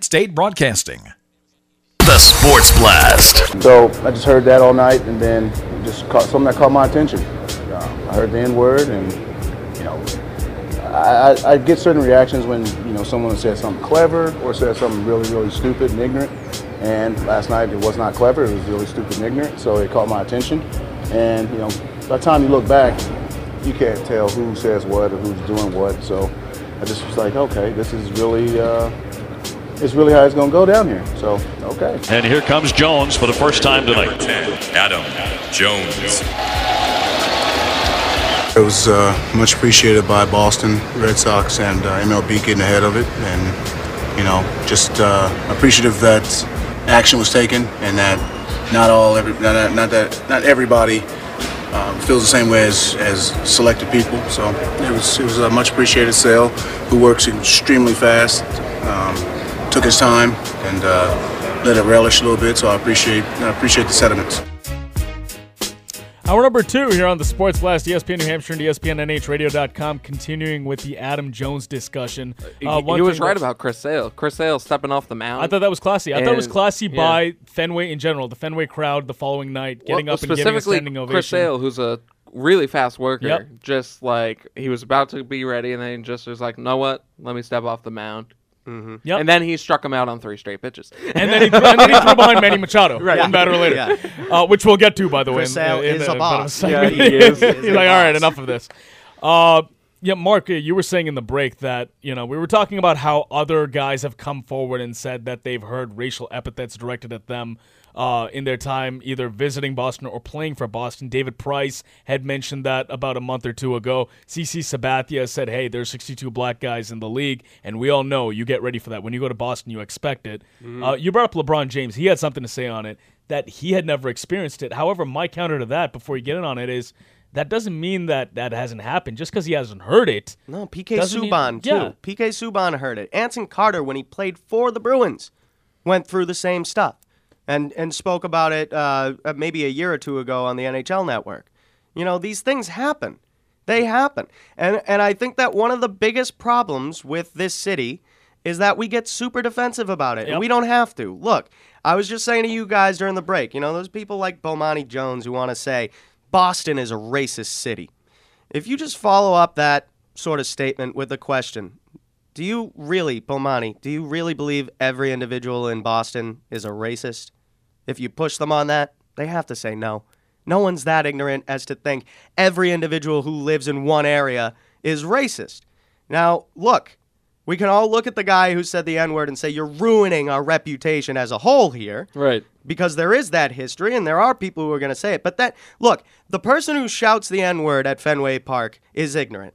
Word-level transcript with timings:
Kent 0.00 0.04
State 0.06 0.34
Broadcasting. 0.34 1.12
The 1.98 2.16
Sports 2.16 2.72
Blast. 2.78 3.62
So 3.62 3.88
I 4.02 4.10
just 4.10 4.24
heard 4.24 4.46
that 4.46 4.62
all 4.62 4.72
night, 4.72 5.02
and 5.02 5.20
then 5.20 5.52
just 5.84 6.08
caught 6.08 6.22
something 6.22 6.44
that 6.44 6.54
caught 6.54 6.72
my 6.72 6.86
attention. 6.86 7.18
Uh, 7.20 8.08
I 8.10 8.14
heard 8.14 8.32
the 8.32 8.38
N 8.38 8.56
word, 8.56 8.88
and 8.88 9.12
you 9.76 9.84
know, 9.84 10.02
I, 10.88 11.34
I, 11.44 11.52
I 11.52 11.58
get 11.58 11.78
certain 11.78 12.00
reactions 12.00 12.46
when 12.46 12.64
you 12.86 12.94
know 12.94 13.04
someone 13.04 13.36
says 13.36 13.60
something 13.60 13.84
clever 13.84 14.34
or 14.40 14.54
says 14.54 14.78
something 14.78 15.04
really, 15.04 15.28
really 15.34 15.50
stupid 15.50 15.90
and 15.90 16.00
ignorant. 16.00 16.30
And 16.80 17.14
last 17.26 17.50
night 17.50 17.68
it 17.68 17.84
was 17.84 17.98
not 17.98 18.14
clever; 18.14 18.46
it 18.46 18.54
was 18.54 18.64
really 18.64 18.86
stupid 18.86 19.16
and 19.16 19.26
ignorant. 19.26 19.60
So 19.60 19.76
it 19.76 19.90
caught 19.90 20.08
my 20.08 20.22
attention, 20.22 20.62
and 21.12 21.46
you 21.50 21.58
know, 21.58 21.68
by 22.08 22.16
the 22.16 22.20
time 22.20 22.42
you 22.42 22.48
look 22.48 22.66
back, 22.66 22.98
you 23.66 23.74
can't 23.74 24.02
tell 24.06 24.30
who 24.30 24.56
says 24.56 24.86
what 24.86 25.12
or 25.12 25.18
who's 25.18 25.46
doing 25.46 25.74
what. 25.74 26.02
So 26.02 26.32
I 26.80 26.86
just 26.86 27.04
was 27.06 27.18
like, 27.18 27.36
okay, 27.36 27.74
this 27.74 27.92
is 27.92 28.10
really. 28.12 28.58
Uh, 28.58 28.90
it's 29.82 29.94
really 29.94 30.12
how 30.12 30.24
it's 30.24 30.34
going 30.34 30.50
to 30.50 30.52
go 30.52 30.66
down 30.66 30.86
here. 30.86 31.04
So, 31.16 31.40
okay. 31.62 31.98
And 32.10 32.24
here 32.24 32.40
comes 32.40 32.72
Jones 32.72 33.16
for 33.16 33.26
the 33.26 33.32
first 33.32 33.62
time 33.62 33.86
tonight. 33.86 34.20
10, 34.20 34.52
Adam 34.74 35.02
Jones. 35.52 36.22
It 38.56 38.60
was 38.62 38.88
uh, 38.88 39.32
much 39.36 39.54
appreciated 39.54 40.06
by 40.08 40.28
Boston 40.30 40.78
Red 41.00 41.16
Sox 41.16 41.60
and 41.60 41.80
uh, 41.86 42.02
MLB 42.02 42.44
getting 42.44 42.60
ahead 42.60 42.82
of 42.82 42.96
it, 42.96 43.06
and 43.06 44.18
you 44.18 44.24
know, 44.24 44.42
just 44.66 44.90
uh, 45.00 45.30
appreciative 45.48 45.98
that 46.00 46.26
action 46.86 47.18
was 47.18 47.32
taken 47.32 47.64
and 47.80 47.96
that 47.96 48.18
not 48.72 48.90
all, 48.90 49.16
every, 49.16 49.32
not, 49.34 49.74
not 49.74 49.90
that, 49.90 50.28
not 50.28 50.42
everybody 50.42 50.98
um, 51.72 51.98
feels 52.00 52.22
the 52.22 52.28
same 52.28 52.50
way 52.50 52.66
as, 52.66 52.96
as 52.96 53.28
selected 53.48 53.90
people. 53.90 54.20
So 54.28 54.50
it 54.50 54.90
was 54.90 55.18
it 55.18 55.24
was 55.24 55.38
a 55.38 55.48
much 55.48 55.70
appreciated 55.70 56.12
sale. 56.12 56.48
Who 56.90 56.98
works 56.98 57.28
extremely 57.28 57.94
fast. 57.94 58.42
Um, 58.82 59.39
took 59.70 59.84
his 59.84 59.96
time 59.96 60.32
and 60.32 60.82
uh, 60.84 61.62
let 61.64 61.76
it 61.76 61.84
relish 61.84 62.20
a 62.20 62.24
little 62.24 62.38
bit. 62.38 62.58
So 62.58 62.68
I 62.68 62.74
appreciate 62.74 63.24
I 63.24 63.50
appreciate 63.50 63.86
the 63.86 63.92
sentiments. 63.92 64.42
Hour 66.30 66.42
number 66.42 66.62
two 66.62 66.90
here 66.90 67.08
on 67.08 67.18
the 67.18 67.24
Sports 67.24 67.58
Blast, 67.58 67.86
ESPN 67.86 68.20
New 68.20 68.24
Hampshire 68.24 68.52
and 68.52 68.62
ESPNNHradio.com, 68.62 69.98
continuing 69.98 70.64
with 70.64 70.80
the 70.82 70.96
Adam 70.96 71.32
Jones 71.32 71.66
discussion. 71.66 72.36
Uh, 72.64 72.80
he, 72.80 72.94
he 72.94 73.00
was 73.00 73.18
right 73.18 73.36
about 73.36 73.58
Chris 73.58 73.78
Sale. 73.78 74.10
Chris 74.10 74.36
Sale 74.36 74.60
stepping 74.60 74.92
off 74.92 75.08
the 75.08 75.16
mound. 75.16 75.42
I 75.42 75.48
thought 75.48 75.58
that 75.58 75.70
was 75.70 75.80
classy. 75.80 76.14
I 76.14 76.22
thought 76.22 76.34
it 76.34 76.36
was 76.36 76.46
classy 76.46 76.86
yeah. 76.86 76.96
by 76.96 77.34
Fenway 77.46 77.90
in 77.90 77.98
general, 77.98 78.28
the 78.28 78.36
Fenway 78.36 78.66
crowd 78.66 79.08
the 79.08 79.14
following 79.14 79.52
night, 79.52 79.84
getting 79.84 80.06
well, 80.06 80.14
up 80.14 80.22
and 80.22 80.36
giving 80.36 80.54
a 80.54 80.60
standing 80.60 80.96
ovation. 80.96 81.14
Chris 81.14 81.26
Sale, 81.26 81.58
who's 81.58 81.80
a 81.80 81.98
really 82.32 82.68
fast 82.68 83.00
worker, 83.00 83.26
yep. 83.26 83.48
just 83.58 84.00
like 84.00 84.46
he 84.54 84.68
was 84.68 84.84
about 84.84 85.08
to 85.08 85.24
be 85.24 85.42
ready, 85.42 85.72
and 85.72 85.82
then 85.82 86.04
just 86.04 86.28
was 86.28 86.40
like, 86.40 86.58
"Know 86.58 86.76
what? 86.76 87.04
Let 87.18 87.34
me 87.34 87.42
step 87.42 87.64
off 87.64 87.82
the 87.82 87.90
mound." 87.90 88.34
Mm-hmm. 88.66 88.96
Yep. 89.04 89.20
And 89.20 89.28
then 89.28 89.42
he 89.42 89.56
struck 89.56 89.84
him 89.84 89.92
out 89.92 90.08
on 90.08 90.20
three 90.20 90.36
straight 90.36 90.60
pitches. 90.60 90.92
and, 91.14 91.30
then 91.30 91.42
he, 91.42 91.48
and 91.56 91.78
then 91.78 91.90
he 91.90 92.00
threw 92.00 92.14
behind 92.14 92.40
Manny 92.40 92.58
Machado. 92.58 92.98
right. 93.00 93.18
Yeah. 93.18 93.28
Better 93.28 93.56
later. 93.56 93.76
Yeah. 93.76 93.96
Uh, 94.30 94.46
which 94.46 94.64
we'll 94.64 94.76
get 94.76 94.96
to, 94.96 95.08
by 95.08 95.24
the 95.24 95.32
Chris 95.32 95.50
way. 95.50 95.62
Sale 95.62 95.80
in, 95.80 95.96
in 95.96 96.02
is 96.02 96.08
a, 96.08 96.12
a 96.12 96.18
boss. 96.18 96.62
Yeah, 96.62 96.88
he 96.88 97.00
is. 97.02 97.40
He's 97.40 97.64
like, 97.72 97.88
all 97.88 98.02
right, 98.02 98.14
enough 98.14 98.38
of 98.38 98.46
this. 98.46 98.68
Uh, 99.22 99.62
yeah, 100.02 100.14
Mark, 100.14 100.48
you 100.48 100.74
were 100.74 100.82
saying 100.82 101.08
in 101.08 101.14
the 101.14 101.22
break 101.22 101.58
that, 101.58 101.90
you 102.00 102.14
know, 102.14 102.24
we 102.24 102.38
were 102.38 102.46
talking 102.46 102.78
about 102.78 102.96
how 102.96 103.26
other 103.30 103.66
guys 103.66 104.02
have 104.02 104.16
come 104.16 104.42
forward 104.42 104.80
and 104.80 104.96
said 104.96 105.26
that 105.26 105.44
they've 105.44 105.60
heard 105.60 105.96
racial 105.98 106.26
epithets 106.30 106.76
directed 106.76 107.12
at 107.12 107.26
them 107.26 107.58
uh, 107.94 108.28
in 108.32 108.44
their 108.44 108.56
time 108.56 109.00
either 109.04 109.28
visiting 109.28 109.74
Boston 109.74 110.06
or 110.06 110.18
playing 110.18 110.54
for 110.54 110.66
Boston. 110.66 111.08
David 111.08 111.36
Price 111.36 111.82
had 112.06 112.24
mentioned 112.24 112.64
that 112.64 112.86
about 112.88 113.18
a 113.18 113.20
month 113.20 113.44
or 113.44 113.52
two 113.52 113.76
ago. 113.76 114.08
CC 114.26 114.60
Sabathia 114.60 115.28
said, 115.28 115.50
hey, 115.50 115.68
there's 115.68 115.90
62 115.90 116.30
black 116.30 116.60
guys 116.60 116.90
in 116.90 117.00
the 117.00 117.08
league, 117.08 117.44
and 117.62 117.78
we 117.78 117.90
all 117.90 118.04
know 118.04 118.30
you 118.30 118.46
get 118.46 118.62
ready 118.62 118.78
for 118.78 118.90
that. 118.90 119.02
When 119.02 119.12
you 119.12 119.20
go 119.20 119.28
to 119.28 119.34
Boston, 119.34 119.70
you 119.70 119.80
expect 119.80 120.26
it. 120.26 120.42
Mm-hmm. 120.62 120.82
Uh, 120.82 120.94
you 120.94 121.12
brought 121.12 121.34
up 121.36 121.46
LeBron 121.46 121.68
James. 121.68 121.94
He 121.94 122.06
had 122.06 122.18
something 122.18 122.42
to 122.42 122.48
say 122.48 122.66
on 122.66 122.86
it 122.86 122.98
that 123.28 123.48
he 123.48 123.72
had 123.72 123.86
never 123.86 124.08
experienced 124.08 124.62
it. 124.62 124.72
However, 124.72 125.04
my 125.04 125.28
counter 125.28 125.58
to 125.58 125.66
that 125.66 125.92
before 125.92 126.16
you 126.16 126.22
get 126.22 126.36
in 126.36 126.44
on 126.44 126.58
it 126.58 126.68
is 126.68 126.92
that 127.32 127.48
doesn't 127.48 127.78
mean 127.78 128.06
that 128.06 128.34
that 128.34 128.52
hasn't 128.52 128.82
happened. 128.82 129.16
Just 129.16 129.30
because 129.32 129.46
he 129.46 129.52
hasn't 129.52 129.82
heard 129.82 130.08
it. 130.08 130.36
No, 130.46 130.66
PK 130.66 130.98
Subban, 130.98 131.52
mean, 131.52 131.60
too. 131.60 131.70
Yeah. 131.70 131.92
PK 132.02 132.28
Subban 132.28 132.78
heard 132.78 132.98
it. 132.98 133.08
Anson 133.12 133.46
Carter, 133.46 133.82
when 133.82 133.96
he 133.96 134.02
played 134.02 134.38
for 134.38 134.70
the 134.70 134.80
Bruins, 134.80 135.30
went 135.84 136.06
through 136.06 136.26
the 136.26 136.34
same 136.34 136.64
stuff 136.64 136.96
and 137.46 137.72
and 137.72 137.94
spoke 137.94 138.24
about 138.24 138.52
it 138.52 138.72
uh, 138.72 139.14
uh, 139.24 139.32
maybe 139.36 139.64
a 139.64 139.68
year 139.68 139.92
or 139.92 139.98
two 139.98 140.18
ago 140.18 140.44
on 140.44 140.56
the 140.56 140.64
NHL 140.64 141.06
Network. 141.06 141.50
You 141.94 142.04
know, 142.04 142.18
these 142.18 142.40
things 142.40 142.68
happen. 142.68 143.18
They 143.66 143.84
happen, 143.84 144.26
and 144.56 144.82
and 144.86 145.00
I 145.02 145.12
think 145.12 145.36
that 145.36 145.54
one 145.54 145.70
of 145.70 145.80
the 145.80 145.88
biggest 145.88 146.38
problems 146.38 147.04
with 147.04 147.34
this 147.34 147.54
city 147.54 148.02
is 148.44 148.58
that 148.58 148.78
we 148.78 148.88
get 148.88 149.06
super 149.06 149.42
defensive 149.42 149.90
about 149.90 150.18
it, 150.18 150.22
yep. 150.22 150.30
and 150.30 150.40
we 150.40 150.48
don't 150.48 150.64
have 150.64 150.94
to. 150.94 151.14
Look, 151.14 151.50
I 151.84 151.94
was 151.94 152.08
just 152.08 152.24
saying 152.24 152.44
to 152.44 152.48
you 152.48 152.66
guys 152.66 152.98
during 152.98 153.14
the 153.14 153.22
break. 153.22 153.54
You 153.54 153.60
know, 153.60 153.72
those 153.72 153.88
people 153.88 154.16
like 154.16 154.42
Bomani 154.42 154.86
Jones 154.86 155.24
who 155.24 155.32
want 155.32 155.50
to 155.50 155.54
say 155.54 155.90
Boston 156.30 156.78
is 156.78 156.90
a 156.90 156.96
racist 156.96 157.46
city. 157.46 157.90
If 158.50 158.66
you 158.66 158.76
just 158.76 158.98
follow 158.98 159.34
up 159.34 159.54
that 159.54 159.88
sort 160.14 160.40
of 160.40 160.46
statement 160.46 160.94
with 160.94 161.10
a 161.12 161.18
question, 161.18 161.78
do 162.34 162.44
you 162.44 162.72
really, 162.76 163.20
Bomani, 163.20 163.80
do 163.80 163.90
you 163.90 164.04
really 164.04 164.34
believe 164.34 164.70
every 164.78 165.12
individual 165.12 165.68
in 165.68 165.82
Boston 165.82 166.40
is 166.50 166.64
a 166.64 166.70
racist? 166.70 167.30
If 167.86 167.98
you 167.98 168.08
push 168.08 168.36
them 168.36 168.52
on 168.52 168.68
that, 168.68 168.94
they 169.16 169.26
have 169.26 169.46
to 169.46 169.56
say 169.56 169.74
no. 169.74 170.04
No 170.46 170.60
one's 170.60 170.84
that 170.84 171.06
ignorant 171.06 171.44
as 171.48 171.66
to 171.66 171.74
think 171.74 172.04
every 172.36 172.72
individual 172.72 173.22
who 173.22 173.30
lives 173.30 173.68
in 173.68 173.84
one 173.84 174.06
area 174.06 174.54
is 174.82 175.04
racist. 175.04 175.62
Now, 176.08 176.46
look, 176.54 176.96
we 177.50 177.56
can 177.56 177.68
all 177.68 177.90
look 177.90 178.06
at 178.06 178.14
the 178.14 178.22
guy 178.22 178.54
who 178.54 178.62
said 178.62 178.86
the 178.86 178.96
N 178.96 179.12
word 179.12 179.26
and 179.26 179.36
say, 179.36 179.48
you're 179.48 179.66
ruining 179.66 180.30
our 180.30 180.40
reputation 180.40 181.16
as 181.16 181.32
a 181.32 181.38
whole 181.38 181.72
here. 181.72 182.06
Right. 182.14 182.44
Because 182.64 182.94
there 182.94 183.12
is 183.12 183.30
that 183.30 183.50
history 183.50 183.96
and 183.96 184.06
there 184.06 184.20
are 184.20 184.36
people 184.36 184.62
who 184.62 184.72
are 184.72 184.78
going 184.78 184.90
to 184.90 184.94
say 184.94 185.14
it. 185.14 185.24
But 185.24 185.36
that, 185.38 185.56
look, 185.80 186.04
the 186.28 186.38
person 186.38 186.76
who 186.76 186.86
shouts 186.86 187.28
the 187.28 187.42
N 187.42 187.64
word 187.64 187.88
at 187.88 188.00
Fenway 188.00 188.38
Park 188.38 188.78
is 188.94 189.16
ignorant. 189.16 189.54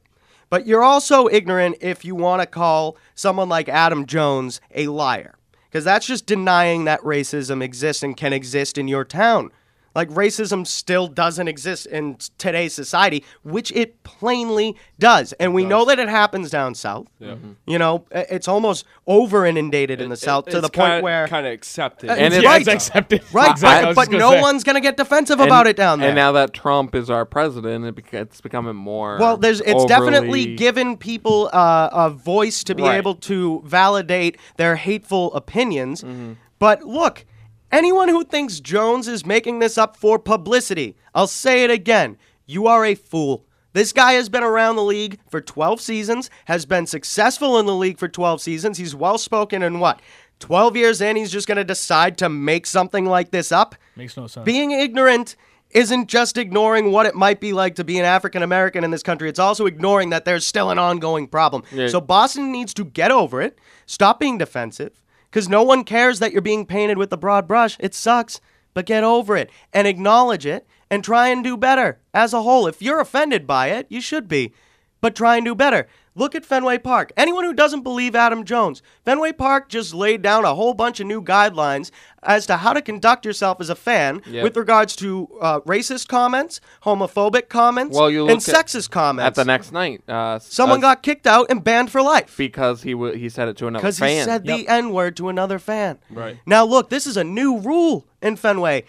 But 0.50 0.66
you're 0.66 0.84
also 0.84 1.26
ignorant 1.26 1.78
if 1.80 2.04
you 2.04 2.14
want 2.14 2.42
to 2.42 2.46
call 2.46 2.98
someone 3.14 3.48
like 3.48 3.70
Adam 3.70 4.04
Jones 4.04 4.60
a 4.74 4.88
liar 4.88 5.38
because 5.64 5.84
that's 5.84 6.06
just 6.06 6.26
denying 6.26 6.84
that 6.84 7.00
racism 7.00 7.62
exists 7.62 8.02
and 8.02 8.14
can 8.14 8.34
exist 8.34 8.76
in 8.76 8.88
your 8.88 9.06
town. 9.06 9.50
Like 9.96 10.10
racism 10.10 10.66
still 10.66 11.08
doesn't 11.08 11.48
exist 11.48 11.86
in 11.86 12.18
today's 12.36 12.74
society, 12.74 13.24
which 13.42 13.72
it 13.72 14.02
plainly 14.02 14.76
does, 14.98 15.32
and 15.40 15.54
we 15.54 15.62
does. 15.62 15.70
know 15.70 15.84
that 15.86 15.98
it 15.98 16.10
happens 16.10 16.50
down 16.50 16.74
south. 16.74 17.06
Yeah. 17.18 17.30
Mm-hmm. 17.30 17.52
You 17.66 17.78
know, 17.78 18.04
it's 18.10 18.46
almost 18.46 18.84
over 19.06 19.46
inundated 19.46 20.02
in 20.02 20.10
the 20.10 20.16
south 20.18 20.46
to 20.46 20.60
the 20.60 20.68
point 20.68 21.02
where 21.02 21.26
kind 21.28 21.46
of 21.46 21.52
accepted, 21.54 22.10
uh, 22.10 22.12
and 22.12 22.34
it's 22.34 22.44
right. 22.44 22.68
accepted, 22.68 23.22
right? 23.32 23.50
Exactly. 23.50 23.94
But, 23.94 24.10
but 24.10 24.18
no 24.18 24.32
say. 24.32 24.40
one's 24.42 24.64
gonna 24.64 24.82
get 24.82 24.98
defensive 24.98 25.40
and, 25.40 25.48
about 25.48 25.66
it 25.66 25.76
down 25.76 26.00
there. 26.00 26.10
And 26.10 26.16
now 26.16 26.32
that 26.32 26.52
Trump 26.52 26.94
is 26.94 27.08
our 27.08 27.24
president, 27.24 27.86
it 27.86 27.94
beca- 27.94 28.20
it's 28.20 28.42
becoming 28.42 28.76
more. 28.76 29.16
Well, 29.18 29.38
there's 29.38 29.62
it's 29.62 29.70
overly... 29.70 29.88
definitely 29.88 30.56
given 30.56 30.98
people 30.98 31.48
uh, 31.54 31.88
a 31.90 32.10
voice 32.10 32.62
to 32.64 32.74
be 32.74 32.82
right. 32.82 32.98
able 32.98 33.14
to 33.14 33.62
validate 33.64 34.36
their 34.58 34.76
hateful 34.76 35.32
opinions. 35.32 36.02
Mm-hmm. 36.02 36.34
But 36.58 36.82
look 36.82 37.24
Anyone 37.72 38.08
who 38.08 38.24
thinks 38.24 38.60
Jones 38.60 39.08
is 39.08 39.26
making 39.26 39.58
this 39.58 39.76
up 39.76 39.96
for 39.96 40.18
publicity, 40.18 40.96
I'll 41.14 41.26
say 41.26 41.64
it 41.64 41.70
again. 41.70 42.16
You 42.46 42.66
are 42.66 42.84
a 42.84 42.94
fool. 42.94 43.44
This 43.72 43.92
guy 43.92 44.12
has 44.12 44.28
been 44.28 44.44
around 44.44 44.76
the 44.76 44.84
league 44.84 45.18
for 45.28 45.40
12 45.40 45.80
seasons, 45.80 46.30
has 46.46 46.64
been 46.64 46.86
successful 46.86 47.58
in 47.58 47.66
the 47.66 47.74
league 47.74 47.98
for 47.98 48.08
12 48.08 48.40
seasons. 48.40 48.78
He's 48.78 48.94
well 48.94 49.18
spoken 49.18 49.62
in 49.62 49.80
what? 49.80 50.00
12 50.38 50.76
years 50.76 51.00
in, 51.00 51.16
he's 51.16 51.32
just 51.32 51.46
going 51.48 51.56
to 51.56 51.64
decide 51.64 52.16
to 52.18 52.28
make 52.28 52.66
something 52.66 53.04
like 53.04 53.30
this 53.30 53.52
up? 53.52 53.74
Makes 53.96 54.16
no 54.16 54.26
sense. 54.26 54.44
Being 54.44 54.70
ignorant 54.70 55.36
isn't 55.70 56.08
just 56.08 56.38
ignoring 56.38 56.92
what 56.92 57.06
it 57.06 57.14
might 57.14 57.40
be 57.40 57.52
like 57.52 57.74
to 57.74 57.84
be 57.84 57.98
an 57.98 58.04
African 58.04 58.42
American 58.42 58.84
in 58.84 58.90
this 58.90 59.02
country. 59.02 59.28
It's 59.28 59.38
also 59.38 59.66
ignoring 59.66 60.10
that 60.10 60.24
there's 60.24 60.46
still 60.46 60.70
an 60.70 60.78
ongoing 60.78 61.26
problem. 61.26 61.64
Yeah. 61.72 61.88
So 61.88 62.00
Boston 62.00 62.52
needs 62.52 62.72
to 62.74 62.84
get 62.84 63.10
over 63.10 63.42
it, 63.42 63.58
stop 63.86 64.20
being 64.20 64.38
defensive, 64.38 65.02
because 65.30 65.48
no 65.48 65.62
one 65.62 65.84
cares 65.84 66.18
that 66.18 66.32
you're 66.32 66.42
being 66.42 66.66
painted 66.66 66.98
with 66.98 67.12
a 67.12 67.16
broad 67.16 67.46
brush. 67.46 67.76
It 67.80 67.94
sucks, 67.94 68.40
but 68.74 68.86
get 68.86 69.04
over 69.04 69.36
it 69.36 69.50
and 69.72 69.86
acknowledge 69.86 70.46
it 70.46 70.66
and 70.90 71.02
try 71.02 71.28
and 71.28 71.42
do 71.42 71.56
better 71.56 71.98
as 72.14 72.32
a 72.32 72.42
whole. 72.42 72.66
If 72.66 72.82
you're 72.82 73.00
offended 73.00 73.46
by 73.46 73.68
it, 73.68 73.86
you 73.88 74.00
should 74.00 74.28
be, 74.28 74.52
but 75.00 75.14
try 75.14 75.36
and 75.36 75.44
do 75.44 75.54
better. 75.54 75.88
Look 76.16 76.34
at 76.34 76.46
Fenway 76.46 76.78
Park. 76.78 77.12
Anyone 77.14 77.44
who 77.44 77.52
doesn't 77.52 77.82
believe 77.82 78.16
Adam 78.16 78.44
Jones, 78.44 78.80
Fenway 79.04 79.32
Park 79.32 79.68
just 79.68 79.92
laid 79.92 80.22
down 80.22 80.46
a 80.46 80.54
whole 80.54 80.72
bunch 80.72 80.98
of 80.98 81.06
new 81.06 81.22
guidelines 81.22 81.90
as 82.22 82.46
to 82.46 82.56
how 82.56 82.72
to 82.72 82.80
conduct 82.80 83.26
yourself 83.26 83.60
as 83.60 83.68
a 83.68 83.74
fan 83.74 84.22
yep. 84.26 84.42
with 84.42 84.56
regards 84.56 84.96
to 84.96 85.28
uh, 85.42 85.60
racist 85.60 86.08
comments, 86.08 86.60
homophobic 86.84 87.50
comments, 87.50 87.96
well, 87.96 88.10
you 88.10 88.28
and 88.28 88.40
sexist 88.40 88.90
comments. 88.90 89.26
At 89.26 89.34
the 89.34 89.44
next 89.44 89.72
night, 89.72 90.02
uh, 90.08 90.38
someone 90.38 90.78
uh, 90.78 90.88
got 90.88 91.02
kicked 91.02 91.26
out 91.26 91.50
and 91.50 91.62
banned 91.62 91.92
for 91.92 92.00
life 92.00 92.34
because 92.38 92.82
he 92.82 92.92
w- 92.92 93.14
he 93.14 93.28
said 93.28 93.48
it 93.48 93.58
to 93.58 93.66
another 93.66 93.82
fan. 93.82 93.90
Because 93.90 93.98
he 93.98 94.24
said 94.24 94.46
yep. 94.46 94.58
the 94.58 94.68
N 94.68 94.92
word 94.92 95.18
to 95.18 95.28
another 95.28 95.58
fan. 95.58 95.98
Right 96.10 96.38
now, 96.46 96.64
look, 96.64 96.88
this 96.88 97.06
is 97.06 97.18
a 97.18 97.24
new 97.24 97.58
rule 97.58 98.06
in 98.22 98.36
Fenway 98.36 98.84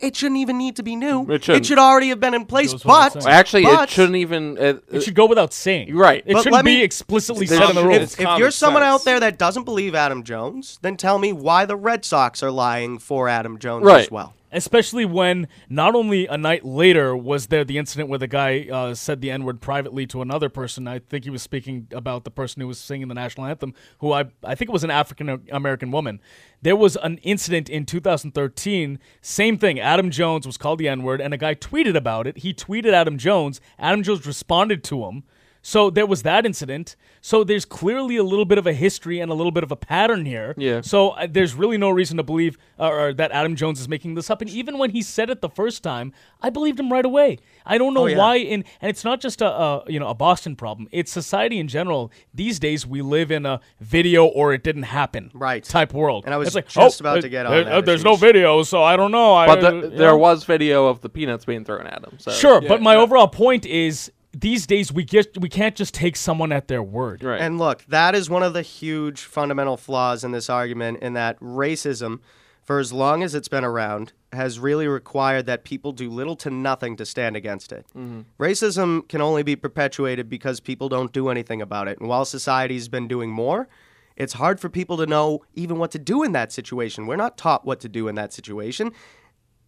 it 0.00 0.16
shouldn't 0.16 0.38
even 0.40 0.58
need 0.58 0.76
to 0.76 0.82
be 0.82 0.96
new. 0.96 1.26
It 1.30 1.44
shouldn't. 1.44 1.66
should 1.66 1.78
already 1.78 2.08
have 2.08 2.20
been 2.20 2.34
in 2.34 2.44
place. 2.46 2.72
Goes 2.72 2.84
without 2.84 3.14
But 3.14 3.22
saying. 3.22 3.34
Actually, 3.34 3.62
but 3.64 3.82
it 3.84 3.90
shouldn't 3.90 4.16
even. 4.16 4.56
Uh, 4.58 4.62
it, 4.62 4.84
It 4.92 5.02
should 5.02 5.14
go 5.14 5.26
without 5.26 5.52
saying. 5.52 5.94
Right. 5.94 6.22
It 6.26 6.32
But 6.34 6.38
shouldn't 6.40 6.54
let 6.54 6.64
be 6.64 6.82
explicitly 6.82 7.46
There 7.46 7.58
said 7.58 7.70
in 7.70 7.74
the 7.76 7.82
should- 7.82 7.86
rules. 7.88 8.02
it's 8.02 8.12
if 8.18 8.24
common 8.24 8.38
you're 8.40 8.50
someone 8.50 8.82
sense. 8.82 8.94
out 9.00 9.04
there 9.04 9.20
that 9.20 9.38
doesn't 9.38 9.64
believe 9.64 9.94
Adam 9.94 10.22
Jones, 10.22 10.78
then 10.82 10.96
tell 10.96 11.18
me 11.18 11.32
why 11.32 11.64
the 11.66 11.76
Red 11.76 12.04
Sox 12.04 12.42
are 12.42 12.50
lying 12.50 12.98
for 12.98 13.28
Adam 13.28 13.58
Jones 13.58 13.84
Right. 13.84 14.02
as 14.02 14.10
well. 14.10 14.34
Especially 14.50 15.04
when 15.04 15.46
not 15.68 15.94
only 15.94 16.26
a 16.26 16.38
night 16.38 16.64
later 16.64 17.16
was 17.16 17.48
there 17.48 17.64
the 17.64 17.78
incident 17.78 18.08
where 18.08 18.18
the 18.18 18.26
guy 18.26 18.66
uh, 18.72 18.94
said 18.94 19.20
the 19.20 19.30
N 19.30 19.44
word 19.44 19.60
privately 19.60 20.06
to 20.06 20.22
another 20.22 20.48
person. 20.48 20.88
I 20.88 21.00
think 21.00 21.24
he 21.24 21.30
was 21.30 21.42
speaking 21.42 21.88
about 21.92 22.24
the 22.24 22.30
person 22.30 22.60
who 22.60 22.68
was 22.68 22.78
singing 22.78 23.08
the 23.08 23.14
national 23.14 23.46
anthem, 23.46 23.74
who 23.98 24.12
I, 24.12 24.24
I 24.42 24.54
think 24.54 24.70
it 24.70 24.72
was 24.72 24.84
an 24.84 24.90
African 24.90 25.46
American 25.50 25.90
woman. 25.90 26.20
There 26.62 26.76
was 26.76 26.96
an 26.96 27.18
incident 27.18 27.68
in 27.68 27.84
2013, 27.86 28.98
same 29.20 29.58
thing. 29.58 29.78
Adam 29.78 30.10
Jones 30.10 30.46
was 30.46 30.56
called 30.56 30.78
the 30.78 30.88
N 30.88 31.02
word, 31.02 31.20
and 31.20 31.34
a 31.34 31.38
guy 31.38 31.54
tweeted 31.54 31.94
about 31.94 32.26
it. 32.26 32.38
He 32.38 32.54
tweeted 32.54 32.92
Adam 32.92 33.18
Jones. 33.18 33.60
Adam 33.78 34.02
Jones 34.02 34.26
responded 34.26 34.82
to 34.84 35.04
him. 35.04 35.24
So 35.62 35.90
there 35.90 36.06
was 36.06 36.22
that 36.22 36.46
incident. 36.46 36.96
So 37.20 37.44
there's 37.44 37.64
clearly 37.64 38.16
a 38.16 38.22
little 38.22 38.44
bit 38.44 38.58
of 38.58 38.66
a 38.66 38.72
history 38.72 39.18
and 39.20 39.30
a 39.30 39.34
little 39.34 39.50
bit 39.50 39.62
of 39.64 39.72
a 39.72 39.76
pattern 39.76 40.24
here. 40.24 40.54
Yeah. 40.56 40.80
So 40.80 41.10
uh, 41.10 41.26
there's 41.28 41.54
really 41.54 41.76
no 41.76 41.90
reason 41.90 42.16
to 42.16 42.22
believe 42.22 42.56
uh, 42.78 42.88
or 42.88 43.12
that 43.14 43.32
Adam 43.32 43.56
Jones 43.56 43.80
is 43.80 43.88
making 43.88 44.14
this 44.14 44.30
up. 44.30 44.40
And 44.40 44.48
even 44.50 44.78
when 44.78 44.90
he 44.90 45.02
said 45.02 45.28
it 45.30 45.40
the 45.40 45.48
first 45.48 45.82
time, 45.82 46.12
I 46.40 46.50
believed 46.50 46.78
him 46.78 46.90
right 46.92 47.04
away. 47.04 47.38
I 47.66 47.76
don't 47.76 47.92
know 47.94 48.04
Oh, 48.04 48.06
yeah. 48.06 48.16
why. 48.18 48.36
In 48.36 48.64
and 48.80 48.88
it's 48.88 49.04
not 49.04 49.20
just 49.20 49.42
a, 49.42 49.50
a 49.50 49.82
you 49.88 49.98
know 49.98 50.08
a 50.08 50.14
Boston 50.14 50.54
problem. 50.56 50.88
It's 50.92 51.10
society 51.12 51.58
in 51.58 51.68
general. 51.68 52.12
These 52.32 52.58
days 52.60 52.86
we 52.86 53.02
live 53.02 53.30
in 53.30 53.44
a 53.44 53.60
video 53.80 54.24
or 54.26 54.52
it 54.54 54.62
didn't 54.62 54.84
happen 54.84 55.30
Right. 55.34 55.64
type 55.64 55.92
world. 55.92 56.24
And 56.24 56.32
I 56.32 56.36
was 56.36 56.48
it's 56.48 56.54
like, 56.54 56.68
just 56.68 57.02
oh, 57.02 57.02
about 57.02 57.18
uh, 57.18 57.22
to 57.22 57.28
get 57.28 57.46
on 57.46 57.52
there- 57.52 57.64
that, 57.64 57.72
uh, 57.72 57.80
there's 57.80 58.04
no 58.04 58.14
video, 58.16 58.62
so 58.62 58.82
I 58.82 58.96
don't 58.96 59.10
know. 59.10 59.34
but 59.46 59.58
I, 59.58 59.70
the, 59.70 59.76
uh, 59.78 59.80
there 59.90 60.10
know. 60.10 60.16
was 60.18 60.44
video 60.44 60.86
of 60.86 61.00
the 61.00 61.08
peanuts 61.08 61.44
being 61.44 61.64
thrown 61.64 61.86
at 61.86 62.02
him. 62.04 62.18
So 62.18 62.30
Sure, 62.30 62.60
but 62.60 62.80
my 62.80 62.94
yeah. 62.94 63.00
overall 63.00 63.28
point 63.28 63.66
is 63.66 64.12
these 64.32 64.66
days 64.66 64.92
we 64.92 65.04
get 65.04 65.38
we 65.38 65.48
can't 65.48 65.74
just 65.74 65.94
take 65.94 66.16
someone 66.16 66.52
at 66.52 66.68
their 66.68 66.82
word. 66.82 67.22
Right. 67.22 67.40
And 67.40 67.58
look, 67.58 67.84
that 67.86 68.14
is 68.14 68.28
one 68.28 68.42
of 68.42 68.52
the 68.52 68.62
huge 68.62 69.22
fundamental 69.22 69.76
flaws 69.76 70.24
in 70.24 70.32
this 70.32 70.50
argument 70.50 71.02
in 71.02 71.14
that 71.14 71.38
racism, 71.40 72.20
for 72.62 72.78
as 72.78 72.92
long 72.92 73.22
as 73.22 73.34
it's 73.34 73.48
been 73.48 73.64
around, 73.64 74.12
has 74.32 74.58
really 74.58 74.86
required 74.86 75.46
that 75.46 75.64
people 75.64 75.92
do 75.92 76.10
little 76.10 76.36
to 76.36 76.50
nothing 76.50 76.96
to 76.96 77.06
stand 77.06 77.36
against 77.36 77.72
it. 77.72 77.86
Mm-hmm. 77.96 78.20
Racism 78.38 79.08
can 79.08 79.20
only 79.20 79.42
be 79.42 79.56
perpetuated 79.56 80.28
because 80.28 80.60
people 80.60 80.88
don't 80.88 81.12
do 81.12 81.28
anything 81.28 81.62
about 81.62 81.88
it. 81.88 81.98
And 81.98 82.08
while 82.08 82.24
society's 82.24 82.88
been 82.88 83.08
doing 83.08 83.30
more, 83.30 83.68
it's 84.16 84.34
hard 84.34 84.60
for 84.60 84.68
people 84.68 84.96
to 84.98 85.06
know 85.06 85.44
even 85.54 85.78
what 85.78 85.92
to 85.92 85.98
do 85.98 86.22
in 86.22 86.32
that 86.32 86.52
situation. 86.52 87.06
We're 87.06 87.16
not 87.16 87.38
taught 87.38 87.64
what 87.64 87.80
to 87.80 87.88
do 87.88 88.08
in 88.08 88.16
that 88.16 88.32
situation. 88.32 88.92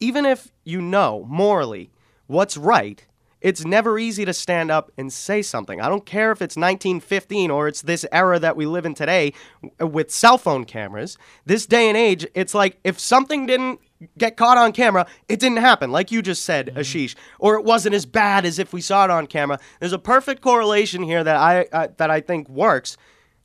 Even 0.00 0.26
if 0.26 0.52
you 0.64 0.82
know 0.82 1.24
morally 1.28 1.90
what's 2.26 2.56
right, 2.56 3.06
it's 3.40 3.64
never 3.64 3.98
easy 3.98 4.24
to 4.24 4.32
stand 4.32 4.70
up 4.70 4.92
and 4.96 5.12
say 5.12 5.42
something. 5.42 5.80
I 5.80 5.88
don't 5.88 6.04
care 6.04 6.32
if 6.32 6.42
it's 6.42 6.56
1915 6.56 7.50
or 7.50 7.68
it's 7.68 7.82
this 7.82 8.04
era 8.12 8.38
that 8.38 8.56
we 8.56 8.66
live 8.66 8.86
in 8.86 8.94
today 8.94 9.32
with 9.78 10.10
cell 10.10 10.38
phone 10.38 10.64
cameras. 10.64 11.16
This 11.46 11.66
day 11.66 11.88
and 11.88 11.96
age, 11.96 12.26
it's 12.34 12.54
like 12.54 12.78
if 12.84 12.98
something 12.98 13.46
didn't 13.46 13.80
get 14.16 14.36
caught 14.36 14.58
on 14.58 14.72
camera, 14.72 15.06
it 15.28 15.40
didn't 15.40 15.58
happen, 15.58 15.90
like 15.90 16.10
you 16.10 16.22
just 16.22 16.44
said, 16.44 16.72
Ashish, 16.74 17.14
or 17.38 17.56
it 17.56 17.64
wasn't 17.64 17.94
as 17.94 18.06
bad 18.06 18.44
as 18.44 18.58
if 18.58 18.72
we 18.72 18.80
saw 18.80 19.04
it 19.04 19.10
on 19.10 19.26
camera. 19.26 19.58
There's 19.78 19.92
a 19.92 19.98
perfect 19.98 20.42
correlation 20.42 21.02
here 21.02 21.22
that 21.22 21.36
I 21.36 21.66
uh, 21.72 21.88
that 21.98 22.10
I 22.10 22.20
think 22.20 22.48
works 22.48 22.96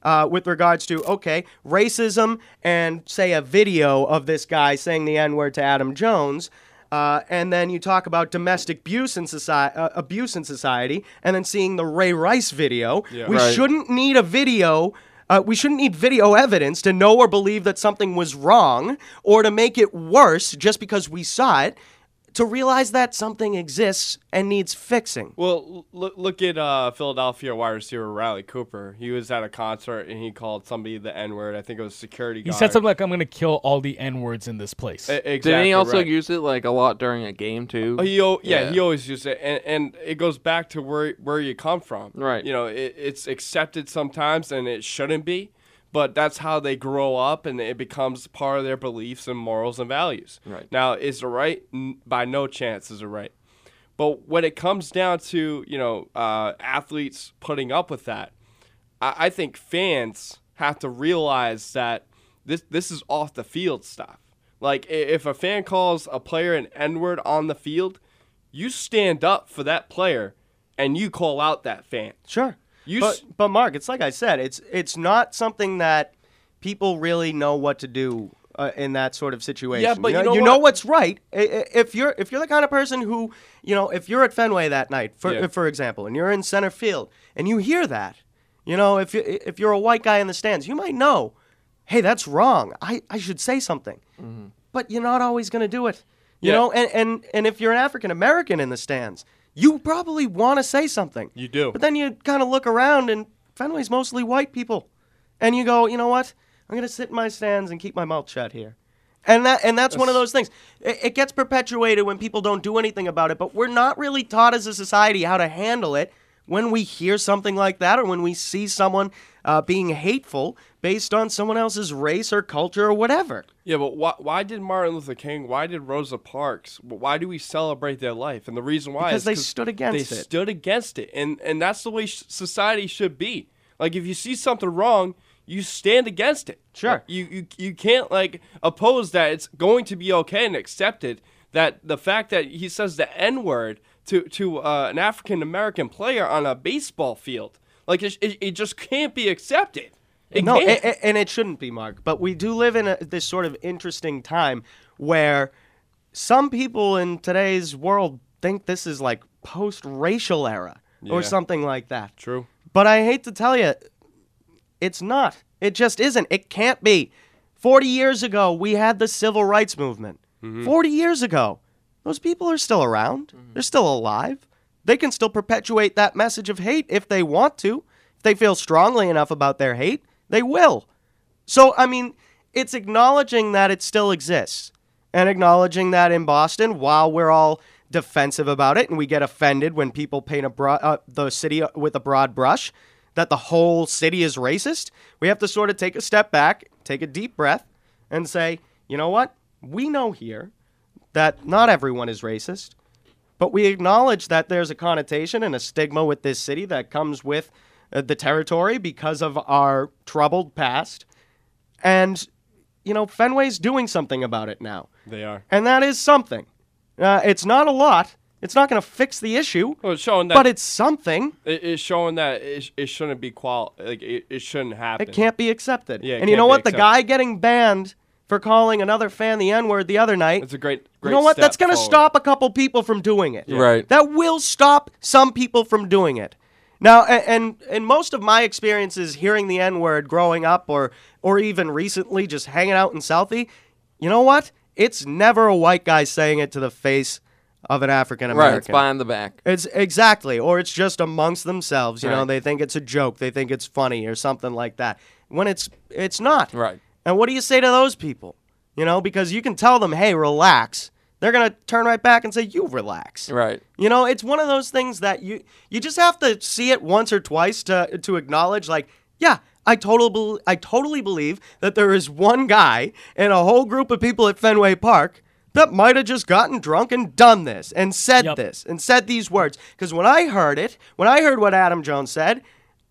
uh, 0.03 0.27
with 0.29 0.47
regards 0.47 0.85
to 0.85 1.03
okay 1.03 1.43
racism 1.65 2.39
and 2.63 3.01
say 3.05 3.33
a 3.33 3.41
video 3.41 4.05
of 4.05 4.25
this 4.25 4.45
guy 4.45 4.75
saying 4.75 5.05
the 5.05 5.17
n 5.17 5.35
word 5.35 5.53
to 5.55 5.63
Adam 5.63 5.93
Jones. 5.95 6.49
Uh, 6.95 7.21
and 7.29 7.51
then 7.51 7.69
you 7.69 7.77
talk 7.79 8.07
about 8.07 8.31
domestic 8.31 8.79
abuse 8.79 9.17
in 9.17 9.27
society, 9.27 9.75
uh, 9.77 9.89
abuse 9.95 10.35
in 10.37 10.43
society, 10.45 11.03
and 11.23 11.35
then 11.35 11.43
seeing 11.43 11.75
the 11.75 11.85
Ray 11.85 12.13
Rice 12.13 12.51
video. 12.51 13.03
we 13.11 13.35
Right. 13.35 13.53
shouldn't 13.53 13.89
need 13.89 14.15
a 14.15 14.21
video. 14.23 14.93
Uh, 15.29 15.41
we 15.45 15.55
shouldn't 15.55 15.81
need 15.81 15.93
video 15.95 16.35
evidence 16.35 16.81
to 16.83 16.93
know 16.93 17.17
or 17.17 17.27
believe 17.27 17.63
that 17.65 17.77
something 17.77 18.15
was 18.15 18.33
wrong, 18.35 18.97
or 19.23 19.43
to 19.43 19.51
make 19.51 19.77
it 19.77 19.93
worse 19.93 20.51
just 20.51 20.79
because 20.79 21.09
we 21.09 21.23
saw 21.23 21.63
it. 21.63 21.77
To 22.35 22.45
realize 22.45 22.91
that 22.91 23.15
something 23.15 23.55
exists 23.55 24.17
and 24.31 24.47
needs 24.49 24.73
fixing. 24.73 25.33
Well, 25.37 25.85
look 25.93 26.13
look 26.17 26.41
at 26.41 26.57
uh, 26.57 26.91
Philadelphia 26.91 27.55
wide 27.55 27.69
receiver 27.71 28.11
Riley 28.11 28.43
Cooper. 28.43 28.95
He 28.99 29.11
was 29.11 29.31
at 29.31 29.43
a 29.43 29.49
concert 29.49 30.07
and 30.09 30.21
he 30.21 30.31
called 30.31 30.67
somebody 30.67 30.97
the 30.97 31.15
N 31.15 31.35
word. 31.35 31.55
I 31.55 31.61
think 31.61 31.79
it 31.79 31.83
was 31.83 31.95
security 31.95 32.41
He 32.41 32.49
guard. 32.49 32.59
said 32.59 32.73
something 32.73 32.85
like, 32.85 32.99
"I'm 33.01 33.07
going 33.09 33.19
to 33.19 33.25
kill 33.25 33.61
all 33.63 33.79
the 33.81 33.97
N 33.97 34.21
words 34.21 34.47
in 34.47 34.57
this 34.57 34.73
place." 34.73 35.09
E- 35.09 35.13
Exactly 35.13 35.39
Didn't 35.51 35.65
he 35.65 35.73
also 35.73 35.93
right. 35.97 36.05
use 36.07 36.29
it 36.29 36.39
like 36.39 36.65
a 36.65 36.71
lot 36.71 36.99
during 36.99 37.23
a 37.23 37.31
game 37.31 37.67
too? 37.67 37.95
Oh, 37.99 38.03
He, 38.03 38.19
al- 38.19 38.39
yeah, 38.43 38.61
Yeah. 38.63 38.71
he 38.71 38.79
always 38.79 39.07
used 39.07 39.25
it, 39.25 39.39
and, 39.41 39.61
and 39.65 39.97
it 40.03 40.15
goes 40.15 40.37
back 40.37 40.69
to 40.71 40.81
where 40.81 41.13
where 41.23 41.39
you 41.39 41.55
come 41.55 41.79
from. 41.79 42.11
Right. 42.13 42.43
You 42.45 42.51
know, 42.51 42.65
it, 42.65 42.95
it's 42.97 43.27
accepted 43.27 43.87
sometimes, 43.87 44.51
and 44.51 44.67
it 44.67 44.83
shouldn't 44.83 45.23
be, 45.23 45.51
but 45.95 46.13
that's 46.13 46.39
how 46.39 46.59
they 46.59 46.75
grow 46.75 47.15
up, 47.15 47.45
and 47.45 47.61
it 47.61 47.77
becomes 47.77 48.27
part 48.27 48.59
of 48.59 48.65
their 48.65 48.75
beliefs 48.75 49.29
and 49.29 49.39
morals 49.39 49.79
and 49.79 49.87
values. 49.87 50.41
Right. 50.45 50.69
Now, 50.69 50.91
is 50.91 51.23
it 51.23 51.25
right? 51.25 51.63
By 52.05 52.25
no 52.25 52.47
chance 52.47 52.91
is 52.91 53.01
it 53.01 53.05
right. 53.05 53.31
But 53.95 54.27
when 54.27 54.43
it 54.43 54.57
comes 54.57 54.91
down 54.91 55.19
to 55.19 55.63
you 55.65 55.77
know 55.77 56.09
uh, 56.13 56.51
athletes 56.59 57.31
putting 57.39 57.71
up 57.71 57.89
with 57.89 58.03
that, 58.03 58.33
I, 59.01 59.13
I 59.17 59.29
think 59.29 59.55
fans 59.55 60.41
have 60.55 60.79
to 60.79 60.89
realize 60.89 61.71
that 61.71 62.07
this 62.45 62.65
this 62.69 62.91
is 62.91 63.01
off 63.07 63.33
the 63.33 63.45
field 63.45 63.85
stuff. 63.85 64.19
Like 64.59 64.85
if 64.89 65.25
a 65.25 65.33
fan 65.33 65.63
calls 65.63 66.09
a 66.11 66.19
player 66.19 66.55
an 66.55 66.67
N 66.75 66.99
word 66.99 67.21
on 67.23 67.47
the 67.47 67.55
field, 67.55 68.01
you 68.51 68.69
stand 68.69 69.23
up 69.23 69.47
for 69.47 69.63
that 69.63 69.87
player 69.89 70.35
and 70.77 70.97
you 70.97 71.09
call 71.09 71.39
out 71.39 71.63
that 71.63 71.85
fan. 71.85 72.11
Sure. 72.27 72.57
You 72.85 72.99
but, 73.01 73.15
s- 73.15 73.23
but 73.37 73.49
Mark, 73.49 73.75
it's 73.75 73.89
like 73.89 74.01
I 74.01 74.09
said, 74.11 74.39
it's 74.39 74.61
it's 74.71 74.95
not 74.97 75.33
something 75.35 75.79
that 75.79 76.13
people 76.61 76.99
really 76.99 77.33
know 77.33 77.55
what 77.55 77.79
to 77.79 77.87
do 77.87 78.35
uh, 78.57 78.71
in 78.77 78.93
that 78.93 79.15
sort 79.15 79.33
of 79.33 79.43
situation. 79.43 79.83
Yeah, 79.83 79.95
but 79.99 80.11
you 80.13 80.23
know, 80.23 80.33
you 80.33 80.41
know 80.41 80.53
what? 80.53 80.61
what's 80.63 80.85
right. 80.85 81.19
I- 81.33 81.37
I- 81.39 81.65
If 81.73 81.93
you're 81.95 82.15
if 82.17 82.31
you're 82.31 82.41
the 82.41 82.47
kind 82.47 82.63
of 82.63 82.69
person 82.69 83.01
who 83.01 83.31
you 83.63 83.75
know, 83.75 83.89
if 83.89 84.07
you're 84.09 84.23
at 84.23 84.33
Fenway 84.33 84.69
that 84.69 84.89
night, 84.91 85.13
for 85.17 85.33
Yeah. 85.33 85.47
for 85.47 85.67
example, 85.67 86.05
and 86.07 86.15
you're 86.15 86.31
in 86.31 86.43
center 86.43 86.69
field 86.69 87.09
and 87.35 87.47
you 87.47 87.57
hear 87.57 87.85
that, 87.87 88.15
you 88.65 88.77
know, 88.77 88.97
if 88.99 89.13
you 89.13 89.21
if 89.25 89.59
you're 89.59 89.71
a 89.71 89.79
white 89.79 90.03
guy 90.03 90.19
in 90.19 90.27
the 90.27 90.33
stands, 90.33 90.67
you 90.67 90.75
might 90.75 90.95
know, 90.95 91.33
hey, 91.85 92.01
that's 92.01 92.27
wrong. 92.27 92.73
I 92.81 93.01
I 93.09 93.17
should 93.17 93.39
say 93.39 93.59
something. 93.59 93.99
But 94.71 94.91
you're 94.91 95.01
not 95.03 95.21
always 95.21 95.49
going 95.49 95.61
to 95.61 95.67
do 95.77 95.87
it. 95.87 96.03
You 96.41 96.51
Yeah. 96.51 96.57
know, 96.57 96.71
and, 96.71 96.91
and 96.91 97.25
and 97.33 97.47
if 97.47 97.59
you're 97.61 97.71
an 97.71 97.77
African 97.77 98.11
American 98.11 98.59
in 98.59 98.69
the 98.69 98.77
stands, 98.77 99.25
you 99.55 99.79
probably 99.79 100.27
want 100.27 100.59
to 100.59 100.63
say 100.63 100.85
something. 100.85 101.31
You 101.33 101.47
do. 101.47 101.71
But 101.71 101.81
then 101.81 101.95
you 101.95 102.11
kind 102.23 102.43
of 102.43 102.49
look 102.49 102.67
around, 102.67 103.09
and 103.09 103.25
Fenway's 103.55 103.89
mostly 103.89 104.21
white 104.21 104.51
people, 104.51 104.89
and 105.41 105.55
you 105.55 105.63
go, 105.63 105.87
you 105.87 105.97
know 105.97 106.09
what? 106.09 106.33
I'm 106.69 106.75
gonna 106.75 106.87
sit 106.87 107.09
in 107.09 107.15
my 107.15 107.29
stands 107.29 107.71
and 107.71 107.79
keep 107.79 107.95
my 107.95 108.05
mouth 108.05 108.29
shut 108.29 108.51
here. 108.51 108.75
And 109.27 109.45
that 109.45 109.61
and 109.63 109.77
that's 109.77 109.97
one 109.97 110.07
of 110.07 110.13
those 110.13 110.31
things. 110.31 110.49
It, 110.81 110.99
it 111.01 111.15
gets 111.15 111.31
perpetuated 111.31 112.05
when 112.05 112.17
people 112.17 112.41
don't 112.41 112.61
do 112.61 112.77
anything 112.77 113.07
about 113.07 113.31
it, 113.31 113.37
but 113.37 113.55
we're 113.55 113.67
not 113.67 113.97
really 113.97 114.23
taught 114.23 114.53
as 114.53 114.67
a 114.67 114.73
society 114.73 115.23
how 115.23 115.37
to 115.37 115.47
handle 115.47 115.95
it 115.95 116.13
when 116.45 116.71
we 116.71 116.83
hear 116.83 117.17
something 117.17 117.55
like 117.55 117.79
that 117.79 117.99
or 117.99 118.05
when 118.05 118.21
we 118.21 118.33
see 118.33 118.67
someone 118.67 119.11
uh, 119.43 119.61
being 119.61 119.89
hateful 119.89 120.57
based 120.81 121.13
on 121.13 121.29
someone 121.29 121.57
else's 121.57 121.93
race 121.93 122.31
or 122.31 122.41
culture 122.41 122.85
or 122.85 122.93
whatever. 122.93 123.45
Yeah, 123.63 123.77
but 123.77 123.97
why, 123.97 124.13
why 124.17 124.43
did 124.43 124.61
Martin 124.61 124.93
Luther 124.93 125.15
King, 125.15 125.47
why 125.47 125.67
did 125.67 125.81
Rosa 125.81 126.17
Parks, 126.17 126.79
why 126.81 127.17
do 127.17 127.27
we 127.27 127.37
celebrate 127.37 127.99
their 127.99 128.13
life? 128.13 128.47
And 128.47 128.55
the 128.55 128.63
reason 128.63 128.93
why 128.93 129.07
is 129.07 129.07
Because 129.07 129.21
is 129.21 129.25
they 129.25 129.35
stood 129.35 129.67
against 129.67 130.09
they 130.09 130.15
it. 130.15 130.17
They 130.17 130.23
stood 130.23 130.49
against 130.49 130.99
it, 130.99 131.09
and 131.13 131.39
and 131.41 131.61
that's 131.61 131.83
the 131.83 131.91
way 131.91 132.05
society 132.05 132.87
should 132.87 133.17
be. 133.17 133.49
Like 133.79 133.95
if 133.95 134.05
you 134.05 134.13
see 134.13 134.35
something 134.35 134.69
wrong, 134.69 135.15
you 135.45 135.61
stand 135.61 136.07
against 136.07 136.49
it. 136.49 136.59
Sure. 136.73 137.03
You 137.07 137.25
you 137.25 137.47
you 137.57 137.75
can't 137.75 138.11
like 138.11 138.41
oppose 138.63 139.11
that 139.11 139.31
it's 139.31 139.47
going 139.47 139.85
to 139.85 139.95
be 139.95 140.11
okay 140.13 140.45
and 140.45 140.55
accepted. 140.55 141.21
That 141.51 141.79
the 141.87 141.97
fact 141.97 142.31
that 142.31 142.45
he 142.45 142.67
says 142.67 142.97
the 142.97 143.15
N 143.17 143.43
word 143.43 143.79
to 144.07 144.21
to 144.23 144.59
uh, 144.59 144.87
an 144.89 144.97
African 144.99 145.41
American 145.41 145.89
player 145.89 146.25
on 146.27 146.45
a 146.45 146.55
baseball 146.55 147.15
field, 147.15 147.59
like 147.87 148.03
it, 148.03 148.17
it, 148.21 148.37
it 148.41 148.51
just 148.51 148.77
can't 148.77 149.13
be 149.15 149.29
accepted. 149.29 149.91
It 150.31 150.43
no, 150.43 150.59
can't. 150.59 150.83
a- 150.83 150.87
a- 150.89 151.05
and 151.05 151.17
it 151.17 151.29
shouldn't 151.29 151.59
be, 151.59 151.71
Mark. 151.71 152.03
But 152.03 152.19
we 152.19 152.33
do 152.35 152.53
live 152.53 152.75
in 152.75 152.87
a, 152.87 152.97
this 152.99 153.25
sort 153.25 153.45
of 153.45 153.55
interesting 153.61 154.21
time 154.23 154.63
where 154.97 155.51
some 156.13 156.49
people 156.49 156.97
in 156.97 157.19
today's 157.19 157.75
world 157.75 158.19
think 158.41 158.65
this 158.65 158.87
is 158.87 158.99
like 159.01 159.23
post-racial 159.43 160.47
era 160.47 160.81
or 161.09 161.21
something 161.21 161.61
like 161.61 161.87
that. 161.89 162.15
True. 162.17 162.47
But 162.73 162.87
I 162.87 163.03
hate 163.03 163.23
to 163.25 163.31
tell 163.31 163.55
you, 163.55 163.73
it's 164.81 165.01
not. 165.01 165.37
It 165.61 165.75
just 165.75 165.99
isn't. 165.99 166.27
It 166.29 166.49
can't 166.49 166.83
be. 166.83 167.11
40 167.55 167.87
years 167.87 168.23
ago, 168.23 168.51
we 168.53 168.73
had 168.73 168.99
the 168.99 169.07
civil 169.07 169.43
rights 169.45 169.77
movement. 169.77 170.19
40 170.63 170.89
years 170.89 171.23
ago. 171.23 171.59
Those 172.05 172.19
people 172.19 172.49
are 172.49 172.57
still 172.57 172.83
around. 172.83 173.33
They're 173.53 173.63
still 173.63 173.91
alive. 173.91 174.47
They 174.85 174.95
can 174.95 175.11
still 175.11 175.29
perpetuate 175.29 175.95
that 175.95 176.15
message 176.15 176.49
of 176.49 176.59
hate 176.59 176.85
if 176.87 177.07
they 177.09 177.23
want 177.23 177.57
to. 177.57 177.83
If 178.17 178.23
they 178.23 178.35
feel 178.35 178.53
strongly 178.53 179.09
enough 179.09 179.31
about 179.31 179.57
their 179.57 179.73
hate, 179.73 180.05
they 180.29 180.43
will. 180.43 180.87
So, 181.47 181.73
I 181.75 181.87
mean, 181.87 182.13
it's 182.53 182.75
acknowledging 182.75 183.51
that 183.53 183.71
it 183.71 183.81
still 183.81 184.11
exists 184.11 184.71
and 185.13 185.27
acknowledging 185.27 185.91
that 185.91 186.11
in 186.11 186.25
Boston, 186.25 186.77
while 186.77 187.11
we're 187.11 187.31
all 187.31 187.59
defensive 187.89 188.47
about 188.47 188.77
it 188.77 188.89
and 188.89 188.97
we 188.97 189.07
get 189.07 189.23
offended 189.23 189.73
when 189.73 189.91
people 189.91 190.21
paint 190.21 190.45
a 190.45 190.49
bro- 190.49 190.73
uh, 190.75 190.97
the 191.07 191.31
city 191.31 191.63
with 191.75 191.95
a 191.95 191.99
broad 191.99 192.35
brush, 192.35 192.71
that 193.15 193.29
the 193.29 193.37
whole 193.37 193.87
city 193.87 194.21
is 194.21 194.35
racist, 194.35 194.91
we 195.19 195.27
have 195.27 195.39
to 195.39 195.47
sort 195.47 195.71
of 195.71 195.77
take 195.77 195.95
a 195.95 196.01
step 196.01 196.29
back, 196.31 196.65
take 196.83 197.01
a 197.01 197.07
deep 197.07 197.35
breath, 197.35 197.65
and 198.11 198.29
say, 198.29 198.59
you 198.87 198.95
know 198.95 199.09
what? 199.09 199.35
We 199.61 199.89
know 199.89 200.11
here 200.11 200.51
that 201.15 201.45
not 201.47 201.67
everyone 201.69 202.07
is 202.07 202.21
racist, 202.21 202.75
but 203.39 203.51
we 203.51 203.65
acknowledge 203.65 204.27
that 204.27 204.47
there's 204.47 204.69
a 204.69 204.75
connotation 204.75 205.41
and 205.43 205.55
a 205.55 205.59
stigma 205.59 206.05
with 206.05 206.21
this 206.21 206.37
city 206.39 206.63
that 206.65 206.91
comes 206.91 207.23
with 207.23 207.51
uh, 207.91 208.01
the 208.01 208.15
territory 208.15 208.77
because 208.77 209.21
of 209.21 209.37
our 209.47 209.89
troubled 210.05 210.53
past. 210.55 211.05
And, 211.83 212.25
you 212.83 212.93
know, 212.93 213.05
Fenway's 213.05 213.59
doing 213.59 213.87
something 213.87 214.23
about 214.23 214.49
it 214.49 214.61
now. 214.61 214.89
They 215.07 215.23
are. 215.23 215.43
And 215.51 215.65
that 215.65 215.83
is 215.83 215.99
something. 215.99 216.45
Uh, 216.97 217.21
it's 217.25 217.45
not 217.45 217.67
a 217.67 217.71
lot. 217.71 218.15
It's 218.41 218.55
not 218.55 218.69
going 218.69 218.81
to 218.81 218.87
fix 218.87 219.19
the 219.19 219.37
issue, 219.37 219.75
Well, 219.81 219.93
it's 219.93 220.01
showing 220.03 220.27
that 220.27 220.35
but 220.35 220.45
it's 220.45 220.61
something. 220.61 221.33
it- 221.45 221.63
it's 221.63 221.81
showing 221.81 222.15
that 222.15 222.41
it, 222.41 222.71
it 222.77 222.87
shouldn't 222.87 223.19
be 223.19 223.31
qual 223.31 223.73
like 223.79 224.01
it, 224.03 224.25
it 224.29 224.41
shouldn't 224.41 224.75
happen. 224.77 225.09
It 225.09 225.13
can't 225.13 225.35
be 225.35 225.49
accepted. 225.49 226.03
Yeah, 226.03 226.17
and 226.17 226.29
you 226.29 226.35
know 226.37 226.45
what? 226.45 226.63
The 226.63 226.71
guy 226.71 227.01
getting 227.01 227.39
banned 227.39 227.95
for 228.27 228.39
calling 228.39 228.81
another 228.81 229.09
fan 229.09 229.37
the 229.39 229.51
N 229.51 229.67
word 229.67 229.87
the 229.87 229.97
other 229.97 230.15
night. 230.17 230.43
It's 230.43 230.53
a 230.53 230.57
great, 230.57 230.87
great 231.01 231.11
you 231.11 231.15
know 231.15 231.21
what? 231.21 231.33
step 231.35 231.43
That's 231.43 231.57
going 231.57 231.71
to 231.71 231.77
stop 231.77 232.15
a 232.15 232.19
couple 232.19 232.49
people 232.49 232.81
from 232.83 233.01
doing 233.01 233.35
it. 233.35 233.45
Right. 233.47 233.87
That 233.89 234.11
will 234.11 234.39
stop 234.39 234.89
some 234.99 235.31
people 235.31 235.63
from 235.65 235.87
doing 235.89 236.17
it. 236.17 236.35
Now, 236.79 237.03
a- 237.03 237.27
and 237.29 237.55
and 237.69 237.85
most 237.85 238.13
of 238.13 238.21
my 238.21 238.43
experiences 238.43 239.15
hearing 239.15 239.47
the 239.47 239.59
N 239.59 239.79
word 239.79 240.07
growing 240.09 240.43
up, 240.45 240.65
or 240.67 240.91
or 241.21 241.39
even 241.39 241.71
recently, 241.71 242.27
just 242.27 242.47
hanging 242.47 242.73
out 242.73 242.93
in 242.93 242.99
Southie, 242.99 243.47
you 243.99 244.09
know 244.09 244.21
what? 244.21 244.51
It's 244.75 245.05
never 245.05 245.47
a 245.47 245.55
white 245.55 245.85
guy 245.85 246.03
saying 246.03 246.39
it 246.39 246.51
to 246.51 246.59
the 246.59 246.69
face 246.69 247.21
of 247.69 247.81
an 247.81 247.89
African 247.89 248.29
Right. 248.29 248.35
American. 248.35 248.57
It's 248.57 248.67
behind 248.67 248.99
the 248.99 249.05
back. 249.05 249.41
It's 249.45 249.65
exactly, 249.67 250.37
or 250.37 250.59
it's 250.59 250.71
just 250.71 250.99
amongst 250.99 251.45
themselves. 251.45 252.03
You 252.03 252.09
know, 252.09 252.25
they 252.25 252.39
think 252.41 252.59
it's 252.61 252.75
a 252.75 252.81
joke, 252.81 253.17
they 253.19 253.31
think 253.31 253.51
it's 253.51 253.65
funny, 253.65 254.05
or 254.05 254.13
something 254.15 254.53
like 254.53 254.75
that. 254.75 254.99
When 255.29 255.47
it's 255.47 255.69
it's 255.89 256.19
not. 256.19 256.53
Right. 256.53 256.79
And 257.05 257.17
what 257.17 257.27
do 257.29 257.35
you 257.35 257.41
say 257.41 257.61
to 257.61 257.67
those 257.67 257.95
people? 257.95 258.35
You 258.75 258.85
know, 258.85 258.99
because 259.01 259.31
you 259.31 259.41
can 259.41 259.55
tell 259.55 259.79
them, 259.79 259.93
"Hey, 259.93 260.13
relax." 260.15 260.91
They're 261.21 261.31
gonna 261.31 261.55
turn 261.65 261.85
right 261.85 262.01
back 262.01 262.23
and 262.25 262.33
say, 262.33 262.41
"You 262.41 262.67
relax." 262.67 263.31
Right. 263.31 263.61
You 263.77 263.87
know, 263.89 264.05
it's 264.05 264.23
one 264.23 264.39
of 264.39 264.47
those 264.47 264.69
things 264.69 264.99
that 264.99 265.23
you 265.23 265.41
you 265.69 265.79
just 265.79 265.97
have 265.97 266.19
to 266.19 266.39
see 266.41 266.71
it 266.71 266.81
once 266.81 267.13
or 267.13 267.19
twice 267.19 267.63
to 267.63 267.97
to 267.99 268.17
acknowledge, 268.17 268.67
like, 268.67 268.87
yeah, 269.17 269.37
I 269.65 269.75
total 269.77 270.39
I 270.45 270.55
totally 270.55 271.01
believe 271.01 271.39
that 271.61 271.75
there 271.75 271.93
is 271.93 272.09
one 272.09 272.47
guy 272.47 272.91
and 273.15 273.31
a 273.31 273.43
whole 273.43 273.65
group 273.65 273.91
of 273.91 274.01
people 274.01 274.27
at 274.27 274.37
Fenway 274.37 274.75
Park 274.75 275.23
that 275.53 275.71
might 275.71 275.95
have 275.95 276.05
just 276.05 276.27
gotten 276.27 276.59
drunk 276.59 276.91
and 276.91 277.15
done 277.15 277.45
this 277.45 277.71
and 277.71 277.95
said 277.95 278.25
Yep. 278.25 278.35
this 278.35 278.65
and 278.67 278.81
said 278.81 279.07
these 279.07 279.31
words. 279.31 279.57
Because 279.71 279.93
when 279.93 280.05
I 280.05 280.27
heard 280.27 280.59
it, 280.59 280.77
when 280.97 281.07
I 281.07 281.21
heard 281.21 281.39
what 281.39 281.53
Adam 281.53 281.81
Jones 281.81 282.11
said, 282.11 282.41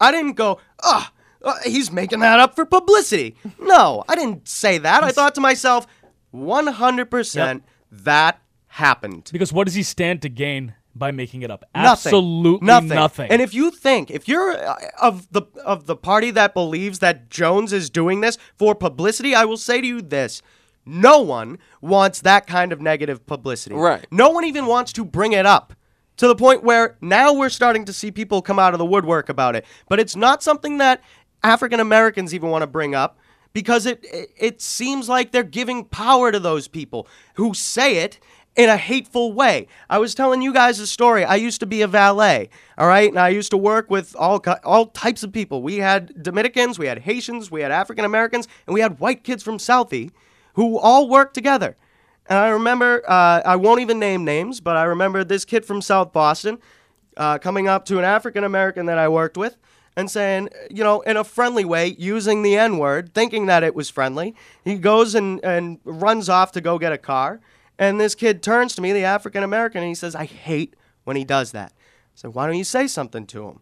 I 0.00 0.10
didn't 0.10 0.32
go, 0.32 0.58
ah. 0.82 1.12
Uh, 1.44 1.54
he's 1.64 1.92
making 1.92 2.20
that 2.20 2.40
up 2.40 2.54
for 2.54 2.64
publicity. 2.64 3.36
No, 3.60 4.04
I 4.08 4.14
didn't 4.14 4.48
say 4.48 4.78
that. 4.78 5.04
I 5.04 5.10
thought 5.10 5.34
to 5.36 5.40
myself, 5.40 5.86
100% 6.34 7.62
that 7.90 8.40
happened. 8.68 9.30
Because 9.32 9.52
what 9.52 9.64
does 9.64 9.74
he 9.74 9.82
stand 9.82 10.22
to 10.22 10.28
gain 10.28 10.74
by 10.94 11.10
making 11.10 11.42
it 11.42 11.50
up? 11.50 11.64
Nothing. 11.74 12.10
Absolutely 12.10 12.66
nothing. 12.66 12.88
nothing. 12.88 13.30
And 13.30 13.40
if 13.40 13.54
you 13.54 13.70
think, 13.70 14.10
if 14.10 14.26
you're 14.28 14.56
uh, 14.56 14.76
of 15.00 15.30
the 15.32 15.42
of 15.64 15.86
the 15.86 15.96
party 15.96 16.30
that 16.32 16.54
believes 16.54 16.98
that 17.00 17.30
Jones 17.30 17.72
is 17.72 17.90
doing 17.90 18.20
this 18.20 18.38
for 18.56 18.74
publicity, 18.74 19.34
I 19.34 19.44
will 19.44 19.56
say 19.56 19.80
to 19.80 19.86
you 19.86 20.02
this. 20.02 20.42
No 20.86 21.20
one 21.20 21.58
wants 21.80 22.20
that 22.20 22.46
kind 22.46 22.70
of 22.70 22.80
negative 22.80 23.24
publicity. 23.26 23.74
Right. 23.74 24.06
No 24.10 24.28
one 24.28 24.44
even 24.44 24.66
wants 24.66 24.92
to 24.94 25.04
bring 25.04 25.32
it 25.32 25.46
up 25.46 25.72
to 26.16 26.28
the 26.28 26.36
point 26.36 26.62
where 26.62 26.96
now 27.00 27.32
we're 27.32 27.48
starting 27.48 27.84
to 27.86 27.92
see 27.92 28.10
people 28.10 28.42
come 28.42 28.58
out 28.58 28.74
of 28.74 28.78
the 28.78 28.84
woodwork 28.84 29.28
about 29.28 29.56
it. 29.56 29.64
But 29.88 29.98
it's 29.98 30.14
not 30.14 30.42
something 30.42 30.78
that 30.78 31.02
African 31.44 31.78
Americans 31.78 32.34
even 32.34 32.50
want 32.50 32.62
to 32.62 32.66
bring 32.66 32.94
up 32.94 33.18
because 33.52 33.86
it, 33.86 34.04
it 34.04 34.30
it 34.36 34.62
seems 34.62 35.08
like 35.08 35.30
they're 35.30 35.44
giving 35.44 35.84
power 35.84 36.32
to 36.32 36.40
those 36.40 36.66
people 36.66 37.06
who 37.34 37.54
say 37.54 37.98
it 37.98 38.18
in 38.56 38.68
a 38.68 38.76
hateful 38.76 39.32
way. 39.32 39.66
I 39.90 39.98
was 39.98 40.14
telling 40.14 40.40
you 40.40 40.52
guys 40.52 40.78
a 40.78 40.86
story. 40.86 41.24
I 41.24 41.34
used 41.36 41.60
to 41.60 41.66
be 41.66 41.82
a 41.82 41.88
valet, 41.88 42.48
all 42.78 42.86
right? 42.86 43.08
And 43.08 43.18
I 43.18 43.28
used 43.28 43.50
to 43.50 43.56
work 43.56 43.90
with 43.90 44.16
all 44.18 44.42
all 44.64 44.86
types 44.86 45.22
of 45.22 45.32
people. 45.32 45.62
We 45.62 45.76
had 45.76 46.22
Dominicans, 46.22 46.78
we 46.78 46.86
had 46.86 47.00
Haitians, 47.00 47.50
we 47.50 47.60
had 47.60 47.70
African 47.70 48.04
Americans, 48.04 48.48
and 48.66 48.74
we 48.74 48.80
had 48.80 48.98
white 48.98 49.22
kids 49.22 49.42
from 49.42 49.58
Southie 49.58 50.10
who 50.54 50.78
all 50.78 51.08
worked 51.08 51.34
together. 51.34 51.76
And 52.26 52.38
I 52.38 52.48
remember, 52.48 53.02
uh, 53.06 53.42
I 53.44 53.56
won't 53.56 53.80
even 53.80 53.98
name 53.98 54.24
names, 54.24 54.60
but 54.60 54.76
I 54.76 54.84
remember 54.84 55.24
this 55.24 55.44
kid 55.44 55.64
from 55.66 55.82
South 55.82 56.12
Boston 56.12 56.58
uh, 57.18 57.38
coming 57.38 57.68
up 57.68 57.84
to 57.86 57.98
an 57.98 58.04
African 58.04 58.44
American 58.44 58.86
that 58.86 58.98
I 58.98 59.08
worked 59.08 59.36
with 59.36 59.58
and 59.96 60.10
saying, 60.10 60.48
you 60.70 60.82
know, 60.82 61.00
in 61.02 61.16
a 61.16 61.24
friendly 61.24 61.64
way, 61.64 61.94
using 61.98 62.42
the 62.42 62.56
N 62.56 62.78
word, 62.78 63.14
thinking 63.14 63.46
that 63.46 63.62
it 63.62 63.74
was 63.74 63.90
friendly. 63.90 64.34
He 64.64 64.76
goes 64.76 65.14
and, 65.14 65.42
and 65.44 65.78
runs 65.84 66.28
off 66.28 66.52
to 66.52 66.60
go 66.60 66.78
get 66.78 66.92
a 66.92 66.98
car. 66.98 67.40
And 67.78 68.00
this 68.00 68.14
kid 68.14 68.42
turns 68.42 68.74
to 68.74 68.82
me, 68.82 68.92
the 68.92 69.04
African 69.04 69.42
American, 69.42 69.82
and 69.82 69.88
he 69.88 69.94
says, 69.94 70.14
I 70.14 70.24
hate 70.24 70.74
when 71.04 71.16
he 71.16 71.24
does 71.24 71.52
that. 71.52 71.72
I 71.72 72.16
said, 72.16 72.34
why 72.34 72.46
don't 72.46 72.56
you 72.56 72.64
say 72.64 72.86
something 72.86 73.26
to 73.26 73.48
him? 73.48 73.60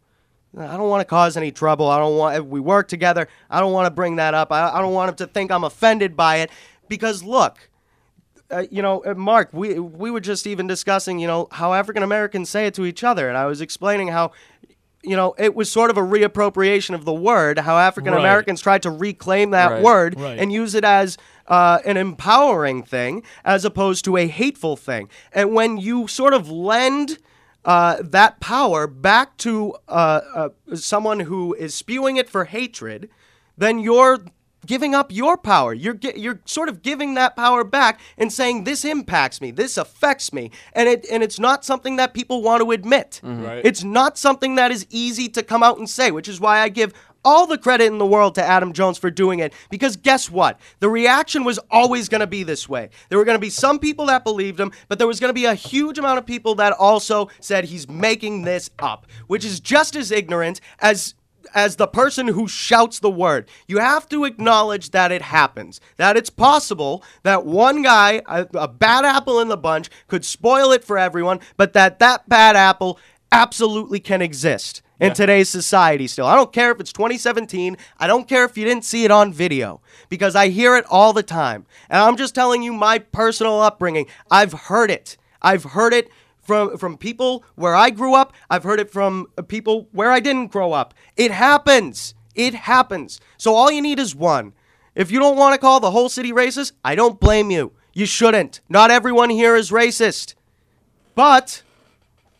I 0.58 0.76
don't 0.76 0.90
want 0.90 1.00
to 1.00 1.06
cause 1.06 1.38
any 1.38 1.50
trouble. 1.50 1.88
I 1.88 1.98
don't 1.98 2.18
want. 2.18 2.46
We 2.46 2.60
work 2.60 2.86
together. 2.86 3.26
I 3.48 3.60
don't 3.60 3.72
want 3.72 3.86
to 3.86 3.90
bring 3.90 4.16
that 4.16 4.34
up. 4.34 4.52
I, 4.52 4.70
I 4.70 4.82
don't 4.82 4.92
want 4.92 5.08
him 5.08 5.14
to 5.16 5.26
think 5.26 5.50
I'm 5.50 5.64
offended 5.64 6.14
by 6.14 6.36
it. 6.36 6.50
Because 6.88 7.22
look, 7.22 7.70
uh, 8.50 8.64
you 8.70 8.82
know, 8.82 9.02
uh, 9.06 9.14
Mark, 9.14 9.48
we 9.52 9.78
we 9.78 10.10
were 10.10 10.20
just 10.20 10.46
even 10.46 10.66
discussing, 10.66 11.18
you 11.18 11.26
know, 11.26 11.48
how 11.52 11.72
African 11.72 12.02
Americans 12.02 12.50
say 12.50 12.66
it 12.66 12.74
to 12.74 12.84
each 12.84 13.02
other, 13.02 13.30
and 13.30 13.38
I 13.38 13.46
was 13.46 13.62
explaining 13.62 14.08
how, 14.08 14.32
you 15.02 15.16
know, 15.16 15.34
it 15.38 15.54
was 15.54 15.70
sort 15.70 15.90
of 15.90 15.96
a 15.96 16.00
reappropriation 16.00 16.94
of 16.94 17.04
the 17.04 17.12
word, 17.12 17.58
how 17.58 17.76
African 17.78 18.12
Americans 18.20 18.60
tried 18.60 18.82
to 18.82 18.90
reclaim 18.90 19.50
that 19.50 19.70
Right. 19.70 19.82
word 19.82 20.20
Right. 20.20 20.38
and 20.38 20.52
use 20.52 20.74
it 20.74 20.84
as 20.84 21.18
uh, 21.48 21.80
an 21.84 21.96
empowering 21.96 22.82
thing 22.84 23.22
as 23.44 23.64
opposed 23.64 24.04
to 24.04 24.16
a 24.16 24.26
hateful 24.28 24.76
thing. 24.76 25.08
And 25.32 25.52
when 25.52 25.76
you 25.76 26.06
sort 26.06 26.34
of 26.34 26.48
lend 26.50 27.18
uh, 27.64 27.96
that 28.02 28.40
power 28.40 28.86
back 28.86 29.36
to 29.38 29.74
uh, 29.88 30.20
uh, 30.34 30.48
someone 30.74 31.20
who 31.20 31.54
is 31.54 31.74
spewing 31.74 32.16
it 32.16 32.28
for 32.28 32.44
hatred, 32.44 33.08
then 33.58 33.78
you're 33.78 34.18
giving 34.66 34.94
up 34.94 35.12
your 35.12 35.36
power. 35.36 35.72
You're 35.74 35.98
you're 36.16 36.40
sort 36.44 36.68
of 36.68 36.82
giving 36.82 37.14
that 37.14 37.36
power 37.36 37.64
back 37.64 38.00
and 38.18 38.32
saying 38.32 38.64
this 38.64 38.84
impacts 38.84 39.40
me, 39.40 39.50
this 39.50 39.76
affects 39.76 40.32
me, 40.32 40.50
and 40.72 40.88
it 40.88 41.06
and 41.10 41.22
it's 41.22 41.38
not 41.38 41.64
something 41.64 41.96
that 41.96 42.14
people 42.14 42.42
want 42.42 42.62
to 42.62 42.70
admit. 42.70 43.20
Mm-hmm. 43.22 43.44
Right. 43.44 43.64
It's 43.64 43.84
not 43.84 44.18
something 44.18 44.54
that 44.56 44.70
is 44.70 44.86
easy 44.90 45.28
to 45.30 45.42
come 45.42 45.62
out 45.62 45.78
and 45.78 45.88
say, 45.88 46.10
which 46.10 46.28
is 46.28 46.40
why 46.40 46.60
I 46.60 46.68
give 46.68 46.92
all 47.24 47.46
the 47.46 47.58
credit 47.58 47.86
in 47.86 47.98
the 47.98 48.06
world 48.06 48.34
to 48.34 48.42
Adam 48.42 48.72
Jones 48.72 48.98
for 48.98 49.10
doing 49.10 49.38
it. 49.38 49.52
Because 49.70 49.96
guess 49.96 50.30
what? 50.30 50.58
The 50.80 50.88
reaction 50.88 51.44
was 51.44 51.58
always 51.70 52.08
going 52.08 52.20
to 52.20 52.26
be 52.26 52.42
this 52.42 52.68
way. 52.68 52.90
There 53.08 53.18
were 53.18 53.24
going 53.24 53.36
to 53.36 53.40
be 53.40 53.50
some 53.50 53.78
people 53.78 54.06
that 54.06 54.24
believed 54.24 54.58
him, 54.58 54.72
but 54.88 54.98
there 54.98 55.06
was 55.06 55.20
going 55.20 55.28
to 55.28 55.34
be 55.34 55.44
a 55.44 55.54
huge 55.54 55.98
amount 55.98 56.18
of 56.18 56.26
people 56.26 56.56
that 56.56 56.72
also 56.72 57.28
said 57.40 57.64
he's 57.64 57.88
making 57.88 58.42
this 58.42 58.70
up, 58.78 59.06
which 59.26 59.44
is 59.44 59.60
just 59.60 59.96
as 59.96 60.10
ignorant 60.10 60.60
as 60.80 61.14
as 61.54 61.76
the 61.76 61.86
person 61.86 62.28
who 62.28 62.48
shouts 62.48 62.98
the 62.98 63.10
word. 63.10 63.48
You 63.66 63.78
have 63.78 64.08
to 64.10 64.24
acknowledge 64.24 64.90
that 64.90 65.12
it 65.12 65.22
happens. 65.22 65.80
That 65.96 66.16
it's 66.16 66.30
possible 66.30 67.02
that 67.22 67.44
one 67.44 67.82
guy, 67.82 68.22
a, 68.26 68.46
a 68.54 68.68
bad 68.68 69.04
apple 69.04 69.40
in 69.40 69.48
the 69.48 69.56
bunch, 69.56 69.90
could 70.08 70.24
spoil 70.24 70.72
it 70.72 70.84
for 70.84 70.98
everyone, 70.98 71.40
but 71.56 71.72
that 71.72 71.98
that 71.98 72.28
bad 72.28 72.56
apple 72.56 72.98
absolutely 73.30 74.00
can 74.00 74.22
exist 74.22 74.82
in 75.02 75.12
today's 75.14 75.48
society 75.48 76.06
still. 76.06 76.26
I 76.26 76.36
don't 76.36 76.52
care 76.52 76.70
if 76.70 76.78
it's 76.78 76.92
2017. 76.92 77.76
I 77.98 78.06
don't 78.06 78.28
care 78.28 78.44
if 78.44 78.56
you 78.56 78.64
didn't 78.64 78.84
see 78.84 79.04
it 79.04 79.10
on 79.10 79.32
video 79.32 79.80
because 80.08 80.36
I 80.36 80.48
hear 80.48 80.76
it 80.76 80.84
all 80.88 81.12
the 81.12 81.24
time. 81.24 81.66
And 81.90 82.00
I'm 82.00 82.16
just 82.16 82.34
telling 82.36 82.62
you 82.62 82.72
my 82.72 83.00
personal 83.00 83.60
upbringing. 83.60 84.06
I've 84.30 84.52
heard 84.52 84.90
it. 84.90 85.16
I've 85.40 85.64
heard 85.64 85.92
it 85.92 86.08
from 86.42 86.76
from 86.76 86.98
people 86.98 87.44
where 87.54 87.74
I 87.74 87.90
grew 87.90 88.14
up. 88.14 88.32
I've 88.50 88.64
heard 88.64 88.80
it 88.80 88.90
from 88.90 89.28
uh, 89.38 89.42
people 89.42 89.88
where 89.92 90.10
I 90.10 90.20
didn't 90.20 90.48
grow 90.48 90.72
up. 90.72 90.92
It 91.16 91.30
happens. 91.30 92.14
It 92.34 92.54
happens. 92.54 93.20
So 93.36 93.54
all 93.54 93.70
you 93.70 93.80
need 93.80 93.98
is 93.98 94.14
one. 94.14 94.52
If 94.94 95.10
you 95.10 95.18
don't 95.18 95.36
want 95.36 95.54
to 95.54 95.60
call 95.60 95.80
the 95.80 95.90
whole 95.90 96.08
city 96.08 96.32
racist, 96.32 96.72
I 96.84 96.94
don't 96.94 97.18
blame 97.18 97.50
you. 97.50 97.72
You 97.94 98.06
shouldn't. 98.06 98.60
Not 98.68 98.90
everyone 98.90 99.30
here 99.30 99.56
is 99.56 99.70
racist. 99.70 100.34
But 101.14 101.62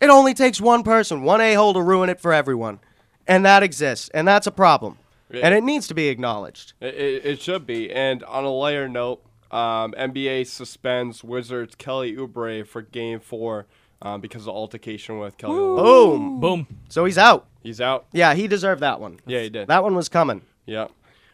it 0.01 0.09
only 0.09 0.33
takes 0.33 0.59
one 0.59 0.83
person, 0.83 1.23
one 1.23 1.41
a-hole 1.41 1.73
to 1.73 1.81
ruin 1.81 2.09
it 2.09 2.19
for 2.19 2.33
everyone. 2.33 2.79
And 3.27 3.45
that 3.45 3.63
exists. 3.63 4.09
And 4.13 4.27
that's 4.27 4.47
a 4.47 4.51
problem. 4.51 4.97
And 5.31 5.53
it 5.55 5.63
needs 5.63 5.87
to 5.87 5.95
be 5.95 6.09
acknowledged. 6.09 6.73
It, 6.79 6.93
it, 6.93 7.25
it 7.25 7.41
should 7.41 7.65
be. 7.65 7.91
And 7.91 8.23
on 8.23 8.43
a 8.43 8.51
lighter 8.51 8.87
note, 8.87 9.23
um, 9.49 9.93
NBA 9.93 10.47
suspends 10.47 11.23
Wizards 11.23 11.75
Kelly 11.75 12.15
Oubre 12.15 12.65
for 12.65 12.81
Game 12.81 13.19
Four 13.19 13.65
um, 14.03 14.21
because 14.21 14.43
of 14.43 14.49
altercation 14.49 15.17
with 15.17 15.37
Kelly. 15.37 15.53
Oubre. 15.53 15.83
Boom. 15.83 16.39
Boom. 16.39 16.67
So 16.89 17.05
he's 17.05 17.17
out. 17.17 17.47
He's 17.63 17.81
out. 17.81 18.05
Yeah, 18.11 18.35
he 18.35 18.47
deserved 18.47 18.81
that 18.81 18.99
one. 18.99 19.19
Yeah, 19.25 19.41
he 19.41 19.49
did. 19.49 19.67
That 19.69 19.83
one 19.83 19.95
was 19.95 20.09
coming. 20.09 20.41
Yeah. 20.65 20.87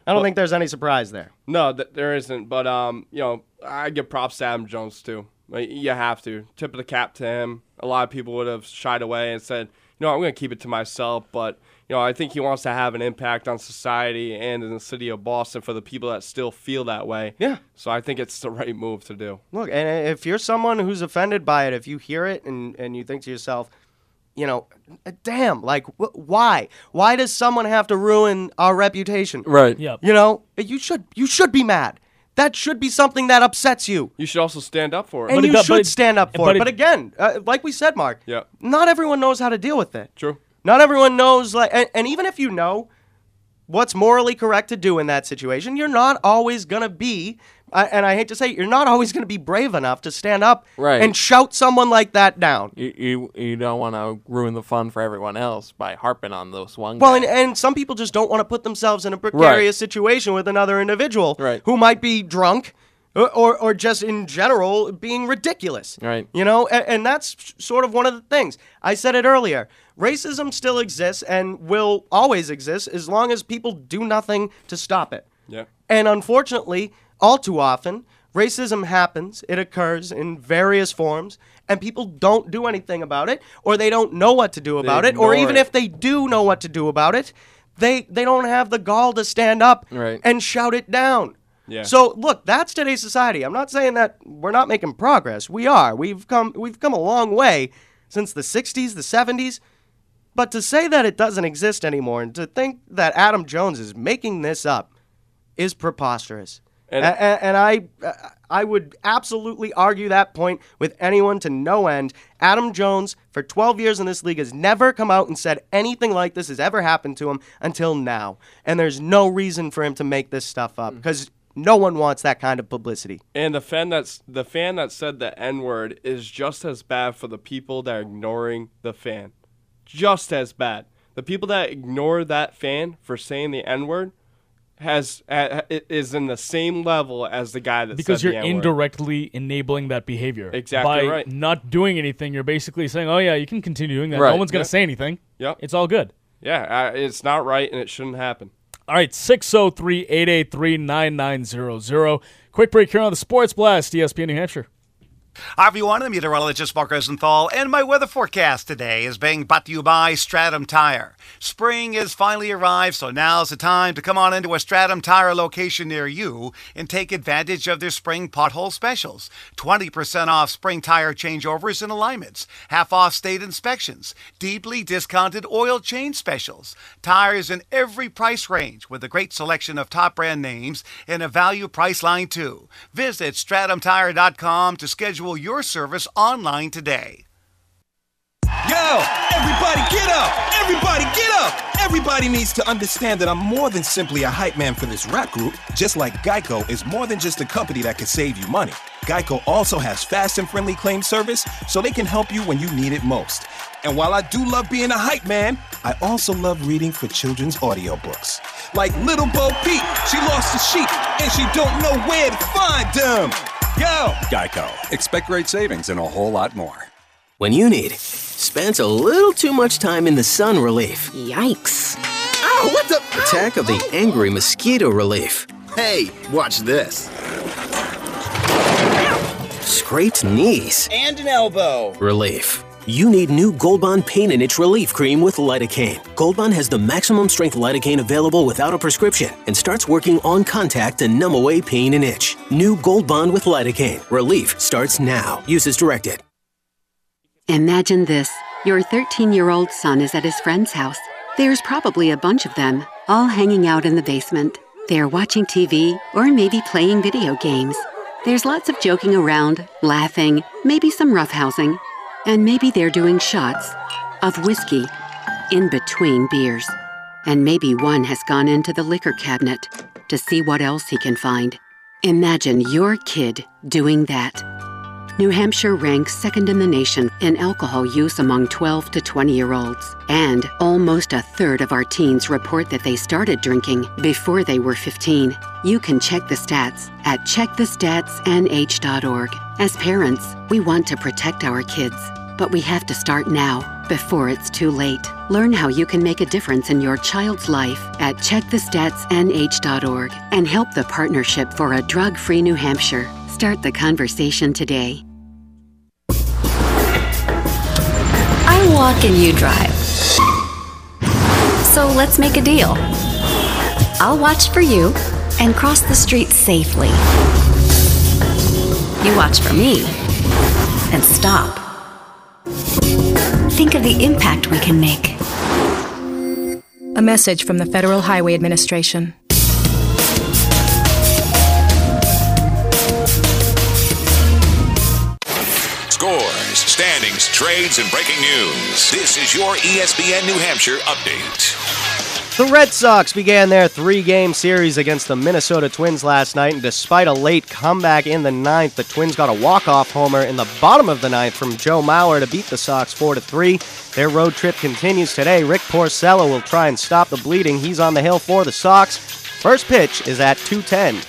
I 0.06 0.14
don't 0.14 0.22
think 0.22 0.34
there's 0.36 0.52
any 0.52 0.66
surprise 0.66 1.12
there. 1.12 1.30
No, 1.46 1.72
th- 1.72 1.90
there 1.92 2.16
isn't. 2.16 2.48
But 2.48 2.66
um, 2.66 3.06
you 3.12 3.18
know, 3.18 3.42
I 3.64 3.90
give 3.90 4.08
props 4.08 4.38
to 4.38 4.46
Adam 4.46 4.66
Jones 4.66 5.02
too. 5.02 5.26
Like, 5.48 5.68
you 5.70 5.90
have 5.90 6.22
to 6.22 6.46
tip 6.56 6.72
of 6.72 6.78
the 6.78 6.84
cap 6.84 7.14
to 7.14 7.24
him. 7.24 7.62
A 7.80 7.86
lot 7.86 8.04
of 8.04 8.10
people 8.10 8.34
would 8.34 8.46
have 8.46 8.64
shied 8.64 9.02
away 9.02 9.32
and 9.32 9.42
said, 9.42 9.66
you 9.98 10.06
know, 10.06 10.14
I'm 10.14 10.20
going 10.20 10.32
to 10.32 10.38
keep 10.38 10.52
it 10.52 10.60
to 10.60 10.68
myself. 10.68 11.26
But 11.32 11.58
you 11.90 11.96
know, 11.96 12.00
I 12.02 12.12
think 12.12 12.32
he 12.32 12.40
wants 12.40 12.62
to 12.62 12.68
have 12.70 12.94
an 12.94 13.02
impact 13.02 13.48
on 13.48 13.58
society 13.58 14.34
and 14.36 14.62
in 14.62 14.72
the 14.72 14.78
city 14.78 15.08
of 15.08 15.24
Boston 15.24 15.60
for 15.60 15.72
the 15.72 15.82
people 15.82 16.08
that 16.10 16.22
still 16.22 16.52
feel 16.52 16.84
that 16.84 17.06
way. 17.06 17.34
Yeah. 17.38 17.56
So 17.74 17.90
I 17.90 18.00
think 18.00 18.20
it's 18.20 18.38
the 18.38 18.50
right 18.50 18.76
move 18.76 19.02
to 19.06 19.14
do. 19.14 19.40
Look, 19.50 19.68
and 19.72 20.06
if 20.08 20.24
you're 20.24 20.38
someone 20.38 20.78
who's 20.78 21.02
offended 21.02 21.44
by 21.44 21.66
it, 21.66 21.72
if 21.74 21.88
you 21.88 21.98
hear 21.98 22.26
it 22.26 22.44
and, 22.44 22.76
and 22.78 22.96
you 22.96 23.02
think 23.02 23.22
to 23.22 23.30
yourself, 23.30 23.68
you 24.36 24.46
know, 24.46 24.68
damn, 25.24 25.62
like, 25.62 25.84
wh- 25.98 26.14
why? 26.16 26.68
Why 26.92 27.16
does 27.16 27.32
someone 27.32 27.64
have 27.64 27.88
to 27.88 27.96
ruin 27.96 28.50
our 28.56 28.76
reputation? 28.76 29.42
Right. 29.44 29.76
Yep. 29.76 29.98
You 30.04 30.12
know, 30.12 30.42
you 30.56 30.78
should 30.78 31.02
you 31.16 31.26
should 31.26 31.50
be 31.50 31.64
mad. 31.64 31.98
That 32.36 32.54
should 32.54 32.78
be 32.78 32.88
something 32.88 33.26
that 33.26 33.42
upsets 33.42 33.88
you, 33.88 34.12
You 34.16 34.26
should 34.26 34.40
also 34.40 34.60
stand 34.60 34.94
up 34.94 35.10
for 35.10 35.26
it. 35.26 35.32
and 35.32 35.38
But 35.38 35.44
it 35.44 35.48
you 35.48 35.52
do- 35.54 35.58
but 35.58 35.64
should 35.66 35.80
it- 35.80 35.86
stand 35.88 36.18
up 36.20 36.30
for 36.36 36.46
but 36.46 36.50
it. 36.54 36.56
it- 36.56 36.58
But 36.60 36.68
again, 36.68 37.12
uh, 37.18 37.40
like 37.44 37.64
we 37.64 37.72
said, 37.72 37.96
Mark, 37.96 38.20
Yeah. 38.26 38.42
not 38.60 38.86
everyone 38.86 39.18
knows 39.18 39.40
how 39.40 39.48
to 39.48 39.58
deal 39.58 39.76
with 39.76 39.96
it. 39.96 40.12
True. 40.14 40.38
Not 40.64 40.80
everyone 40.80 41.16
knows, 41.16 41.54
like, 41.54 41.70
and, 41.72 41.88
and 41.94 42.06
even 42.06 42.26
if 42.26 42.38
you 42.38 42.50
know 42.50 42.88
what's 43.66 43.94
morally 43.94 44.34
correct 44.34 44.68
to 44.70 44.76
do 44.76 44.98
in 44.98 45.06
that 45.06 45.26
situation, 45.26 45.76
you're 45.76 45.88
not 45.88 46.20
always 46.24 46.64
gonna 46.64 46.88
be. 46.88 47.38
I 47.72 47.84
and 47.84 48.04
I 48.04 48.16
hate 48.16 48.26
to 48.28 48.34
say, 48.34 48.50
it, 48.50 48.56
you're 48.56 48.66
not 48.66 48.88
always 48.88 49.12
going 49.12 49.22
to 49.22 49.28
be 49.28 49.36
brave 49.36 49.76
enough 49.76 50.00
to 50.00 50.10
stand 50.10 50.42
up 50.42 50.66
Right. 50.76 51.00
and 51.00 51.16
shout 51.16 51.54
someone 51.54 51.88
like 51.88 52.14
that 52.14 52.40
down. 52.40 52.72
You 52.74 52.92
you, 52.96 53.30
you 53.36 53.54
don't 53.56 53.78
want 53.78 53.94
to 53.94 54.20
ruin 54.28 54.54
the 54.54 54.62
fun 54.64 54.90
for 54.90 55.00
everyone 55.00 55.36
else 55.36 55.70
by 55.70 55.94
harping 55.94 56.32
on 56.32 56.50
those 56.50 56.76
one. 56.76 56.98
Well, 56.98 57.14
and, 57.14 57.24
and 57.24 57.56
some 57.56 57.74
people 57.74 57.94
just 57.94 58.12
don't 58.12 58.28
want 58.28 58.40
to 58.40 58.44
put 58.44 58.64
themselves 58.64 59.06
in 59.06 59.12
a 59.12 59.16
precarious 59.16 59.76
situation 59.76 60.34
with 60.34 60.48
another 60.48 60.80
individual 60.80 61.36
Right. 61.38 61.62
who 61.64 61.76
might 61.76 62.00
be 62.00 62.24
drunk 62.24 62.74
or, 63.14 63.30
or, 63.34 63.58
or 63.58 63.74
just 63.74 64.02
in 64.02 64.26
general 64.26 64.92
being 64.92 65.26
ridiculous. 65.26 65.98
Right. 66.00 66.28
You 66.32 66.44
know, 66.44 66.66
and, 66.68 66.84
and 66.86 67.06
that's 67.06 67.54
sort 67.58 67.84
of 67.84 67.92
one 67.92 68.06
of 68.06 68.14
the 68.14 68.20
things. 68.22 68.58
I 68.82 68.94
said 68.94 69.14
it 69.14 69.24
earlier. 69.24 69.68
Racism 69.98 70.52
still 70.54 70.78
exists 70.78 71.22
and 71.24 71.60
will 71.60 72.06
always 72.10 72.50
exist 72.50 72.88
as 72.88 73.08
long 73.08 73.32
as 73.32 73.42
people 73.42 73.72
do 73.72 74.04
nothing 74.04 74.50
to 74.68 74.76
stop 74.76 75.12
it. 75.12 75.26
Yeah. 75.48 75.64
And 75.88 76.06
unfortunately, 76.08 76.92
all 77.20 77.36
too 77.36 77.58
often, 77.58 78.04
racism 78.34 78.84
happens, 78.86 79.44
it 79.48 79.58
occurs 79.58 80.12
in 80.12 80.38
various 80.38 80.92
forms, 80.92 81.36
and 81.68 81.80
people 81.80 82.04
don't 82.04 82.50
do 82.50 82.66
anything 82.66 83.02
about 83.02 83.28
it, 83.28 83.42
or 83.64 83.76
they 83.76 83.90
don't 83.90 84.12
know 84.14 84.32
what 84.32 84.52
to 84.54 84.60
do 84.60 84.78
about 84.78 85.04
it, 85.04 85.16
or 85.16 85.34
even 85.34 85.56
it. 85.56 85.60
if 85.60 85.72
they 85.72 85.88
do 85.88 86.28
know 86.28 86.42
what 86.42 86.60
to 86.60 86.68
do 86.68 86.88
about 86.88 87.14
it, 87.14 87.32
they 87.76 88.02
they 88.10 88.24
don't 88.24 88.44
have 88.44 88.70
the 88.70 88.78
gall 88.78 89.12
to 89.14 89.24
stand 89.24 89.62
up 89.62 89.86
Right. 89.90 90.20
and 90.24 90.42
shout 90.42 90.74
it 90.74 90.90
down. 90.90 91.36
Yeah. 91.70 91.82
So 91.84 92.14
look, 92.16 92.44
that's 92.44 92.74
today's 92.74 93.00
society. 93.00 93.42
I'm 93.44 93.52
not 93.52 93.70
saying 93.70 93.94
that 93.94 94.18
we're 94.24 94.50
not 94.50 94.68
making 94.68 94.94
progress. 94.94 95.48
We 95.48 95.66
are. 95.66 95.94
We've 95.94 96.26
come 96.26 96.52
we've 96.56 96.78
come 96.80 96.92
a 96.92 96.98
long 97.00 97.34
way 97.34 97.70
since 98.08 98.32
the 98.32 98.40
60s, 98.42 98.94
the 98.94 99.00
70s. 99.02 99.60
But 100.34 100.50
to 100.52 100.62
say 100.62 100.88
that 100.88 101.06
it 101.06 101.16
doesn't 101.16 101.44
exist 101.44 101.84
anymore 101.84 102.22
and 102.22 102.34
to 102.34 102.46
think 102.46 102.80
that 102.88 103.12
Adam 103.16 103.44
Jones 103.44 103.78
is 103.80 103.94
making 103.96 104.42
this 104.42 104.64
up 104.66 104.92
is 105.56 105.74
preposterous. 105.74 106.60
And- 106.88 107.04
And, 107.04 107.16
and, 107.18 107.42
and 107.42 107.56
I, 107.56 107.88
I 108.48 108.64
would 108.64 108.96
absolutely 109.04 109.72
argue 109.74 110.08
that 110.08 110.34
point 110.34 110.60
with 110.80 110.96
anyone 110.98 111.38
to 111.40 111.50
no 111.50 111.86
end. 111.86 112.12
Adam 112.40 112.72
Jones, 112.72 113.14
for 113.32 113.42
12 113.44 113.78
years 113.78 114.00
in 114.00 114.06
this 114.06 114.24
league, 114.24 114.38
has 114.38 114.52
never 114.52 114.92
come 114.92 115.08
out 115.10 115.28
and 115.28 115.38
said 115.38 115.60
anything 115.72 116.10
like 116.12 116.34
this 116.34 116.48
has 116.48 116.58
ever 116.58 116.82
happened 116.82 117.16
to 117.18 117.30
him 117.30 117.38
until 117.60 117.94
now. 117.94 118.38
And 118.64 118.78
there's 118.80 119.00
no 119.00 119.28
reason 119.28 119.70
for 119.70 119.84
him 119.84 119.94
to 119.94 120.04
make 120.04 120.30
this 120.30 120.44
stuff 120.44 120.76
Mm. 120.76 120.82
up 120.84 120.94
because 120.96 121.30
no 121.54 121.76
one 121.76 121.96
wants 121.98 122.22
that 122.22 122.40
kind 122.40 122.60
of 122.60 122.68
publicity. 122.68 123.20
And 123.34 123.54
the 123.54 123.60
fan 123.60 123.88
that's 123.88 124.22
the 124.26 124.44
fan 124.44 124.76
that 124.76 124.92
said 124.92 125.18
the 125.18 125.38
N 125.38 125.60
word 125.60 126.00
is 126.04 126.30
just 126.30 126.64
as 126.64 126.82
bad 126.82 127.16
for 127.16 127.28
the 127.28 127.38
people 127.38 127.82
that 127.82 127.94
are 127.94 128.00
ignoring 128.00 128.70
the 128.82 128.92
fan. 128.92 129.32
Just 129.84 130.32
as 130.32 130.52
bad. 130.52 130.86
The 131.14 131.22
people 131.22 131.48
that 131.48 131.70
ignore 131.70 132.24
that 132.24 132.54
fan 132.54 132.96
for 133.02 133.16
saying 133.16 133.50
the 133.50 133.64
N 133.64 133.86
word 133.86 134.12
has 134.78 135.22
uh, 135.28 135.62
is 135.68 136.14
in 136.14 136.26
the 136.26 136.36
same 136.36 136.82
level 136.82 137.26
as 137.26 137.52
the 137.52 137.60
guy 137.60 137.84
that 137.84 137.96
because 137.96 138.22
said 138.22 138.32
you're 138.32 138.42
the 138.42 138.48
indirectly 138.48 139.30
enabling 139.34 139.88
that 139.88 140.06
behavior. 140.06 140.50
Exactly 140.52 141.06
By 141.06 141.06
right. 141.06 141.26
not 141.26 141.68
doing 141.68 141.98
anything, 141.98 142.32
you're 142.32 142.42
basically 142.42 142.88
saying, 142.88 143.08
"Oh 143.08 143.18
yeah, 143.18 143.34
you 143.34 143.46
can 143.46 143.60
continue 143.60 143.96
doing 143.96 144.10
that. 144.10 144.18
No 144.18 144.36
one's 144.36 144.50
going 144.50 144.64
to 144.64 144.68
yeah. 144.68 144.70
say 144.70 144.82
anything. 144.82 145.18
Yep. 145.38 145.58
It's 145.60 145.74
all 145.74 145.86
good." 145.86 146.12
Yeah, 146.40 146.62
uh, 146.62 146.92
it's 146.94 147.22
not 147.22 147.44
right 147.44 147.70
and 147.70 147.80
it 147.80 147.90
shouldn't 147.90 148.16
happen. 148.16 148.50
All 148.90 148.96
right, 148.96 149.14
603 149.14 150.00
883 150.08 150.76
9900. 150.78 152.20
Quick 152.50 152.72
break 152.72 152.90
here 152.90 153.00
on 153.00 153.12
the 153.12 153.16
Sports 153.16 153.52
Blast, 153.52 153.92
ESPN 153.92 154.26
New 154.26 154.34
Hampshire. 154.34 154.66
Hi, 155.40 155.68
everyone. 155.68 156.02
I'm 156.02 156.12
meteorologist 156.12 156.74
Mark 156.74 156.90
Rosenthal, 156.90 157.50
and 157.54 157.70
my 157.70 157.82
weather 157.82 158.06
forecast 158.06 158.68
today 158.68 159.04
is 159.04 159.16
being 159.16 159.44
brought 159.44 159.64
to 159.66 159.72
you 159.72 159.82
by 159.82 160.12
Stratham 160.12 160.66
Tire. 160.66 161.16
Spring 161.38 161.94
has 161.94 162.12
finally 162.12 162.50
arrived, 162.50 162.96
so 162.96 163.10
now's 163.10 163.48
the 163.48 163.56
time 163.56 163.94
to 163.94 164.02
come 164.02 164.18
on 164.18 164.34
into 164.34 164.54
a 164.54 164.58
Stratham 164.58 165.00
Tire 165.00 165.34
location 165.34 165.88
near 165.88 166.06
you 166.06 166.52
and 166.74 166.90
take 166.90 167.10
advantage 167.10 167.68
of 167.68 167.80
their 167.80 167.90
spring 167.90 168.28
pothole 168.28 168.70
specials. 168.70 169.30
20% 169.56 170.26
off 170.26 170.50
spring 170.50 170.80
tire 170.80 171.14
changeovers 171.14 171.80
and 171.80 171.90
alignments, 171.90 172.46
half 172.68 172.92
off 172.92 173.14
state 173.14 173.42
inspections, 173.42 174.14
deeply 174.38 174.82
discounted 174.82 175.46
oil 175.46 175.80
change 175.80 176.16
specials, 176.16 176.76
tires 177.02 177.50
in 177.50 177.62
every 177.72 178.08
price 178.08 178.50
range 178.50 178.90
with 178.90 179.02
a 179.02 179.08
great 179.08 179.32
selection 179.32 179.78
of 179.78 179.88
top 179.88 180.16
brand 180.16 180.42
names 180.42 180.84
and 181.08 181.22
a 181.22 181.28
value 181.28 181.66
price 181.66 182.02
line 182.02 182.26
too. 182.26 182.68
Visit 182.92 183.34
strathamtire.com 183.34 184.76
to 184.76 184.88
schedule 184.88 185.29
your 185.36 185.62
service 185.62 186.06
online 186.16 186.70
today. 186.70 187.24
Yo, 188.68 189.02
everybody 189.32 189.80
get 189.90 190.08
up! 190.10 190.30
Everybody 190.62 191.04
get 191.16 191.30
up! 191.40 191.70
Everybody 191.80 192.28
needs 192.28 192.52
to 192.52 192.68
understand 192.68 193.20
that 193.20 193.28
I'm 193.28 193.38
more 193.38 193.70
than 193.70 193.82
simply 193.82 194.22
a 194.22 194.30
hype 194.30 194.56
man 194.56 194.74
for 194.74 194.86
this 194.86 195.06
rap 195.06 195.32
group, 195.32 195.54
just 195.74 195.96
like 195.96 196.12
Geico 196.22 196.68
is 196.68 196.84
more 196.84 197.06
than 197.06 197.18
just 197.18 197.40
a 197.40 197.44
company 197.44 197.82
that 197.82 197.98
can 197.98 198.06
save 198.06 198.36
you 198.36 198.46
money. 198.48 198.72
Geico 199.06 199.42
also 199.46 199.78
has 199.78 200.04
fast 200.04 200.38
and 200.38 200.48
friendly 200.48 200.74
claim 200.74 201.02
service 201.02 201.44
so 201.68 201.80
they 201.80 201.90
can 201.90 202.06
help 202.06 202.32
you 202.32 202.42
when 202.42 202.58
you 202.58 202.70
need 202.72 202.92
it 202.92 203.02
most. 203.02 203.46
And 203.82 203.96
while 203.96 204.12
I 204.14 204.22
do 204.22 204.44
love 204.44 204.68
being 204.70 204.90
a 204.90 204.98
hype 204.98 205.26
man, 205.26 205.58
I 205.82 205.94
also 206.02 206.34
love 206.34 206.68
reading 206.68 206.92
for 206.92 207.08
children's 207.08 207.56
audiobooks. 207.56 208.40
Like 208.74 208.96
Little 208.98 209.26
Bo 209.26 209.48
Peep, 209.64 209.82
she 210.06 210.18
lost 210.18 210.52
the 210.52 210.58
sheep 210.58 210.88
and 211.20 211.32
she 211.32 211.44
don't 211.58 211.82
know 211.82 211.98
where 212.06 212.30
to 212.30 212.36
find 212.36 212.92
them. 212.94 213.59
Yo! 213.78 214.12
Geico. 214.30 214.68
Expect 214.92 215.26
great 215.26 215.48
savings 215.48 215.88
and 215.88 215.98
a 215.98 216.04
whole 216.04 216.30
lot 216.30 216.54
more. 216.54 216.86
When 217.38 217.52
you 217.52 217.70
need 217.70 217.92
spends 217.92 218.78
a 218.80 218.86
little 218.86 219.32
too 219.32 219.52
much 219.52 219.78
time 219.78 220.06
in 220.06 220.14
the 220.14 220.22
sun 220.24 220.58
relief. 220.58 221.10
Yikes. 221.12 221.96
Ow, 221.98 222.70
what 222.72 222.88
the? 222.88 222.96
Attack 223.22 223.56
of 223.56 223.66
the 223.66 223.82
angry 223.92 224.28
mosquito 224.30 224.90
relief. 224.90 225.46
Hey, 225.76 226.10
watch 226.32 226.58
this. 226.60 227.08
Scraped 229.62 230.24
knees 230.24 230.88
And 230.92 231.18
an 231.20 231.28
elbow. 231.28 231.92
relief. 231.98 232.64
You 232.86 233.10
need 233.10 233.28
new 233.28 233.52
Gold 233.52 233.82
Bond 233.82 234.06
Pain 234.06 234.32
and 234.32 234.42
Itch 234.42 234.58
Relief 234.58 234.94
Cream 234.94 235.20
with 235.20 235.36
lidocaine. 235.36 236.00
Gold 236.16 236.38
Bond 236.38 236.54
has 236.54 236.66
the 236.66 236.78
maximum 236.78 237.28
strength 237.28 237.54
lidocaine 237.54 238.00
available 238.00 238.46
without 238.46 238.72
a 238.72 238.78
prescription 238.78 239.30
and 239.46 239.54
starts 239.54 239.86
working 239.86 240.18
on 240.20 240.44
contact 240.44 240.98
to 240.98 241.08
numb 241.08 241.34
away 241.34 241.60
pain 241.60 241.92
and 241.92 242.02
itch. 242.02 242.38
New 242.50 242.76
Gold 242.76 243.06
Bond 243.06 243.34
with 243.34 243.44
lidocaine. 243.44 244.08
Relief 244.10 244.58
starts 244.58 244.98
now. 244.98 245.42
Use 245.46 245.66
as 245.66 245.76
directed. 245.76 246.22
Imagine 247.48 248.06
this. 248.06 248.30
Your 248.64 248.80
13 248.80 249.32
year 249.32 249.50
old 249.50 249.70
son 249.70 250.00
is 250.00 250.14
at 250.14 250.24
his 250.24 250.40
friend's 250.40 250.72
house. 250.72 250.98
There's 251.36 251.60
probably 251.62 252.10
a 252.10 252.16
bunch 252.16 252.46
of 252.46 252.54
them, 252.54 252.86
all 253.08 253.26
hanging 253.26 253.66
out 253.66 253.84
in 253.84 253.94
the 253.94 254.02
basement. 254.02 254.58
They're 254.88 255.08
watching 255.08 255.44
TV 255.44 255.98
or 256.14 256.32
maybe 256.32 256.62
playing 256.66 257.02
video 257.02 257.36
games. 257.36 257.76
There's 258.24 258.44
lots 258.44 258.68
of 258.68 258.80
joking 258.80 259.14
around, 259.14 259.66
laughing, 259.82 260.42
maybe 260.64 260.90
some 260.90 261.12
roughhousing, 261.12 261.78
and 262.26 262.44
maybe 262.44 262.70
they're 262.70 262.90
doing 262.90 263.18
shots 263.18 263.72
of 264.22 264.36
whiskey 264.44 264.84
in 265.52 265.68
between 265.70 266.28
beers. 266.30 266.68
And 267.26 267.44
maybe 267.44 267.74
one 267.74 268.04
has 268.04 268.18
gone 268.28 268.48
into 268.48 268.72
the 268.72 268.82
liquor 268.82 269.12
cabinet 269.12 269.68
to 270.08 270.18
see 270.18 270.42
what 270.42 270.60
else 270.60 270.88
he 270.88 270.98
can 270.98 271.16
find. 271.16 271.58
Imagine 272.02 272.60
your 272.60 272.96
kid 272.96 273.44
doing 273.68 274.06
that. 274.06 274.59
New 275.20 275.28
Hampshire 275.28 275.74
ranks 275.74 276.16
second 276.16 276.48
in 276.48 276.58
the 276.58 276.66
nation 276.66 277.10
in 277.20 277.36
alcohol 277.36 277.84
use 277.84 278.20
among 278.20 278.48
12 278.48 278.90
to 278.92 279.02
20 279.02 279.34
year 279.34 279.52
olds. 279.52 279.94
And 280.08 280.50
almost 280.60 281.12
a 281.12 281.20
third 281.20 281.60
of 281.60 281.72
our 281.72 281.84
teens 281.84 282.30
report 282.30 282.70
that 282.70 282.82
they 282.82 282.96
started 282.96 283.42
drinking 283.42 283.84
before 284.00 284.44
they 284.44 284.58
were 284.58 284.74
15. 284.74 285.36
You 285.62 285.78
can 285.78 286.00
check 286.00 286.26
the 286.26 286.36
stats 286.36 286.88
at 287.04 287.26
checkthestatsnh.org. 287.26 289.36
As 289.58 289.76
parents, 289.76 290.34
we 290.48 290.58
want 290.58 290.86
to 290.86 290.96
protect 290.96 291.44
our 291.44 291.62
kids, 291.64 291.96
but 292.38 292.50
we 292.50 292.62
have 292.62 292.86
to 292.86 292.94
start 292.94 293.26
now 293.26 293.84
before 293.90 294.30
it's 294.30 294.48
too 294.48 294.70
late. 294.70 295.06
Learn 295.28 295.52
how 295.52 295.68
you 295.68 295.84
can 295.84 296.02
make 296.02 296.22
a 296.22 296.26
difference 296.26 296.70
in 296.70 296.80
your 296.80 296.96
child's 296.96 297.50
life 297.50 297.86
at 298.00 298.16
checkthestatsnh.org 298.16 300.12
and 300.32 300.48
help 300.48 300.72
the 300.72 300.84
Partnership 300.84 301.52
for 301.52 301.74
a 301.74 301.82
Drug 301.82 302.16
Free 302.16 302.40
New 302.40 302.54
Hampshire. 302.54 303.06
Start 303.28 303.60
the 303.60 303.72
conversation 303.72 304.54
today. 304.54 305.04
I 308.62 308.74
walk 308.74 309.04
and 309.04 309.16
you 309.16 309.32
drive. 309.32 309.72
So 311.64 311.86
let's 311.86 312.18
make 312.18 312.36
a 312.36 312.42
deal. 312.42 312.74
I'll 314.02 314.18
watch 314.18 314.50
for 314.50 314.60
you 314.60 314.92
and 315.40 315.54
cross 315.54 315.80
the 315.80 315.94
street 315.94 316.28
safely. 316.28 316.88
You 319.02 319.16
watch 319.16 319.40
for 319.40 319.54
me 319.54 319.84
and 320.92 321.02
stop. 321.02 321.56
Think 323.52 323.74
of 323.74 323.82
the 323.82 324.04
impact 324.04 324.50
we 324.50 324.58
can 324.58 324.78
make. 324.78 325.08
A 326.98 327.02
message 327.02 327.46
from 327.46 327.56
the 327.56 327.66
Federal 327.66 328.02
Highway 328.02 328.34
Administration. 328.34 329.14
Trades, 337.40 337.78
and 337.78 337.90
breaking 337.90 338.20
news. 338.20 338.90
This 338.90 339.16
is 339.16 339.34
your 339.34 339.54
ESPN 339.54 340.26
New 340.26 340.38
Hampshire 340.40 340.76
update. 340.80 342.36
The 342.36 342.44
Red 342.52 342.68
Sox 342.68 343.14
began 343.14 343.48
their 343.48 343.66
three 343.66 344.02
game 344.02 344.34
series 344.34 344.76
against 344.76 345.08
the 345.08 345.16
Minnesota 345.16 345.70
Twins 345.70 346.04
last 346.04 346.36
night, 346.36 346.52
and 346.52 346.60
despite 346.60 347.06
a 347.06 347.14
late 347.14 347.48
comeback 347.48 348.06
in 348.06 348.22
the 348.22 348.30
ninth, 348.30 348.76
the 348.76 348.84
Twins 348.84 349.16
got 349.16 349.30
a 349.30 349.42
walk 349.42 349.68
off 349.68 349.90
homer 349.90 350.20
in 350.20 350.36
the 350.36 350.46
bottom 350.60 350.90
of 350.90 351.00
the 351.00 351.08
ninth 351.08 351.32
from 351.32 351.56
Joe 351.56 351.80
Mauer 351.80 352.20
to 352.20 352.30
beat 352.30 352.44
the 352.44 352.58
Sox 352.58 352.92
4 352.92 353.14
3. 353.16 353.58
Their 353.94 354.10
road 354.10 354.34
trip 354.34 354.56
continues 354.56 355.14
today. 355.14 355.42
Rick 355.42 355.62
Porcello 355.62 356.28
will 356.28 356.42
try 356.42 356.68
and 356.68 356.78
stop 356.78 357.08
the 357.08 357.16
bleeding. 357.16 357.58
He's 357.58 357.80
on 357.80 357.94
the 357.94 358.02
hill 358.02 358.18
for 358.18 358.44
the 358.44 358.52
Sox. 358.52 358.98
First 358.98 359.64
pitch 359.64 360.06
is 360.06 360.20
at 360.20 360.36
210. 360.36 361.00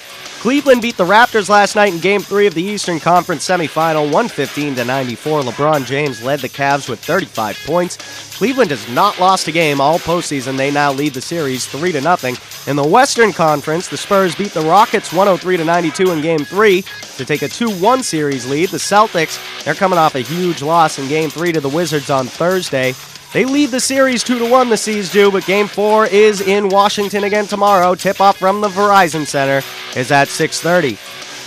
Cleveland 0.41 0.81
beat 0.81 0.97
the 0.97 1.05
Raptors 1.05 1.49
last 1.49 1.75
night 1.75 1.93
in 1.93 1.99
Game 1.99 2.21
3 2.21 2.47
of 2.47 2.55
the 2.55 2.63
Eastern 2.63 2.99
Conference 2.99 3.47
semifinal, 3.47 4.05
115 4.05 4.73
to 4.73 4.83
94. 4.83 5.41
LeBron 5.41 5.85
James 5.85 6.23
led 6.23 6.39
the 6.39 6.49
Cavs 6.49 6.89
with 6.89 6.99
35 6.99 7.59
points. 7.63 7.97
Cleveland 8.37 8.71
has 8.71 8.89
not 8.89 9.19
lost 9.19 9.47
a 9.47 9.51
game 9.51 9.79
all 9.79 9.99
postseason. 9.99 10.57
They 10.57 10.71
now 10.71 10.91
lead 10.91 11.13
the 11.13 11.21
series 11.21 11.67
3 11.67 11.91
to 11.91 12.01
nothing. 12.01 12.37
In 12.65 12.75
the 12.75 12.83
Western 12.83 13.33
Conference, 13.33 13.87
the 13.87 13.97
Spurs 13.97 14.33
beat 14.33 14.51
the 14.51 14.61
Rockets 14.61 15.13
103 15.13 15.57
to 15.57 15.63
92 15.63 16.09
in 16.09 16.21
Game 16.21 16.43
3 16.43 16.81
to 17.17 17.23
take 17.23 17.43
a 17.43 17.47
2-1 17.47 18.03
series 18.03 18.47
lead. 18.47 18.69
The 18.69 18.77
Celtics, 18.77 19.63
they're 19.63 19.75
coming 19.75 19.99
off 19.99 20.15
a 20.15 20.21
huge 20.21 20.63
loss 20.63 20.97
in 20.97 21.07
Game 21.07 21.29
3 21.29 21.51
to 21.51 21.61
the 21.61 21.69
Wizards 21.69 22.09
on 22.09 22.25
Thursday. 22.25 22.95
They 23.33 23.45
lead 23.45 23.69
the 23.69 23.79
series 23.79 24.23
2 24.23 24.39
to 24.39 24.45
1 24.45 24.69
the 24.69 24.75
Seas 24.75 25.09
do, 25.09 25.31
but 25.31 25.45
game 25.45 25.67
4 25.67 26.07
is 26.07 26.41
in 26.41 26.67
Washington 26.67 27.23
again 27.23 27.47
tomorrow. 27.47 27.95
Tip-off 27.95 28.37
from 28.37 28.59
the 28.59 28.67
Verizon 28.67 29.25
Center 29.25 29.65
is 29.95 30.11
at 30.11 30.27
6:30. 30.27 30.97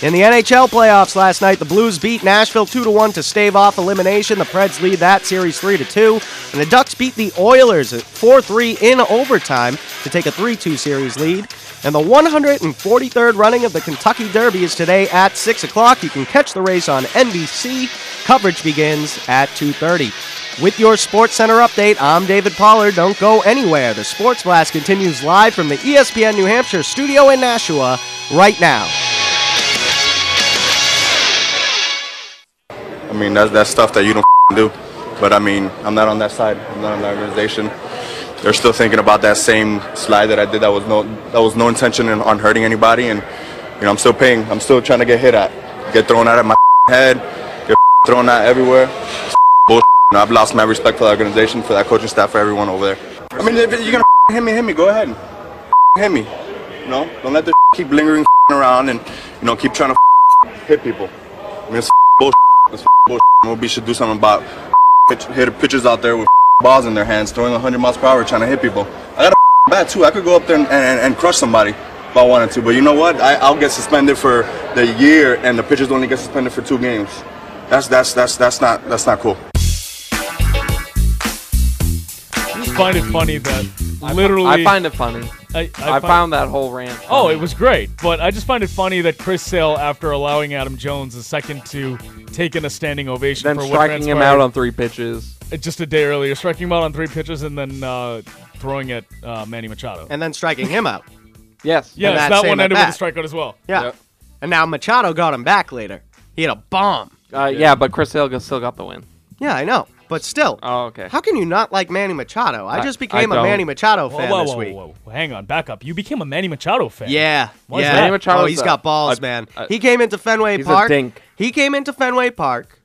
In 0.01 0.11
the 0.11 0.23
NHL 0.23 0.67
playoffs 0.67 1.15
last 1.15 1.41
night, 1.41 1.59
the 1.59 1.65
Blues 1.65 1.99
beat 1.99 2.23
Nashville 2.23 2.65
2 2.65 2.83
to 2.85 2.89
1 2.89 3.11
to 3.13 3.21
stave 3.21 3.55
off 3.55 3.77
elimination. 3.77 4.39
The 4.39 4.45
Preds 4.45 4.81
lead 4.81 4.97
that 4.97 5.27
series 5.27 5.59
3 5.59 5.77
to 5.77 5.85
2, 5.85 6.19
and 6.53 6.61
the 6.61 6.65
Ducks 6.65 6.95
beat 6.95 7.13
the 7.15 7.31
Oilers 7.37 7.93
at 7.93 8.01
4-3 8.01 8.77
in 8.81 8.99
overtime 8.99 9.77
to 10.03 10.09
take 10.09 10.25
a 10.25 10.31
3-2 10.31 10.77
series 10.77 11.17
lead. 11.17 11.47
And 11.83 11.93
the 11.93 11.99
143rd 11.99 13.35
running 13.35 13.65
of 13.65 13.73
the 13.73 13.81
Kentucky 13.81 14.31
Derby 14.31 14.63
is 14.63 14.73
today 14.75 15.07
at 15.09 15.37
6 15.37 15.63
o'clock. 15.63 16.01
You 16.01 16.09
can 16.09 16.25
catch 16.25 16.53
the 16.53 16.61
race 16.61 16.89
on 16.89 17.03
NBC. 17.03 17.89
Coverage 18.25 18.63
begins 18.63 19.19
at 19.27 19.49
2:30. 19.49 20.11
With 20.61 20.79
your 20.79 20.95
Sports 20.95 21.35
Center 21.35 21.55
update, 21.55 21.97
I'm 21.99 22.25
David 22.25 22.53
Pollard. 22.53 22.95
Don't 22.95 23.19
go 23.19 23.41
anywhere. 23.41 23.93
The 23.93 24.05
Sports 24.05 24.43
Blast 24.43 24.71
continues 24.71 25.21
live 25.21 25.53
from 25.53 25.67
the 25.67 25.75
ESPN 25.77 26.35
New 26.35 26.45
Hampshire 26.45 26.81
studio 26.81 27.29
in 27.29 27.41
Nashua 27.41 27.99
right 28.33 28.59
now. 28.61 28.87
I 32.69 33.13
mean, 33.13 33.33
that's 33.33 33.51
that's 33.51 33.69
stuff 33.69 33.93
that 33.93 34.05
you 34.05 34.13
don't 34.13 34.25
do. 34.55 34.71
But 35.19 35.33
I 35.33 35.39
mean, 35.39 35.69
I'm 35.83 35.95
not 35.95 36.07
on 36.07 36.19
that 36.19 36.31
side. 36.31 36.57
I'm 36.57 36.81
not 36.81 36.93
on 36.93 37.01
that 37.01 37.17
organization. 37.17 37.69
They're 38.41 38.53
still 38.53 38.73
thinking 38.73 38.99
about 38.99 39.21
that 39.21 39.37
same 39.37 39.81
slide 39.95 40.27
that 40.27 40.39
I 40.39 40.45
did. 40.45 40.61
That 40.61 40.69
was 40.69 40.85
no 40.87 41.03
that 41.31 41.39
was 41.39 41.55
no 41.55 41.67
intention 41.67 42.09
in, 42.09 42.21
on 42.21 42.39
hurting 42.39 42.63
anybody. 42.63 43.07
And 43.07 43.23
you 43.75 43.81
know, 43.81 43.89
I'm 43.89 43.97
still 43.97 44.13
paying. 44.13 44.43
I'm 44.51 44.59
still 44.59 44.81
trying 44.81 44.99
to 44.99 45.05
get 45.05 45.19
hit 45.19 45.33
at, 45.33 45.51
get 45.93 46.07
thrown 46.07 46.27
out 46.27 46.39
of 46.39 46.45
my 46.45 46.55
head, 46.87 47.17
get 47.67 47.77
thrown 48.05 48.29
out 48.29 48.45
everywhere. 48.45 48.87
Bullshit. 49.67 49.85
You 50.11 50.17
know, 50.17 50.21
I've 50.21 50.31
lost 50.31 50.53
my 50.53 50.63
respect 50.63 50.97
for 50.97 51.05
the 51.05 51.09
organization, 51.09 51.63
for 51.63 51.73
that 51.73 51.87
coaching 51.87 52.07
staff, 52.07 52.31
for 52.31 52.37
everyone 52.37 52.69
over 52.69 52.93
there. 52.93 52.97
I 53.31 53.43
mean, 53.43 53.55
if 53.55 53.71
you're 53.81 53.91
gonna 53.91 54.03
hit 54.29 54.43
me, 54.43 54.51
hit 54.51 54.63
me. 54.63 54.73
Go 54.73 54.89
ahead, 54.89 55.15
hit 55.95 56.11
me. 56.11 56.27
You 56.83 56.91
know, 56.91 57.09
don't 57.23 57.33
let 57.33 57.45
the 57.45 57.53
keep 57.73 57.89
lingering 57.89 58.25
around 58.51 58.89
and 58.89 58.99
you 59.41 59.47
know 59.47 59.55
keep 59.55 59.73
trying 59.73 59.95
to 59.95 60.49
hit 60.67 60.83
people. 60.83 61.09
I 61.09 61.67
mean, 61.69 61.77
it's 61.77 61.89
bullshit. 62.19 62.35
It's 62.71 62.85
bullshit. 63.07 63.23
MLB 63.43 63.69
should 63.69 63.85
do 63.85 63.93
something 63.93 64.17
about 64.17 64.43
hit 65.33 65.57
pitchers 65.59 65.85
out 65.85 66.01
there 66.01 66.15
with 66.15 66.27
balls 66.61 66.85
in 66.85 66.93
their 66.93 67.05
hands, 67.05 67.31
throwing 67.31 67.51
100 67.51 67.77
miles 67.79 67.97
per 67.97 68.07
hour, 68.07 68.23
trying 68.23 68.41
to 68.41 68.47
hit 68.47 68.61
people. 68.61 68.83
I 69.17 69.23
got 69.29 69.33
a 69.33 69.37
bat 69.69 69.89
too. 69.89 70.05
I 70.05 70.11
could 70.11 70.23
go 70.23 70.35
up 70.35 70.47
there 70.47 70.57
and, 70.57 70.67
and, 70.67 70.99
and 70.99 71.17
crush 71.17 71.37
somebody 71.37 71.71
if 71.71 72.17
I 72.17 72.23
wanted 72.23 72.51
to. 72.51 72.61
But 72.61 72.75
you 72.75 72.81
know 72.81 72.93
what? 72.93 73.19
I, 73.19 73.35
I'll 73.35 73.59
get 73.59 73.71
suspended 73.71 74.17
for 74.17 74.43
the 74.73 74.87
year, 74.97 75.35
and 75.37 75.59
the 75.59 75.63
pitchers 75.63 75.91
only 75.91 76.07
get 76.07 76.19
suspended 76.19 76.53
for 76.53 76.61
two 76.61 76.77
games. 76.79 77.09
That's 77.69 77.87
that's 77.87 78.13
that's 78.13 78.37
that's 78.37 78.61
not 78.61 78.87
that's 78.87 79.07
not 79.07 79.19
cool. 79.19 79.37
I 82.37 82.63
just 82.63 82.75
find 82.75 82.95
it 82.95 83.03
funny 83.05 83.39
that 83.39 84.11
literally. 84.13 84.45
I 84.47 84.63
find 84.63 84.85
it 84.85 84.93
funny. 84.93 85.27
I, 85.55 85.61
I, 85.61 85.65
find- 85.65 86.01
found 86.03 86.33
that 86.33 86.47
whole 86.47 86.71
rant. 86.71 86.99
Oh, 87.09 87.29
it 87.29 87.39
was 87.39 87.53
great, 87.53 87.89
but 88.03 88.19
I 88.21 88.29
just 88.29 88.45
find 88.45 88.63
it 88.63 88.69
funny 88.69 89.01
that 89.01 89.17
Chris 89.17 89.41
Sale, 89.41 89.77
after 89.79 90.11
allowing 90.11 90.53
Adam 90.53 90.77
Jones 90.77 91.15
a 91.15 91.23
second 91.23 91.65
to 91.67 91.97
take 92.27 92.55
in 92.55 92.65
a 92.65 92.69
standing 92.69 93.07
ovation 93.09 93.47
Then 93.47 93.55
for 93.55 93.63
what 93.63 93.69
striking 93.69 94.07
him 94.07 94.21
out 94.21 94.39
on 94.41 94.51
three 94.51 94.71
pitches. 94.71 95.34
Uh, 95.51 95.57
just 95.57 95.79
a 95.79 95.85
day 95.85 96.05
earlier, 96.05 96.35
striking 96.35 96.63
him 96.67 96.73
out 96.73 96.83
on 96.83 96.93
three 96.93 97.07
pitches 97.07 97.43
and 97.43 97.57
then 97.57 97.83
uh, 97.83 98.21
throwing 98.55 98.91
at 98.91 99.05
uh, 99.23 99.45
Manny 99.45 99.67
Machado. 99.67 100.07
And 100.09 100.21
then 100.21 100.33
striking 100.33 100.67
him 100.67 100.87
out. 100.87 101.03
Yes. 101.63 101.93
Yes, 101.95 102.11
And 102.11 102.17
that, 102.19 102.29
that 102.41 102.47
one 102.47 102.59
at 102.59 102.63
ended 102.65 102.77
with 102.77 103.01
a 103.01 103.03
strikeout 103.03 103.23
as 103.23 103.33
well. 103.33 103.57
Yeah. 103.67 103.91
And 104.41 104.49
now 104.49 104.65
Machado 104.65 105.13
got 105.13 105.33
him 105.33 105.43
back 105.43 105.71
later. 105.71 106.01
He 106.35 106.43
had 106.43 106.51
a 106.51 106.55
bomb. 106.55 107.15
Uh, 107.33 107.45
yeah. 107.45 107.75
but 107.75 107.91
Chris 107.91 108.11
Sale 108.11 108.39
still 108.39 108.59
got 108.59 108.75
the 108.75 108.85
win. 108.85 109.03
Yeah, 109.39 109.55
I 109.55 109.65
know. 109.65 109.87
But 110.07 110.23
still. 110.23 110.59
Oh, 110.61 110.85
okay. 110.85 111.07
How 111.09 111.19
can 111.19 111.35
you 111.35 111.45
not 111.45 111.71
like 111.71 111.89
Manny 111.89 112.13
Machado? 112.13 112.67
I 112.67 112.77
I- 112.77 112.83
just 112.83 112.99
became 112.99 113.31
a. 113.31 113.41
Manny 113.41 113.63
Machado 113.63 114.07
Whoa, 114.09 114.17
fan 114.17 114.29
whoa, 114.29 114.45
this 114.45 114.55
week. 114.55 114.75
whoa, 114.75 114.93
whoa. 115.03 115.11
Hang 115.11 115.33
on, 115.33 115.45
back 115.45 115.69
up. 115.69 115.83
You 115.83 115.93
became 115.95 116.21
a 116.21 116.25
Manny 116.25 116.47
Machado 116.47 116.89
fan. 116.89 117.09
Yeah, 117.09 117.49
Why 117.67 117.79
is 117.79 117.83
yeah. 117.85 117.93
that? 117.93 118.01
Manny 118.01 118.11
Machado's 118.11 118.43
oh, 118.43 118.45
he's 118.45 118.61
a- 118.61 118.65
got 118.65 118.83
balls, 118.83 119.17
a- 119.17 119.21
man. 119.21 119.47
a- 119.57 119.67
he 119.67 119.79
came 119.79 120.01
into 120.01 120.17
Fenway 120.17 120.57
he's 120.57 120.67
a 120.67 120.69
Park. 120.69 120.89
dink. 120.89 121.21
He 121.35 121.51
came 121.51 121.73
into 121.73 121.91
Fenway 121.91 122.29
Park. 122.29 122.79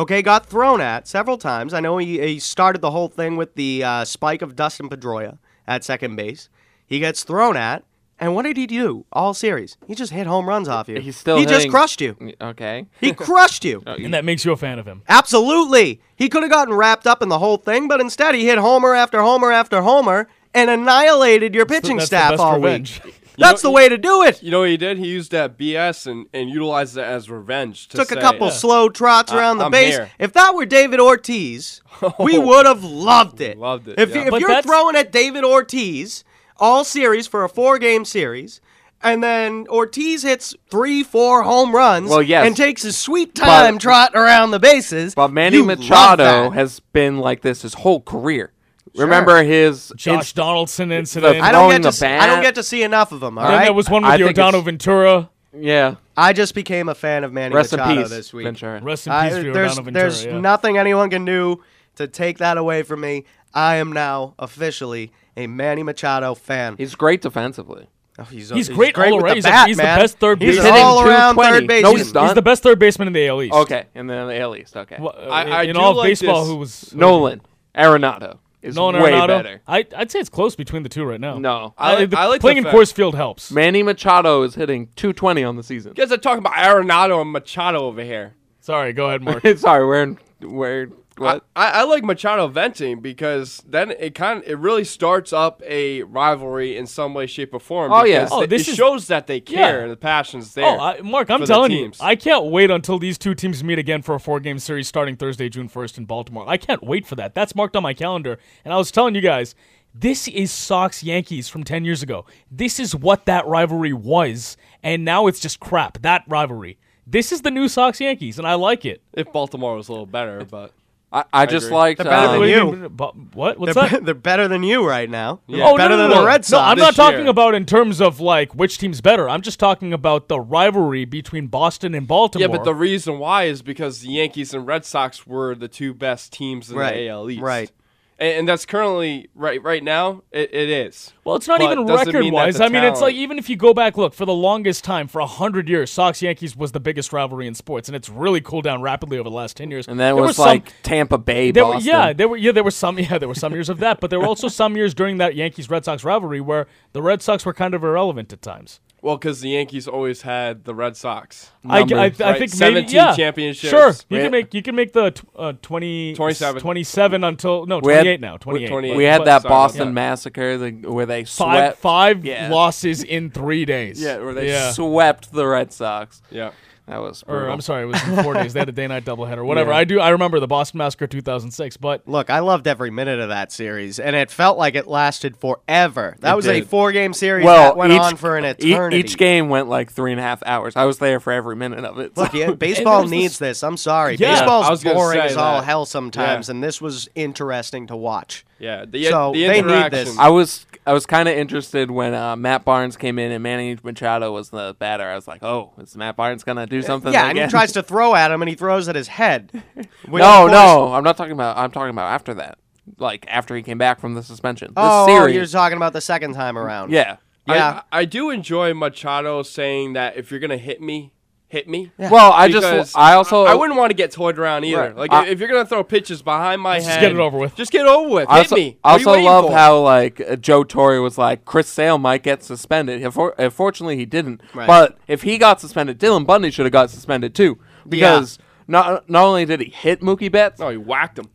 Okay, 0.00 0.22
got 0.22 0.46
thrown 0.46 0.80
at 0.80 1.06
several 1.06 1.36
times. 1.36 1.74
I 1.74 1.80
know 1.80 1.98
he, 1.98 2.18
he 2.20 2.38
started 2.38 2.80
the 2.80 2.90
whole 2.90 3.08
thing 3.08 3.36
with 3.36 3.54
the 3.54 3.84
uh, 3.84 4.04
spike 4.06 4.40
of 4.40 4.56
Dustin 4.56 4.88
Pedroia 4.88 5.36
at 5.66 5.84
second 5.84 6.16
base. 6.16 6.48
He 6.86 7.00
gets 7.00 7.22
thrown 7.22 7.54
at, 7.54 7.84
and 8.18 8.34
what 8.34 8.44
did 8.44 8.56
he 8.56 8.66
do 8.66 9.04
all 9.12 9.34
series? 9.34 9.76
He 9.86 9.94
just 9.94 10.10
hit 10.10 10.26
home 10.26 10.48
runs 10.48 10.68
off 10.68 10.88
you. 10.88 11.00
He's 11.00 11.18
still. 11.18 11.36
He 11.36 11.44
just 11.44 11.68
crushed 11.68 12.00
you. 12.00 12.16
Okay. 12.40 12.86
He 12.98 13.12
crushed 13.28 13.62
you. 13.62 13.82
Oh, 13.86 13.92
And 13.92 14.14
that 14.14 14.24
makes 14.24 14.42
you 14.42 14.52
a 14.52 14.56
fan 14.56 14.78
of 14.78 14.86
him. 14.86 15.02
Absolutely. 15.06 16.00
He 16.16 16.30
could 16.30 16.44
have 16.44 16.50
gotten 16.50 16.72
wrapped 16.72 17.06
up 17.06 17.20
in 17.22 17.28
the 17.28 17.38
whole 17.38 17.58
thing, 17.58 17.86
but 17.86 18.00
instead 18.00 18.34
he 18.34 18.46
hit 18.46 18.56
homer 18.56 18.94
after 18.94 19.20
homer 19.20 19.52
after 19.52 19.82
homer 19.82 20.28
and 20.54 20.70
annihilated 20.70 21.54
your 21.54 21.66
pitching 21.66 21.98
that's 21.98 22.08
the 22.08 22.16
staff 22.16 22.30
best 22.30 22.42
all 22.42 22.56
revenge. 22.56 23.04
week. 23.04 23.19
You 23.40 23.46
That's 23.46 23.64
know- 23.64 23.70
the 23.70 23.74
way 23.74 23.88
to 23.88 23.96
do 23.96 24.22
it. 24.22 24.42
You 24.42 24.50
know 24.50 24.60
what 24.60 24.68
he 24.68 24.76
did? 24.76 24.98
He 24.98 25.06
used 25.06 25.32
that 25.32 25.56
BS 25.56 26.06
and, 26.06 26.26
and 26.34 26.50
utilized 26.50 26.98
it 26.98 27.02
as 27.04 27.30
revenge. 27.30 27.88
To 27.88 27.96
Took 27.96 28.10
a 28.12 28.14
say, 28.16 28.20
couple 28.20 28.50
slow 28.50 28.90
trots 28.90 29.32
I- 29.32 29.38
around 29.38 29.58
the 29.58 29.64
I'm 29.64 29.70
base. 29.70 29.94
here. 29.96 30.10
If 30.18 30.34
that 30.34 30.54
were 30.54 30.66
David 30.66 31.00
Ortiz, 31.00 31.80
we 32.18 32.38
would 32.38 32.66
have 32.66 32.84
loved 32.84 33.40
it. 33.40 33.56
Loved 33.58 33.88
it, 33.88 33.98
If, 33.98 34.10
yeah. 34.10 34.14
you, 34.16 34.20
if 34.24 34.30
But 34.30 34.40
you're 34.40 34.48
that's- 34.50 34.66
throwing 34.66 34.94
at 34.94 35.10
David 35.10 35.42
Ortiz 35.42 36.22
all 36.58 36.84
series 36.84 37.26
for 37.26 37.42
a 37.42 37.48
four 37.48 37.78
game 37.78 38.04
series, 38.04 38.60
and 39.02 39.22
then 39.24 39.66
Ortiz 39.70 40.22
hits 40.22 40.54
three, 40.70 41.02
four 41.02 41.42
home 41.42 41.74
runs 41.74 42.10
Well, 42.10 42.20
yes. 42.22 42.46
and 42.46 42.54
takes 42.54 42.82
his 42.82 42.98
sweet 42.98 43.34
time 43.34 43.78
trot 43.78 44.10
around 44.14 44.50
the 44.50 44.58
bases. 44.58 45.14
But 45.14 45.32
Manny 45.32 45.56
you 45.56 45.64
love 45.64 45.78
Machado 45.78 46.24
that. 46.50 46.52
has 46.52 46.80
been 46.92 47.16
like 47.16 47.40
this 47.40 47.62
his 47.62 47.72
whole 47.72 48.02
career. 48.02 48.52
Remember 48.96 49.42
his 49.42 49.92
Josh 49.96 50.14
inst- 50.16 50.36
Donaldson 50.36 50.90
incident. 50.92 51.40
I 51.40 51.52
don't 51.52 51.70
get 51.70 51.78
to 51.78 51.82
the 51.84 51.92
see, 51.92 52.06
I 52.06 52.26
don't 52.26 52.42
get 52.42 52.54
to 52.56 52.62
see 52.62 52.82
enough 52.82 53.12
of 53.12 53.22
him. 53.22 53.38
All 53.38 53.44
then 53.44 53.52
right. 53.54 53.64
there 53.64 53.72
was 53.72 53.88
one 53.88 54.04
I 54.04 54.16
with 54.16 54.26
think 54.26 54.38
Yordano 54.38 54.64
Ventura. 54.64 55.30
yeah. 55.56 55.96
I 56.16 56.32
just 56.34 56.54
became 56.54 56.88
a 56.90 56.94
fan 56.94 57.24
of 57.24 57.32
Manny 57.32 57.54
Rest 57.54 57.72
in 57.72 57.78
Machado 57.78 58.02
peace, 58.02 58.10
this 58.10 58.32
week. 58.32 58.44
Ventura. 58.44 58.80
Rest 58.82 59.06
in 59.06 59.12
I- 59.12 59.28
peace, 59.28 59.32
there's 59.54 59.74
Ventura. 59.76 59.92
there's 59.92 60.24
yeah. 60.26 60.38
nothing 60.38 60.76
anyone 60.76 61.08
can 61.08 61.24
do 61.24 61.62
to 61.96 62.06
take 62.06 62.38
that 62.38 62.58
away 62.58 62.82
from 62.82 63.00
me. 63.00 63.24
I 63.54 63.76
am 63.76 63.92
now 63.92 64.34
officially 64.38 65.12
a 65.36 65.46
Manny 65.46 65.82
Machado 65.82 66.34
fan. 66.34 66.74
He's 66.76 66.94
great 66.94 67.22
defensively. 67.22 67.88
Oh, 68.18 68.24
he's, 68.24 68.50
He's 68.50 68.68
great 68.68 68.98
all 68.98 69.16
around. 69.16 69.28
the 69.28 69.34
He's 69.36 69.44
a- 69.46 69.64
he's 69.66 69.76
the 69.78 69.82
best 69.82 70.18
third 70.18 70.42
He's 70.42 70.56
baseman. 70.56 70.74
an 70.74 70.80
all 70.82 71.00
around 71.08 71.36
third 71.36 71.66
baseman. 71.66 71.92
No, 71.92 71.96
he's 71.96 72.12
not. 72.12 72.24
He's 72.26 72.34
the 72.34 72.42
best 72.42 72.62
third 72.62 72.78
baseman 72.78 73.08
in 73.08 73.14
the 73.14 73.26
AL 73.28 73.40
East. 73.42 73.54
Okay, 73.54 73.84
and 73.94 74.10
then 74.10 74.26
the 74.28 74.38
AL 74.40 74.56
East. 74.56 74.76
Okay. 74.76 74.96
Well, 75.00 75.14
uh, 75.16 75.22
I- 75.30 75.44
I 75.44 75.62
in 75.62 75.74
do 75.74 75.80
all 75.80 75.94
like 75.94 76.10
baseball, 76.10 76.40
this. 76.42 76.48
who 76.50 76.56
was 76.56 76.94
Nolan 76.94 77.40
Arenado. 77.74 78.36
Is 78.62 78.76
Nolan 78.76 79.02
way 79.02 79.12
Arenado? 79.12 79.26
better. 79.28 79.60
I, 79.66 79.86
I'd 79.96 80.10
say 80.10 80.20
it's 80.20 80.28
close 80.28 80.54
between 80.56 80.82
the 80.82 80.88
two 80.88 81.04
right 81.04 81.20
now. 81.20 81.38
No. 81.38 81.74
I 81.78 81.94
like- 81.94 82.10
the- 82.10 82.18
I 82.18 82.26
like 82.26 82.40
the 82.40 82.44
playing 82.44 82.58
in 82.58 82.64
fact- 82.64 82.76
Coors 82.76 82.92
Field 82.92 83.14
helps. 83.14 83.50
Manny 83.50 83.82
Machado 83.82 84.42
is 84.42 84.54
hitting 84.54 84.88
220 84.96 85.42
on 85.44 85.56
the 85.56 85.62
season. 85.62 85.92
You 85.96 86.02
guys 86.04 86.12
are 86.12 86.18
talking 86.18 86.38
about 86.40 86.54
Arenado 86.54 87.20
and 87.22 87.32
Machado 87.32 87.80
over 87.84 88.02
here. 88.04 88.34
Sorry, 88.60 88.92
go 88.92 89.06
ahead, 89.08 89.22
Mark. 89.22 89.46
Sorry, 89.56 89.86
we're 89.86 90.02
in, 90.02 90.18
we're 90.42 90.88
what? 91.20 91.44
I, 91.54 91.70
I 91.70 91.82
like 91.84 92.04
Machado 92.04 92.48
venting 92.48 93.00
because 93.00 93.62
then 93.66 93.90
it 93.90 94.14
kind 94.14 94.42
of 94.42 94.48
it 94.48 94.58
really 94.58 94.84
starts 94.84 95.32
up 95.32 95.62
a 95.66 96.02
rivalry 96.02 96.76
in 96.76 96.86
some 96.86 97.14
way, 97.14 97.26
shape, 97.26 97.54
or 97.54 97.60
form. 97.60 97.92
Oh, 97.92 98.04
yeah. 98.04 98.28
Oh, 98.30 98.46
this 98.46 98.66
it 98.66 98.72
is- 98.72 98.76
shows 98.76 99.06
that 99.08 99.26
they 99.26 99.40
care 99.40 99.78
Yeah. 99.78 99.82
and 99.82 99.90
the 99.90 99.96
passion's 99.96 100.56
oh, 100.56 100.60
there. 100.60 100.76
Oh, 100.78 100.80
I, 100.80 101.00
Mark, 101.02 101.30
I'm 101.30 101.44
telling 101.44 101.72
you. 101.72 101.92
I 102.00 102.16
can't 102.16 102.46
wait 102.46 102.70
until 102.70 102.98
these 102.98 103.18
two 103.18 103.34
teams 103.34 103.62
meet 103.62 103.78
again 103.78 104.02
for 104.02 104.14
a 104.14 104.20
four-game 104.20 104.58
series 104.58 104.88
starting 104.88 105.16
Thursday, 105.16 105.48
June 105.48 105.68
1st 105.68 105.98
in 105.98 106.04
Baltimore. 106.06 106.44
I 106.48 106.56
can't 106.56 106.82
wait 106.82 107.06
for 107.06 107.16
that. 107.16 107.34
That's 107.34 107.54
marked 107.54 107.76
on 107.76 107.82
my 107.82 107.94
calendar. 107.94 108.38
And 108.64 108.72
I 108.72 108.76
was 108.76 108.90
telling 108.90 109.14
you 109.14 109.20
guys, 109.20 109.54
this 109.94 110.28
is 110.28 110.50
Sox 110.52 111.02
Yankees 111.02 111.48
from 111.48 111.64
10 111.64 111.84
years 111.84 112.02
ago. 112.02 112.24
This 112.50 112.78
is 112.78 112.94
what 112.94 113.26
that 113.26 113.46
rivalry 113.46 113.92
was, 113.92 114.56
and 114.82 115.04
now 115.04 115.26
it's 115.26 115.40
just 115.40 115.58
crap. 115.60 116.00
That 116.02 116.22
rivalry. 116.28 116.78
This 117.06 117.32
is 117.32 117.42
the 117.42 117.50
new 117.50 117.66
Sox 117.66 118.00
Yankees, 118.00 118.38
and 118.38 118.46
I 118.46 118.54
like 118.54 118.84
it. 118.84 119.02
if 119.12 119.32
Baltimore 119.32 119.74
was 119.74 119.88
a 119.88 119.92
little 119.92 120.06
better, 120.06 120.44
but 120.44 120.72
I, 121.12 121.24
I 121.32 121.46
just 121.46 121.66
agree. 121.66 121.76
liked. 121.76 121.98
They're 122.02 122.10
better 122.10 122.28
um, 122.34 122.40
than 122.40 122.48
you. 122.50 122.72
mean, 122.72 122.90
What? 123.32 123.58
What's 123.58 123.74
They're, 123.74 123.88
that? 123.88 123.98
be- 124.00 124.04
they're 124.04 124.14
better 124.14 124.46
than 124.46 124.62
you 124.62 124.86
right 124.86 125.10
now. 125.10 125.40
Yeah. 125.48 125.68
Oh, 125.68 125.76
better 125.76 125.96
no, 125.96 125.96
no, 125.96 126.02
than 126.04 126.10
no. 126.12 126.20
the 126.20 126.26
Red 126.26 126.44
Sox. 126.44 126.52
No, 126.52 126.58
I'm 126.60 126.76
this 126.78 126.84
not 126.84 126.94
talking 126.94 127.20
year. 127.22 127.30
about 127.30 127.54
in 127.54 127.66
terms 127.66 128.00
of 128.00 128.20
like 128.20 128.54
which 128.54 128.78
team's 128.78 129.00
better. 129.00 129.28
I'm 129.28 129.40
just 129.42 129.58
talking 129.58 129.92
about 129.92 130.28
the 130.28 130.38
rivalry 130.38 131.04
between 131.04 131.48
Boston 131.48 131.94
and 131.94 132.06
Baltimore. 132.06 132.48
yeah, 132.48 132.56
but 132.56 132.62
the 132.64 132.74
reason 132.74 133.18
why 133.18 133.44
is 133.44 133.60
because 133.60 134.02
the 134.02 134.08
Yankees 134.10 134.54
and 134.54 134.66
Red 134.66 134.84
Sox 134.84 135.26
were 135.26 135.56
the 135.56 135.66
two 135.68 135.94
best 135.94 136.32
teams 136.32 136.70
in 136.70 136.76
Right, 136.76 136.94
the 136.94 137.08
AL 137.08 137.28
East. 137.30 137.42
right. 137.42 137.72
And, 138.20 138.40
and 138.40 138.48
that's 138.48 138.66
currently 138.66 139.28
right 139.34 139.62
right 139.62 139.82
now. 139.82 140.22
It, 140.30 140.52
it 140.52 140.68
is. 140.68 141.12
Well, 141.24 141.36
it's 141.36 141.48
not 141.48 141.58
But 141.58 141.72
even 141.72 141.86
record 141.86 142.30
wise 142.32 142.58
the 142.58 142.64
I 142.64 142.68
mean, 142.68 142.84
it's 142.84 143.00
like 143.00 143.14
even 143.14 143.38
if 143.38 143.48
you 143.48 143.56
go 143.56 143.72
back, 143.72 143.96
look 143.96 144.12
for 144.12 144.26
the 144.26 144.34
longest 144.34 144.84
time, 144.84 145.08
for 145.08 145.20
a 145.20 145.26
hundred 145.26 145.68
years, 145.68 145.90
Sox 145.90 146.20
Yankees 146.20 146.54
was 146.54 146.72
the 146.72 146.80
biggest 146.80 147.12
rivalry 147.12 147.46
in 147.46 147.54
sports, 147.54 147.88
and 147.88 147.96
it's 147.96 148.10
really 148.10 148.40
cooled 148.42 148.64
down 148.64 148.82
rapidly 148.82 149.18
over 149.18 149.30
the 149.30 149.34
last 149.34 149.56
ten 149.56 149.70
years. 149.70 149.88
and 149.88 149.98
then 149.98 150.14
There 150.14 150.22
was 150.22 150.28
were 150.30 150.34
some- 150.34 150.46
like 150.46 150.72
Tampa 150.82 151.16
Bay, 151.18 151.50
there 151.50 151.64
were, 151.64 151.72
Boston. 151.74 151.88
yeah, 151.90 152.12
there 152.12 152.28
were 152.28 152.36
yeah, 152.36 152.52
there 152.52 152.64
were 152.64 152.70
some 152.70 152.98
yeah, 153.00 153.16
there 153.16 153.28
were 153.28 153.34
some 153.34 153.52
years 153.54 153.68
of 153.70 153.78
that, 153.78 154.00
but 154.00 154.10
there 154.10 154.20
were 154.20 154.26
also 154.26 154.48
some 154.48 154.76
years 154.76 154.92
during 154.94 155.16
that 155.18 155.34
Yankees 155.34 155.70
Red 155.70 155.84
Sox 155.86 156.04
rivalry 156.04 156.40
where 156.42 156.66
the 156.92 157.00
Red 157.02 157.22
Sox 157.22 157.46
were 157.46 157.54
kind 157.54 157.72
of 157.74 157.82
irrelevant 157.82 158.32
at 158.32 158.42
times. 158.42 158.80
Well, 159.02 159.16
because 159.16 159.40
the 159.40 159.50
Yankees 159.50 159.88
always 159.88 160.22
had 160.22 160.64
the 160.64 160.74
Red 160.74 160.94
Sox. 160.96 161.50
I, 161.64 161.78
I, 161.78 161.80
I 161.80 161.84
Right, 161.84 162.16
think 162.16 162.20
maybe 162.38 162.46
17 162.48 162.94
yeah. 162.94 163.16
championships. 163.16 163.70
Sure, 163.70 163.88
you 164.10 164.16
We- 164.18 164.22
can 164.24 164.30
make 164.30 164.52
you 164.52 164.62
can 164.62 164.74
make 164.74 164.92
the 164.92 165.10
tw- 165.12 165.24
uh, 165.36 165.52
20, 165.62 166.14
27. 166.14 166.60
27 166.60 167.24
until 167.24 167.64
no 167.66 167.78
We 167.78 167.92
had- 167.94 168.00
28 168.02 168.20
now 168.20 168.36
twenty 168.36 168.64
eight. 168.64 168.68
28. 168.68 168.96
we 168.96 169.04
had 169.04 169.24
that 169.24 169.42
Boston 169.44 169.88
yeah. 169.88 169.92
massacre 169.92 170.58
the, 170.58 170.70
where 170.90 171.06
they 171.06 171.24
five 171.24 171.28
swept. 171.68 171.78
five 171.78 172.24
Yeah. 172.26 172.50
losses 172.50 173.02
in 173.02 173.30
three 173.30 173.64
days. 173.64 174.00
Yeah, 174.02 174.18
where 174.18 174.34
they 174.34 174.48
yeah. 174.48 174.72
swept 174.72 175.32
the 175.32 175.46
Red 175.46 175.72
Sox. 175.72 176.20
Yeah. 176.30 176.50
That 176.90 177.00
was. 177.00 177.22
Or. 177.28 177.48
I'm 177.48 177.60
sorry, 177.60 177.84
it 177.84 177.86
was 177.86 178.02
in 178.08 178.16
four 178.24 178.34
days. 178.34 178.52
They 178.52 178.58
had 178.58 178.68
a 178.68 178.72
day 178.72 178.86
night 178.88 179.04
doubleheader. 179.04 179.44
Whatever. 179.44 179.70
Yeah. 179.70 179.76
I 179.76 179.84
do. 179.84 180.00
I 180.00 180.08
remember 180.10 180.40
the 180.40 180.48
Boston 180.48 180.78
Massacre 180.78 181.06
2006. 181.06 181.76
But 181.76 182.06
Look, 182.08 182.30
I 182.30 182.40
loved 182.40 182.66
every 182.66 182.90
minute 182.90 183.20
of 183.20 183.28
that 183.28 183.52
series, 183.52 184.00
and 184.00 184.16
it 184.16 184.30
felt 184.30 184.58
like 184.58 184.74
it 184.74 184.88
lasted 184.88 185.36
forever. 185.36 186.16
That 186.18 186.32
It 186.32 186.36
was 186.36 186.48
a 186.48 186.62
four-game 186.62 187.12
series 187.14 187.44
Well, 187.44 187.62
that 187.62 187.76
went 187.76 187.92
each, 187.92 188.00
on 188.00 188.16
for 188.16 188.36
an 188.36 188.44
e- 188.44 188.48
eternity. 188.72 188.96
each 188.98 189.16
game 189.16 189.48
went 189.48 189.68
like 189.68 189.92
three 189.92 190.10
and 190.10 190.18
a 190.20 190.24
half 190.24 190.42
hours. 190.44 190.74
I 190.74 190.84
was 190.84 190.98
there 190.98 191.20
for 191.20 191.32
every 191.32 191.54
minute 191.56 191.84
of 191.84 191.98
it. 192.00 192.16
Look, 192.16 192.34
yeah, 192.34 192.50
baseball 192.58 193.06
needs 193.06 193.38
this- 193.38 193.60
this. 193.60 193.62
I'm 193.62 193.76
sorry. 193.76 194.16
Yeah. 194.16 194.32
Baseball's 194.34 194.66
I 194.66 194.70
was 194.70 194.82
gonna 194.82 194.96
boring 194.96 195.20
as 195.20 195.36
all 195.36 195.60
hell 195.62 195.86
sometimes, 195.86 196.48
Yeah. 196.48 196.54
and 196.54 196.62
this 196.64 196.80
was 196.80 197.08
interesting 197.14 197.86
to 197.86 197.96
watch. 197.96 198.44
Yeah. 198.60 198.84
The, 198.84 199.04
So, 199.06 199.32
the 199.32 199.46
they 199.46 199.62
need 199.62 199.90
this. 199.90 200.16
I 200.18 200.28
was 200.28 200.66
I 200.86 200.92
was 200.92 201.06
kind 201.06 201.28
of 201.28 201.36
interested 201.36 201.90
when 201.90 202.14
uh, 202.14 202.36
Matt 202.36 202.64
Barnes 202.64 202.96
came 202.96 203.18
in 203.18 203.32
and 203.32 203.42
Manny 203.42 203.76
Machado 203.82 204.32
was 204.32 204.50
the 204.50 204.76
batter. 204.78 205.04
I 205.04 205.14
was 205.14 205.26
like, 205.26 205.42
oh, 205.42 205.72
is 205.78 205.96
Matt 205.96 206.16
Barnes 206.16 206.44
gonna 206.44 206.66
do 206.66 206.82
something? 206.82 207.12
yeah, 207.12 207.28
and 207.28 207.36
he 207.36 207.42
again? 207.42 207.50
tries 207.50 207.72
to 207.72 207.82
throw 207.82 208.14
at 208.14 208.30
him, 208.30 208.42
and 208.42 208.48
he 208.48 208.54
throws 208.54 208.88
at 208.88 208.94
his 208.94 209.08
head. 209.08 209.50
Which, 209.74 210.20
no, 210.22 210.40
course- 210.42 210.52
no, 210.52 210.92
I'm 210.92 211.04
not 211.04 211.16
talking 211.16 211.32
about. 211.32 211.56
I'm 211.56 211.70
talking 211.70 211.90
about 211.90 212.06
after 212.12 212.34
that, 212.34 212.58
like 212.98 213.26
after 213.28 213.56
he 213.56 213.62
came 213.62 213.78
back 213.78 214.00
from 214.00 214.14
the 214.14 214.22
suspension. 214.22 214.72
Oh, 214.76 215.04
oh, 215.04 215.06
series. 215.06 215.34
you're 215.34 215.46
talking 215.46 215.76
about 215.76 215.92
the 215.92 216.00
second 216.00 216.34
time 216.34 216.56
around. 216.58 216.90
yeah. 216.92 217.16
Yeah. 217.46 217.82
I, 217.90 218.00
I 218.00 218.04
do 218.04 218.30
enjoy 218.30 218.74
Machado 218.74 219.42
saying 219.42 219.94
that 219.94 220.16
if 220.16 220.30
you're 220.30 220.38
gonna 220.40 220.56
hit 220.56 220.80
me, 220.80 221.12
hit 221.50 221.68
me. 221.68 221.90
Well, 221.98 222.32
I 222.32 222.48
just 222.48 222.96
I 222.96 223.14
also 223.14 223.44
I 223.44 223.54
wouldn't 223.54 223.76
want 223.78 223.90
to 223.90 223.94
get 223.94 224.12
toyed 224.12 224.38
around 224.38 224.64
either. 224.64 224.80
Right. 224.80 224.96
Like 224.96 225.12
I- 225.12 225.26
if 225.26 225.40
you're 225.40 225.48
gonna 225.48 225.66
throw 225.66 225.82
pitches 225.84 226.22
behind 226.22 226.62
my 226.62 226.76
head 226.76 226.78
Just 226.84 226.90
head, 226.90 227.00
get 227.00 227.12
it 227.12 227.18
over 227.18 227.36
with. 227.36 227.54
Just 227.56 227.72
get 227.72 227.82
it 227.82 227.88
over 227.88 228.08
with. 228.08 228.28
I 228.28 228.36
hit 228.38 228.44
also, 228.46 228.56
me. 228.56 228.78
I 228.84 228.92
What 228.92 228.94
are 228.94 229.00
you 229.02 229.08
also 229.08 229.24
love 229.24 229.44
for? 229.46 229.52
how 229.52 229.80
like 229.80 230.20
uh, 230.20 230.36
Joe 230.36 230.62
Torre 230.64 231.02
was 231.02 231.18
like 231.18 231.44
Chris 231.44 231.68
Sale 231.68 231.98
might 231.98 232.22
get 232.22 232.42
suspended. 232.44 233.02
Unfor- 233.02 233.34
Unfortunately, 233.36 233.96
he 233.96 234.06
didn't. 234.06 234.40
Right. 234.54 234.66
But 234.66 234.96
if 235.08 235.22
he 235.22 235.36
got 235.38 235.60
suspended, 235.60 235.98
Dylan 235.98 236.24
Bundy 236.24 236.50
should 236.50 236.66
have 236.66 236.72
got 236.72 236.88
suspended 236.90 237.34
too 237.34 237.58
because 237.86 238.38
not 238.68 239.10
not 239.10 239.24
only 239.24 239.44
did 239.44 239.60
he 239.60 239.70
hit 239.70 240.00
Mookie 240.00 240.30
Betts 240.30 240.60
no, 240.60 240.68
he 240.70 240.76
whacked 240.76 241.18
him. 241.18 241.30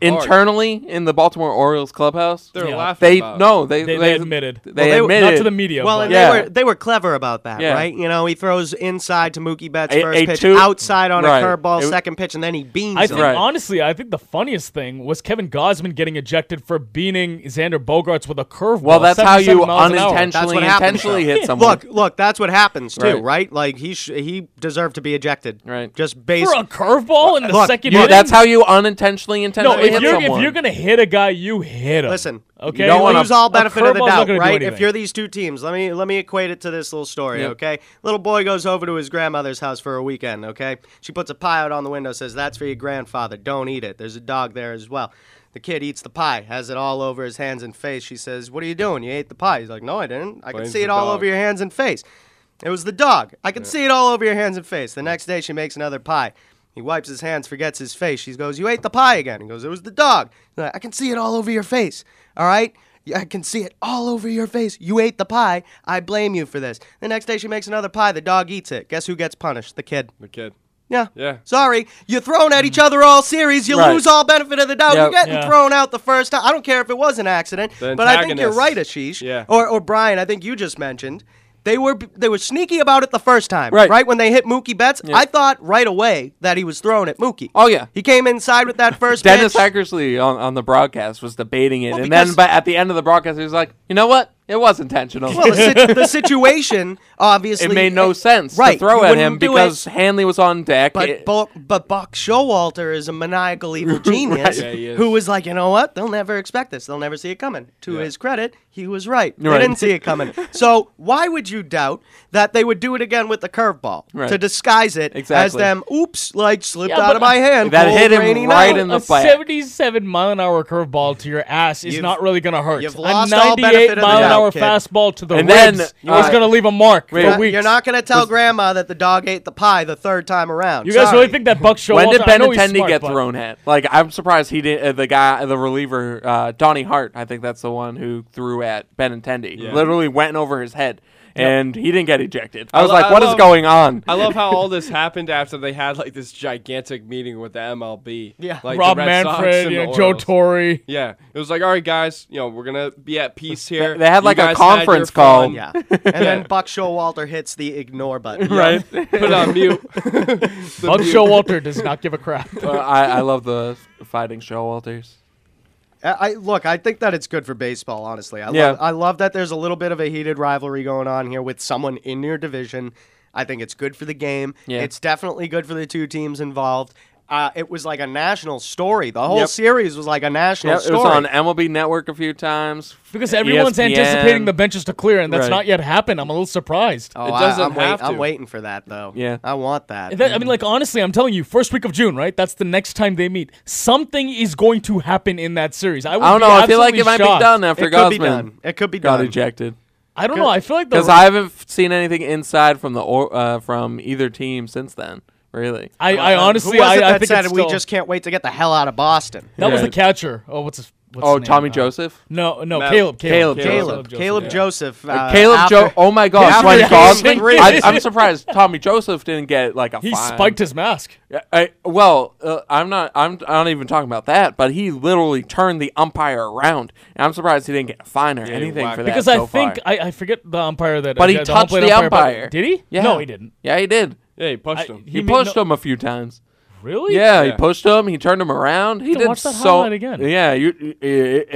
Internally 0.00 0.82
in 0.88 1.04
the 1.04 1.12
Baltimore 1.14 1.52
Orioles 1.52 1.92
clubhouse, 1.92 2.50
They're 2.52 2.68
Yeah. 2.68 2.76
laughing. 2.76 3.08
they 3.08 3.18
about 3.18 3.34
it. 3.36 3.38
no 3.38 3.66
they 3.66 3.82
they, 3.82 3.96
they 3.98 4.14
admitted. 4.14 4.60
they 4.64 4.72
Well, 4.72 5.08
they- 5.08 5.14
admitted 5.16 5.30
not 5.32 5.36
to 5.38 5.42
the 5.44 5.50
media. 5.50 5.84
Well, 5.84 5.98
but 5.98 6.02
and 6.04 6.12
Yeah. 6.12 6.32
they 6.32 6.40
were 6.42 6.48
they 6.48 6.64
were 6.64 6.74
clever 6.74 7.14
about 7.14 7.44
that, 7.44 7.60
Yeah. 7.60 7.74
right? 7.74 7.92
You 7.94 8.08
know, 8.08 8.26
he 8.26 8.34
throws 8.34 8.72
inside 8.72 9.34
to 9.34 9.40
Mookie 9.40 9.70
Betts' 9.70 9.94
A- 9.94 10.00
first 10.02 10.18
a 10.20 10.26
pitch, 10.26 10.40
two- 10.40 10.56
outside 10.56 11.10
on 11.10 11.24
right. 11.24 11.42
a 11.42 11.46
curveball, 11.46 11.82
It- 11.82 11.88
second 11.88 12.16
pitch, 12.16 12.34
and 12.34 12.42
then 12.42 12.54
he 12.54 12.64
beans 12.64 12.96
I 12.98 13.02
him. 13.02 13.08
think 13.08 13.20
Right. 13.20 13.36
honestly, 13.36 13.82
I 13.82 13.92
think 13.92 14.10
the 14.10 14.18
funniest 14.18 14.72
thing 14.72 15.04
was 15.04 15.20
Kevin 15.20 15.48
Gausman 15.48 15.94
getting 15.94 16.16
ejected 16.16 16.64
for 16.64 16.78
beating 16.78 17.40
Xander 17.42 17.78
Bogaerts 17.78 18.26
with 18.28 18.38
a 18.38 18.44
curveball. 18.44 18.80
well, 18.82 19.00
that's 19.00 19.18
how 19.20 19.36
77 19.38 19.58
you 19.60 19.66
miles 19.66 19.92
an 19.92 19.98
hour. 19.98 20.06
unintentionally 20.08 20.54
what 20.54 20.62
happens, 20.64 20.82
intentionally 20.88 21.24
though. 21.24 21.34
hit 21.34 21.44
someone. 21.46 21.68
Look, 21.68 21.84
look, 21.90 22.16
that's 22.16 22.40
what 22.40 22.50
happens 22.50 22.94
too, 22.94 23.06
Right. 23.06 23.22
right? 23.22 23.52
Like 23.52 23.78
he 23.78 23.94
sh- 23.94 24.10
he 24.14 24.48
deserved 24.58 24.94
to 24.96 25.00
be 25.00 25.14
ejected, 25.14 25.60
Right. 25.64 25.94
Just 25.94 26.24
based 26.24 26.52
for 26.52 26.60
a 26.60 26.64
curveball 26.64 27.36
in 27.36 27.44
the 27.46 27.52
Look, 27.52 27.66
second 27.66 27.92
You- 27.92 27.98
inning. 27.98 28.10
that's 28.10 28.30
how 28.30 28.42
you 28.42 28.64
unintentionally 28.64 29.44
intentionally 29.44 29.89
if 29.96 30.02
you're 30.02 30.20
someone. 30.20 30.38
if 30.38 30.42
you're 30.42 30.52
gonna 30.52 30.70
hit 30.70 30.98
a 30.98 31.06
guy, 31.06 31.30
you 31.30 31.60
hit 31.60 32.04
him. 32.04 32.10
Listen, 32.10 32.42
okay, 32.60 32.84
you 32.84 32.86
don't 32.86 33.14
lose 33.14 33.30
all 33.30 33.48
benefit 33.48 33.82
of 33.84 33.94
the 33.94 34.04
doubt, 34.06 34.26
do 34.26 34.36
right? 34.38 34.62
If 34.62 34.80
you're 34.80 34.92
these 34.92 35.12
two 35.12 35.28
teams, 35.28 35.62
let 35.62 35.72
me 35.72 35.92
let 35.92 36.08
me 36.08 36.16
equate 36.18 36.50
it 36.50 36.60
to 36.62 36.70
this 36.70 36.92
little 36.92 37.06
story, 37.06 37.40
Yep. 37.40 37.50
okay? 37.52 37.78
Little 38.02 38.18
boy 38.18 38.44
goes 38.44 38.66
over 38.66 38.86
to 38.86 38.94
his 38.94 39.08
grandmother's 39.08 39.60
house 39.60 39.80
for 39.80 39.96
a 39.96 40.02
weekend, 40.02 40.44
okay? 40.44 40.76
She 41.00 41.12
puts 41.12 41.30
a 41.30 41.34
pie 41.34 41.60
out 41.60 41.72
on 41.72 41.84
the 41.84 41.90
window, 41.90 42.12
says, 42.12 42.34
"That's 42.34 42.56
for 42.58 42.64
your 42.66 42.74
grandfather. 42.76 43.36
Don't 43.36 43.68
eat 43.68 43.84
it." 43.84 43.98
There's 43.98 44.16
a 44.16 44.20
dog 44.20 44.54
there 44.54 44.72
as 44.72 44.88
well. 44.88 45.12
The 45.52 45.60
kid 45.60 45.82
eats 45.82 46.00
the 46.02 46.10
pie, 46.10 46.42
has 46.42 46.70
it 46.70 46.76
all 46.76 47.02
over 47.02 47.24
his 47.24 47.36
hands 47.38 47.62
and 47.64 47.74
face. 47.74 48.04
She 48.04 48.16
says, 48.16 48.50
"What 48.52 48.62
are 48.62 48.66
you 48.66 48.74
doing? 48.76 49.02
You 49.02 49.10
ate 49.12 49.28
the 49.28 49.34
pie." 49.34 49.60
He's 49.60 49.68
like, 49.70 49.82
"No, 49.82 49.98
I 49.98 50.06
didn't. 50.06 50.42
I 50.44 50.52
can 50.52 50.66
see 50.66 50.82
it 50.82 50.90
all 50.90 51.06
dog. 51.06 51.16
over 51.16 51.24
your 51.24 51.34
hands 51.36 51.60
and 51.60 51.72
face." 51.72 52.04
It 52.62 52.68
was 52.70 52.84
the 52.84 52.92
dog. 52.92 53.32
I 53.42 53.52
can 53.52 53.64
see 53.64 53.84
it 53.84 53.90
all 53.90 54.08
over 54.12 54.22
your 54.24 54.34
hands 54.34 54.56
and 54.58 54.66
face. 54.66 54.92
The 54.94 55.02
next 55.02 55.24
day, 55.26 55.40
she 55.40 55.52
makes 55.54 55.76
another 55.76 55.98
pie. 55.98 56.34
He 56.74 56.80
wipes 56.80 57.08
his 57.08 57.20
hands, 57.20 57.46
forgets 57.48 57.78
his 57.78 57.94
face. 57.94 58.20
She 58.20 58.34
goes, 58.36 58.58
"You 58.58 58.68
ate 58.68 58.82
the 58.82 58.90
pie 58.90 59.16
again." 59.16 59.40
He 59.40 59.48
goes, 59.48 59.64
"It 59.64 59.68
was 59.68 59.82
the 59.82 59.90
dog." 59.90 60.30
He's 60.54 60.62
like, 60.64 60.74
I 60.74 60.78
can 60.78 60.92
see 60.92 61.10
it 61.10 61.18
all 61.18 61.34
over 61.34 61.50
your 61.50 61.62
face. 61.64 62.04
All 62.36 62.46
right. 62.46 62.74
I 63.16 63.24
can 63.24 63.42
see 63.42 63.62
it 63.64 63.74
all 63.82 64.08
over 64.08 64.28
your 64.28 64.46
face. 64.46 64.76
You 64.80 65.00
ate 65.00 65.18
the 65.18 65.24
pie. 65.24 65.64
I 65.84 66.00
blame 66.00 66.34
you 66.34 66.46
for 66.46 66.60
this. 66.60 66.78
The 67.00 67.08
next 67.08 67.24
day, 67.24 67.38
she 67.38 67.48
makes 67.48 67.66
another 67.66 67.88
pie. 67.88 68.12
The 68.12 68.20
dog 68.20 68.50
eats 68.50 68.70
it. 68.70 68.88
Guess 68.88 69.06
who 69.06 69.16
gets 69.16 69.34
punished? 69.34 69.74
The 69.74 69.82
kid. 69.82 70.10
The 70.20 70.28
kid. 70.28 70.52
Yeah. 70.88 71.06
Yeah. 71.14 71.38
Sorry, 71.44 71.86
you're 72.06 72.20
thrown 72.20 72.52
at 72.52 72.64
each 72.64 72.78
other 72.78 73.02
all 73.02 73.22
series. 73.22 73.68
You 73.68 73.78
Right. 73.78 73.92
lose 73.92 74.06
all 74.06 74.24
benefit 74.24 74.58
of 74.58 74.68
the 74.68 74.76
doubt. 74.76 74.94
Yep. 74.94 75.02
You're 75.02 75.10
getting 75.12 75.34
Yeah. 75.34 75.46
thrown 75.48 75.72
out 75.72 75.92
the 75.92 75.98
first 75.98 76.32
time. 76.32 76.42
I 76.44 76.50
don't 76.52 76.64
care 76.64 76.80
if 76.80 76.90
it 76.90 76.98
was 76.98 77.18
an 77.18 77.26
accident, 77.26 77.72
The 77.80 77.94
but 77.96 78.06
I 78.06 78.22
think 78.24 78.38
you're 78.38 78.52
right, 78.52 78.76
Ashish. 78.76 79.22
Yeah. 79.22 79.44
Or, 79.48 79.66
or 79.68 79.80
Brian, 79.80 80.18
I 80.18 80.24
think 80.24 80.44
you 80.44 80.54
just 80.54 80.78
mentioned 80.78 81.24
they 81.64 81.78
were 81.78 81.98
they 82.16 82.28
were 82.28 82.38
sneaky 82.38 82.78
about 82.78 83.02
it 83.02 83.10
the 83.10 83.18
first 83.18 83.50
time. 83.50 83.72
Right. 83.72 83.88
Right 83.90 84.06
when 84.06 84.18
they 84.18 84.30
hit 84.30 84.44
Mookie 84.44 84.76
Betts, 84.76 85.02
I 85.12 85.24
thought 85.26 85.62
right 85.62 85.86
away 85.86 86.32
that 86.40 86.56
he 86.56 86.64
was 86.64 86.80
throwing 86.80 87.08
at 87.08 87.18
Mookie. 87.18 87.50
Oh, 87.54 87.66
yeah. 87.66 87.86
He 87.92 88.02
came 88.02 88.26
inside 88.26 88.66
with 88.66 88.76
that 88.78 88.98
first 88.98 89.24
Dennis 89.24 89.52
pitch. 89.54 89.72
Eckersley 89.72 90.22
on, 90.24 90.36
on 90.38 90.54
the 90.54 90.62
broadcast 90.62 91.22
was 91.22 91.36
debating 91.36 91.82
it, 91.82 91.92
Well, 91.92 92.02
and 92.04 92.12
then 92.12 92.28
because- 92.30 92.38
at 92.50 92.64
the 92.64 92.76
end 92.76 92.90
of 92.90 92.96
the 92.96 93.02
broadcast, 93.02 93.38
he 93.38 93.44
was 93.44 93.52
like, 93.52 93.74
"You 93.88 93.94
know 93.94 94.06
what? 94.06 94.32
It 94.48 94.58
was 94.58 94.80
intentional. 94.80 95.32
well, 95.32 95.48
the, 95.50 95.54
sit- 95.54 95.94
the 95.94 96.06
situation 96.08 96.98
obviously 97.20 97.66
it 97.66 97.72
made 97.72 97.92
no 97.92 98.10
eh, 98.10 98.14
sense 98.14 98.58
right, 98.58 98.72
to 98.72 98.78
throw 98.80 99.04
at 99.04 99.16
him 99.16 99.38
because 99.38 99.86
it. 99.86 99.90
Hanley 99.90 100.24
was 100.24 100.40
on 100.40 100.64
deck. 100.64 100.92
But 100.92 101.08
It- 101.08 101.24
Bo- 101.24 101.48
but 101.54 101.86
Buck 101.86 102.16
Showalter 102.16 102.92
is 102.92 103.06
a 103.08 103.12
maniacal 103.12 103.76
evil 103.76 103.98
genius 104.10 104.60
Yeah, 104.60 104.94
who 104.94 105.10
was 105.10 105.28
like, 105.28 105.46
you 105.46 105.54
know 105.54 105.70
what? 105.70 105.94
They'll 105.94 106.08
never 106.08 106.36
expect 106.36 106.72
this. 106.72 106.86
They'll 106.86 106.98
never 106.98 107.16
see 107.16 107.30
it 107.30 107.36
coming. 107.36 107.68
To 107.82 107.98
his 107.98 108.16
credit, 108.16 108.54
he 108.72 108.86
was 108.86 109.08
right. 109.08 109.34
They 109.36 109.48
Right. 109.48 109.58
didn't 109.58 109.76
see 109.78 109.90
it 109.90 109.98
coming. 109.98 110.32
so 110.52 110.90
why 110.96 111.26
would 111.28 111.50
you 111.50 111.62
doubt 111.62 112.00
that 112.30 112.52
they 112.52 112.62
would 112.62 112.78
do 112.78 112.94
it 112.94 113.02
again 113.02 113.26
with 113.28 113.40
the 113.40 113.48
curveball 113.48 114.04
Right. 114.14 114.28
to 114.28 114.38
disguise 114.38 114.96
it 114.96 115.14
as 115.30 115.52
them? 115.52 115.82
Oops, 115.92 116.34
like 116.36 116.62
slipped 116.62 116.94
Yeah, 116.96 117.00
out 117.04 117.16
of 117.16 117.20
my 117.20 117.34
hand. 117.36 117.72
That 117.72 117.88
hit 117.90 118.12
him 118.12 118.20
right 118.20 118.46
night. 118.74 118.76
in 118.78 118.88
the 118.88 118.96
a 118.96 119.00
butt. 119.00 119.22
77 119.22 120.06
mile 120.06 120.30
an 120.30 120.38
hour 120.40 120.62
curveball 120.62 121.18
to 121.18 121.28
your 121.28 121.42
ass 121.48 121.82
is 121.84 121.94
You've- 121.94 122.02
not 122.02 122.22
really 122.22 122.40
going 122.40 122.54
to 122.54 122.62
hurt. 122.62 122.82
you've 122.82 122.94
a 122.94 123.00
lost 123.00 123.32
all 123.32 123.56
98 123.56 123.62
benefit 123.62 123.90
of 123.90 123.96
the 123.96 124.02
mile 124.02 124.18
an 124.18 124.24
hour 124.32 124.50
kid. 124.52 124.62
fastball 124.62 125.14
to 125.16 125.26
the 125.26 125.34
And 125.34 125.48
ribs 125.48 125.58
then, 125.78 125.80
is 125.80 125.92
uh, 126.06 126.28
going 126.30 126.42
to 126.42 126.46
leave 126.46 126.64
a 126.64 126.70
mark 126.70 127.08
wait, 127.10 127.22
for 127.22 127.26
You're- 127.28 127.38
weeks. 127.40 127.52
You're 127.54 127.62
not 127.62 127.84
going 127.84 127.96
to 127.96 128.02
tell 128.02 128.24
grandma 128.26 128.72
that 128.74 128.86
the 128.86 128.94
dog 128.94 129.28
ate 129.28 129.44
the 129.44 129.52
pie 129.52 129.82
the 129.84 129.96
third 129.96 130.26
time 130.28 130.50
around. 130.50 130.86
You 130.86 130.92
guys 130.92 131.12
really 131.12 131.28
think 131.28 131.44
that 131.46 131.60
Buck 131.60 131.76
Showalter? 131.76 131.94
When 131.96 132.10
did 132.10 132.22
I 132.28 132.36
know 132.36 132.50
he's 132.50 132.60
Benintendi 132.60 132.76
smart, 132.76 132.88
get 132.88 133.00
but- 133.00 133.08
thrown 133.10 133.34
at? 133.36 133.58
Like, 133.66 133.86
I'm 133.90 134.10
surprised 134.12 134.50
he 134.50 134.60
didn't. 134.60 134.86
Uh, 134.86 134.92
the 134.92 135.06
guy, 135.08 135.44
the 135.44 135.58
reliever, 135.58 136.20
uh, 136.24 136.52
Donnie 136.56 136.84
Hart, 136.84 137.12
I 137.14 137.24
think 137.24 137.42
that's 137.42 137.62
the 137.62 137.70
one 137.72 137.96
who 137.96 138.24
threw 138.32 138.59
at 138.62 138.96
Benintendi. 138.96 139.58
Yeah. 139.58 139.72
Literally 139.72 140.08
went 140.08 140.36
over 140.36 140.60
his 140.62 140.74
head, 140.74 141.00
and 141.36 141.74
he 141.76 141.84
didn't 141.92 142.06
get 142.06 142.20
ejected. 142.20 142.68
I 142.74 142.80
I 142.80 142.82
was 142.82 142.88
lo- 142.88 142.94
like, 142.96 143.04
I 143.06 143.12
"What 143.12 143.22
is 143.22 143.28
love- 143.28 143.38
going 143.38 143.64
on?" 143.66 144.02
I 144.08 144.14
love 144.14 144.34
how 144.34 144.50
all 144.50 144.68
this 144.68 144.88
happened 144.88 145.30
after 145.30 145.56
they 145.58 145.72
had 145.72 145.96
like 145.96 146.12
this 146.12 146.32
gigantic 146.32 147.04
meeting 147.04 147.38
with 147.38 147.52
the 147.52 147.60
MLB. 147.60 148.34
Yeah. 148.38 148.60
like 148.64 148.78
Rob 148.78 148.98
Red 148.98 149.22
Sox 149.22 149.40
Manfred, 149.40 149.66
and 149.66 149.74
you 149.74 149.80
the 149.86 149.86
Joe 149.92 150.02
Orioles. 150.06 150.24
Torre. 150.24 150.78
Yeah, 150.86 151.14
it 151.32 151.38
was 151.38 151.48
like, 151.50 151.62
all 151.62 151.70
right, 151.70 151.84
guys, 151.84 152.26
you 152.30 152.36
know, 152.38 152.48
we're 152.48 152.64
gonna 152.64 152.90
be 152.90 153.18
at 153.20 153.36
peace 153.36 153.68
here. 153.68 153.96
They 153.96 154.06
had, 154.06 154.22
You 154.22 154.24
like, 154.26 154.38
a 154.38 154.40
guys 154.40 154.58
had 154.58 154.64
your 154.66 154.76
conference 154.76 155.10
call. 155.10 155.42
fun. 155.44 155.52
Yeah. 155.54 155.72
And 156.04 156.24
then 156.26 156.42
Buck 156.48 156.66
Showalter 156.66 157.28
hits 157.28 157.54
the 157.54 157.74
ignore 157.74 158.18
button. 158.18 158.48
right? 158.48 158.84
Put 158.90 159.12
it 159.14 159.32
on 159.32 159.52
mute. 159.54 159.80
Buck 159.94 161.00
Showalter 161.00 161.62
does 161.62 161.82
not 161.82 162.00
give 162.02 162.12
a 162.14 162.18
crap. 162.18 162.48
Uh, 162.62 162.70
I, 162.70 163.04
I 163.04 163.20
love 163.20 163.44
the 163.44 163.76
fighting 164.04 164.40
Showalters. 164.40 165.14
I 165.14 165.29
I- 166.02 166.34
look. 166.34 166.64
I 166.66 166.76
think 166.76 167.00
that 167.00 167.14
it's 167.14 167.26
good 167.26 167.44
for 167.46 167.54
baseball. 167.54 168.04
Honestly, 168.04 168.40
I 168.42 168.50
Yeah. 168.50 168.68
love. 168.70 168.78
I 168.80 168.90
love 168.90 169.18
that 169.18 169.32
there's 169.32 169.50
a 169.50 169.56
little 169.56 169.76
bit 169.76 169.92
of 169.92 170.00
a 170.00 170.08
heated 170.08 170.38
rivalry 170.38 170.82
going 170.82 171.06
on 171.08 171.30
here 171.30 171.42
with 171.42 171.60
someone 171.60 171.96
in 171.98 172.22
your 172.22 172.38
division. 172.38 172.92
I 173.32 173.44
think 173.44 173.62
it's 173.62 173.74
good 173.74 173.94
for 173.94 174.04
the 174.06 174.14
game. 174.14 174.54
Yeah. 174.66 174.80
It's 174.80 174.98
definitely 174.98 175.46
good 175.46 175.64
for 175.66 175.74
the 175.74 175.86
two 175.86 176.06
teams 176.08 176.40
involved. 176.40 176.94
Uh, 177.30 177.48
it 177.54 177.70
was 177.70 177.86
like 177.86 178.00
a 178.00 178.06
national 178.08 178.58
story. 178.58 179.12
The 179.12 179.24
whole 179.24 179.38
Yep. 179.38 179.48
series 179.50 179.96
was 179.96 180.04
like 180.04 180.24
a 180.24 180.30
national 180.30 180.72
Yeah, 180.72 180.78
it 180.78 180.82
story. 180.82 180.98
was 180.98 181.06
on 181.06 181.26
MLB 181.26 181.68
Network 181.68 182.08
a 182.08 182.14
few 182.14 182.32
times 182.34 182.96
Because 183.12 183.32
everyone's 183.32 183.78
ESPN. 183.78 183.90
anticipating 183.96 184.44
the 184.46 184.52
benches 184.52 184.82
to 184.86 184.92
clear, 184.92 185.20
and 185.20 185.32
that's 185.32 185.42
Right. 185.42 185.50
not 185.50 185.66
yet 185.66 185.78
happened. 185.78 186.20
I'm 186.20 186.28
a 186.28 186.32
little 186.32 186.44
surprised. 186.44 187.12
oh, 187.14 187.28
It 187.28 187.32
I- 187.34 187.40
doesn't 187.40 187.64
I'm, 187.64 187.74
wait- 187.76 187.84
have 187.86 188.02
I'm 188.02 188.16
waiting 188.18 188.46
for 188.46 188.60
that 188.62 188.82
though. 188.88 189.12
Yeah. 189.14 189.36
I 189.44 189.54
want 189.54 189.86
that. 189.88 190.18
That- 190.18 190.32
I 190.32 190.38
mean, 190.38 190.48
like 190.48 190.64
honestly, 190.64 191.00
I'm 191.00 191.12
telling 191.12 191.32
you, 191.32 191.44
first 191.44 191.72
week 191.72 191.84
of 191.84 191.92
June, 191.92 192.16
right? 192.16 192.36
That's 192.36 192.54
the 192.54 192.64
next 192.64 192.94
time 192.94 193.14
they 193.14 193.28
meet. 193.28 193.52
Something 193.64 194.28
is 194.28 194.56
going 194.56 194.80
to 194.82 194.98
happen 194.98 195.38
in 195.38 195.54
that 195.54 195.72
series. 195.72 196.04
I, 196.04 196.16
would 196.16 196.24
I 196.24 196.32
don't 196.32 196.40
know. 196.40 196.50
I 196.50 196.66
feel 196.66 196.78
like 196.80 196.94
it 196.94 196.98
absolutely 197.00 197.02
might 197.04 197.18
shocked. 197.30 197.40
be 197.40 197.44
done 197.44 197.62
after 197.64 197.84
it 197.86 197.90
could 197.92 198.10
be 198.10 198.18
done. 198.18 198.52
It 198.64 198.76
could 198.76 198.90
be 198.90 198.98
got 198.98 199.18
done. 199.18 199.26
ejected. 199.26 199.74
I 200.16 200.26
don't 200.26 200.36
know. 200.36 200.48
I 200.48 200.58
feel 200.58 200.76
like 200.76 200.90
the 200.90 200.96
Because 200.96 201.08
I 201.08 201.22
haven't 201.22 201.52
seen 201.70 201.92
anything 201.92 202.22
inside 202.22 202.80
from 202.80 202.92
the 202.94 203.00
or, 203.00 203.32
uh, 203.34 203.60
from 203.60 204.00
either 204.00 204.28
team 204.28 204.66
since 204.66 204.94
then. 204.94 205.22
Really, 205.52 205.90
I, 205.98 206.16
I 206.16 206.34
uh, 206.34 206.38
uh, 206.38 206.42
honestly, 206.44 206.78
Who 206.78 206.84
was 206.84 206.96
it 206.98 207.02
I, 207.02 207.14
I 207.14 207.18
think 207.18 207.26
said 207.28 207.44
it's 207.44 207.52
we 207.52 207.60
still- 207.62 207.70
just 207.70 207.88
can't 207.88 208.06
wait 208.06 208.22
to 208.22 208.30
get 208.30 208.42
the 208.42 208.50
hell 208.50 208.72
out 208.72 208.86
of 208.86 208.94
Boston? 208.94 209.48
that 209.56 209.70
was 209.72 209.80
Yeah. 209.80 209.86
the 209.86 209.90
catcher. 209.92 210.44
Oh, 210.46 210.60
what's 210.60 210.76
his? 210.76 210.92
What's 211.12 211.26
oh? 211.26 211.38
Tommy 211.40 211.70
Uh, 211.70 211.72
Joseph. 211.72 212.24
No, 212.28 212.62
no, 212.62 212.78
Matt- 212.78 212.92
Caleb. 212.92 213.18
Caleb 213.18 213.58
Caleb. 213.58 213.58
Caleb, 213.58 214.08
Joseph, 214.08 214.18
Caleb 214.20 214.42
yeah. 214.44 214.48
Joseph. 214.50 215.04
Uh, 215.08 215.12
Uh, 215.12 215.32
Caleb 215.32 215.58
after- 215.58 215.74
Joe. 215.74 215.92
Oh 215.96 216.10
my 216.12 216.28
gosh, 216.28 216.52
after 216.52 216.66
when 216.66 216.78
he 216.78 217.58
I, 217.58 217.80
I'm 217.82 217.98
surprised 218.00 218.48
Tommy 218.52 218.78
Joseph 218.78 219.24
didn't 219.24 219.48
get 219.48 219.74
like 219.74 219.92
a 219.94 220.00
He 220.00 220.12
fine. 220.12 220.34
spiked 220.34 220.58
his 220.60 220.72
mask. 220.74 221.10
Yeah, 221.28 221.40
I, 221.52 221.70
well, 221.84 222.36
uh, 222.42 222.60
I'm 222.68 222.88
not. 222.88 223.10
I'm. 223.14 223.32
I'm 223.32 223.38
not 223.64 223.68
even 223.68 223.86
talking 223.86 224.08
about 224.08 224.26
that. 224.26 224.56
But 224.56 224.72
he 224.72 224.90
literally 224.92 225.42
turned 225.42 225.80
the 225.82 225.92
umpire 225.96 226.48
around, 226.48 226.92
and 227.16 227.24
I'm 227.24 227.32
surprised 227.32 227.66
he 227.66 227.72
didn't 227.72 227.88
get 227.88 227.96
a 228.00 228.04
fine 228.04 228.38
or 228.38 228.44
he 228.46 228.52
anything 228.52 228.84
whacked 228.84 228.96
for 228.96 229.02
that. 229.02 229.10
Because 229.10 229.24
so 229.24 229.44
I 229.44 229.46
think 229.46 229.74
far. 229.76 229.92
I, 229.92 229.98
I 229.98 230.10
forget 230.12 230.40
the 230.44 230.58
umpire 230.58 231.00
that. 231.00 231.16
But 231.16 231.24
uh, 231.24 231.38
he 231.38 231.38
touched 231.44 231.72
the 231.72 231.82
umpire, 231.92 232.10
but- 232.10 232.16
umpire. 232.16 232.48
Did 232.48 232.64
he? 232.64 232.82
Yeah. 232.90 233.02
No, 233.02 233.18
he 233.18 233.26
didn't. 233.26 233.52
Yeah, 233.62 233.78
he 233.78 233.86
did. 233.86 234.16
Yeah, 234.36 234.50
he 234.50 234.56
pushed 234.56 234.88
I- 234.88 234.92
him. 234.94 235.04
He, 235.06 235.10
He 235.18 235.22
pushed 235.22 235.56
no- 235.56 235.62
him 235.62 235.72
a 235.72 235.76
few 235.76 235.96
times. 235.96 236.40
Really? 236.82 237.14
Yeah, 237.14 237.44
he 237.44 237.52
pushed 237.52 237.84
him. 237.84 238.06
He 238.06 238.18
turned 238.18 238.40
him 238.40 238.50
around. 238.50 239.00
He 239.02 239.14
did 239.14 239.28
watch 239.28 239.42
that 239.42 239.54
so. 239.54 239.68
highlight 239.82 239.92
again. 239.92 240.20
Yeah, 240.20 240.52
you. 240.54 240.68
uh, 241.02 241.06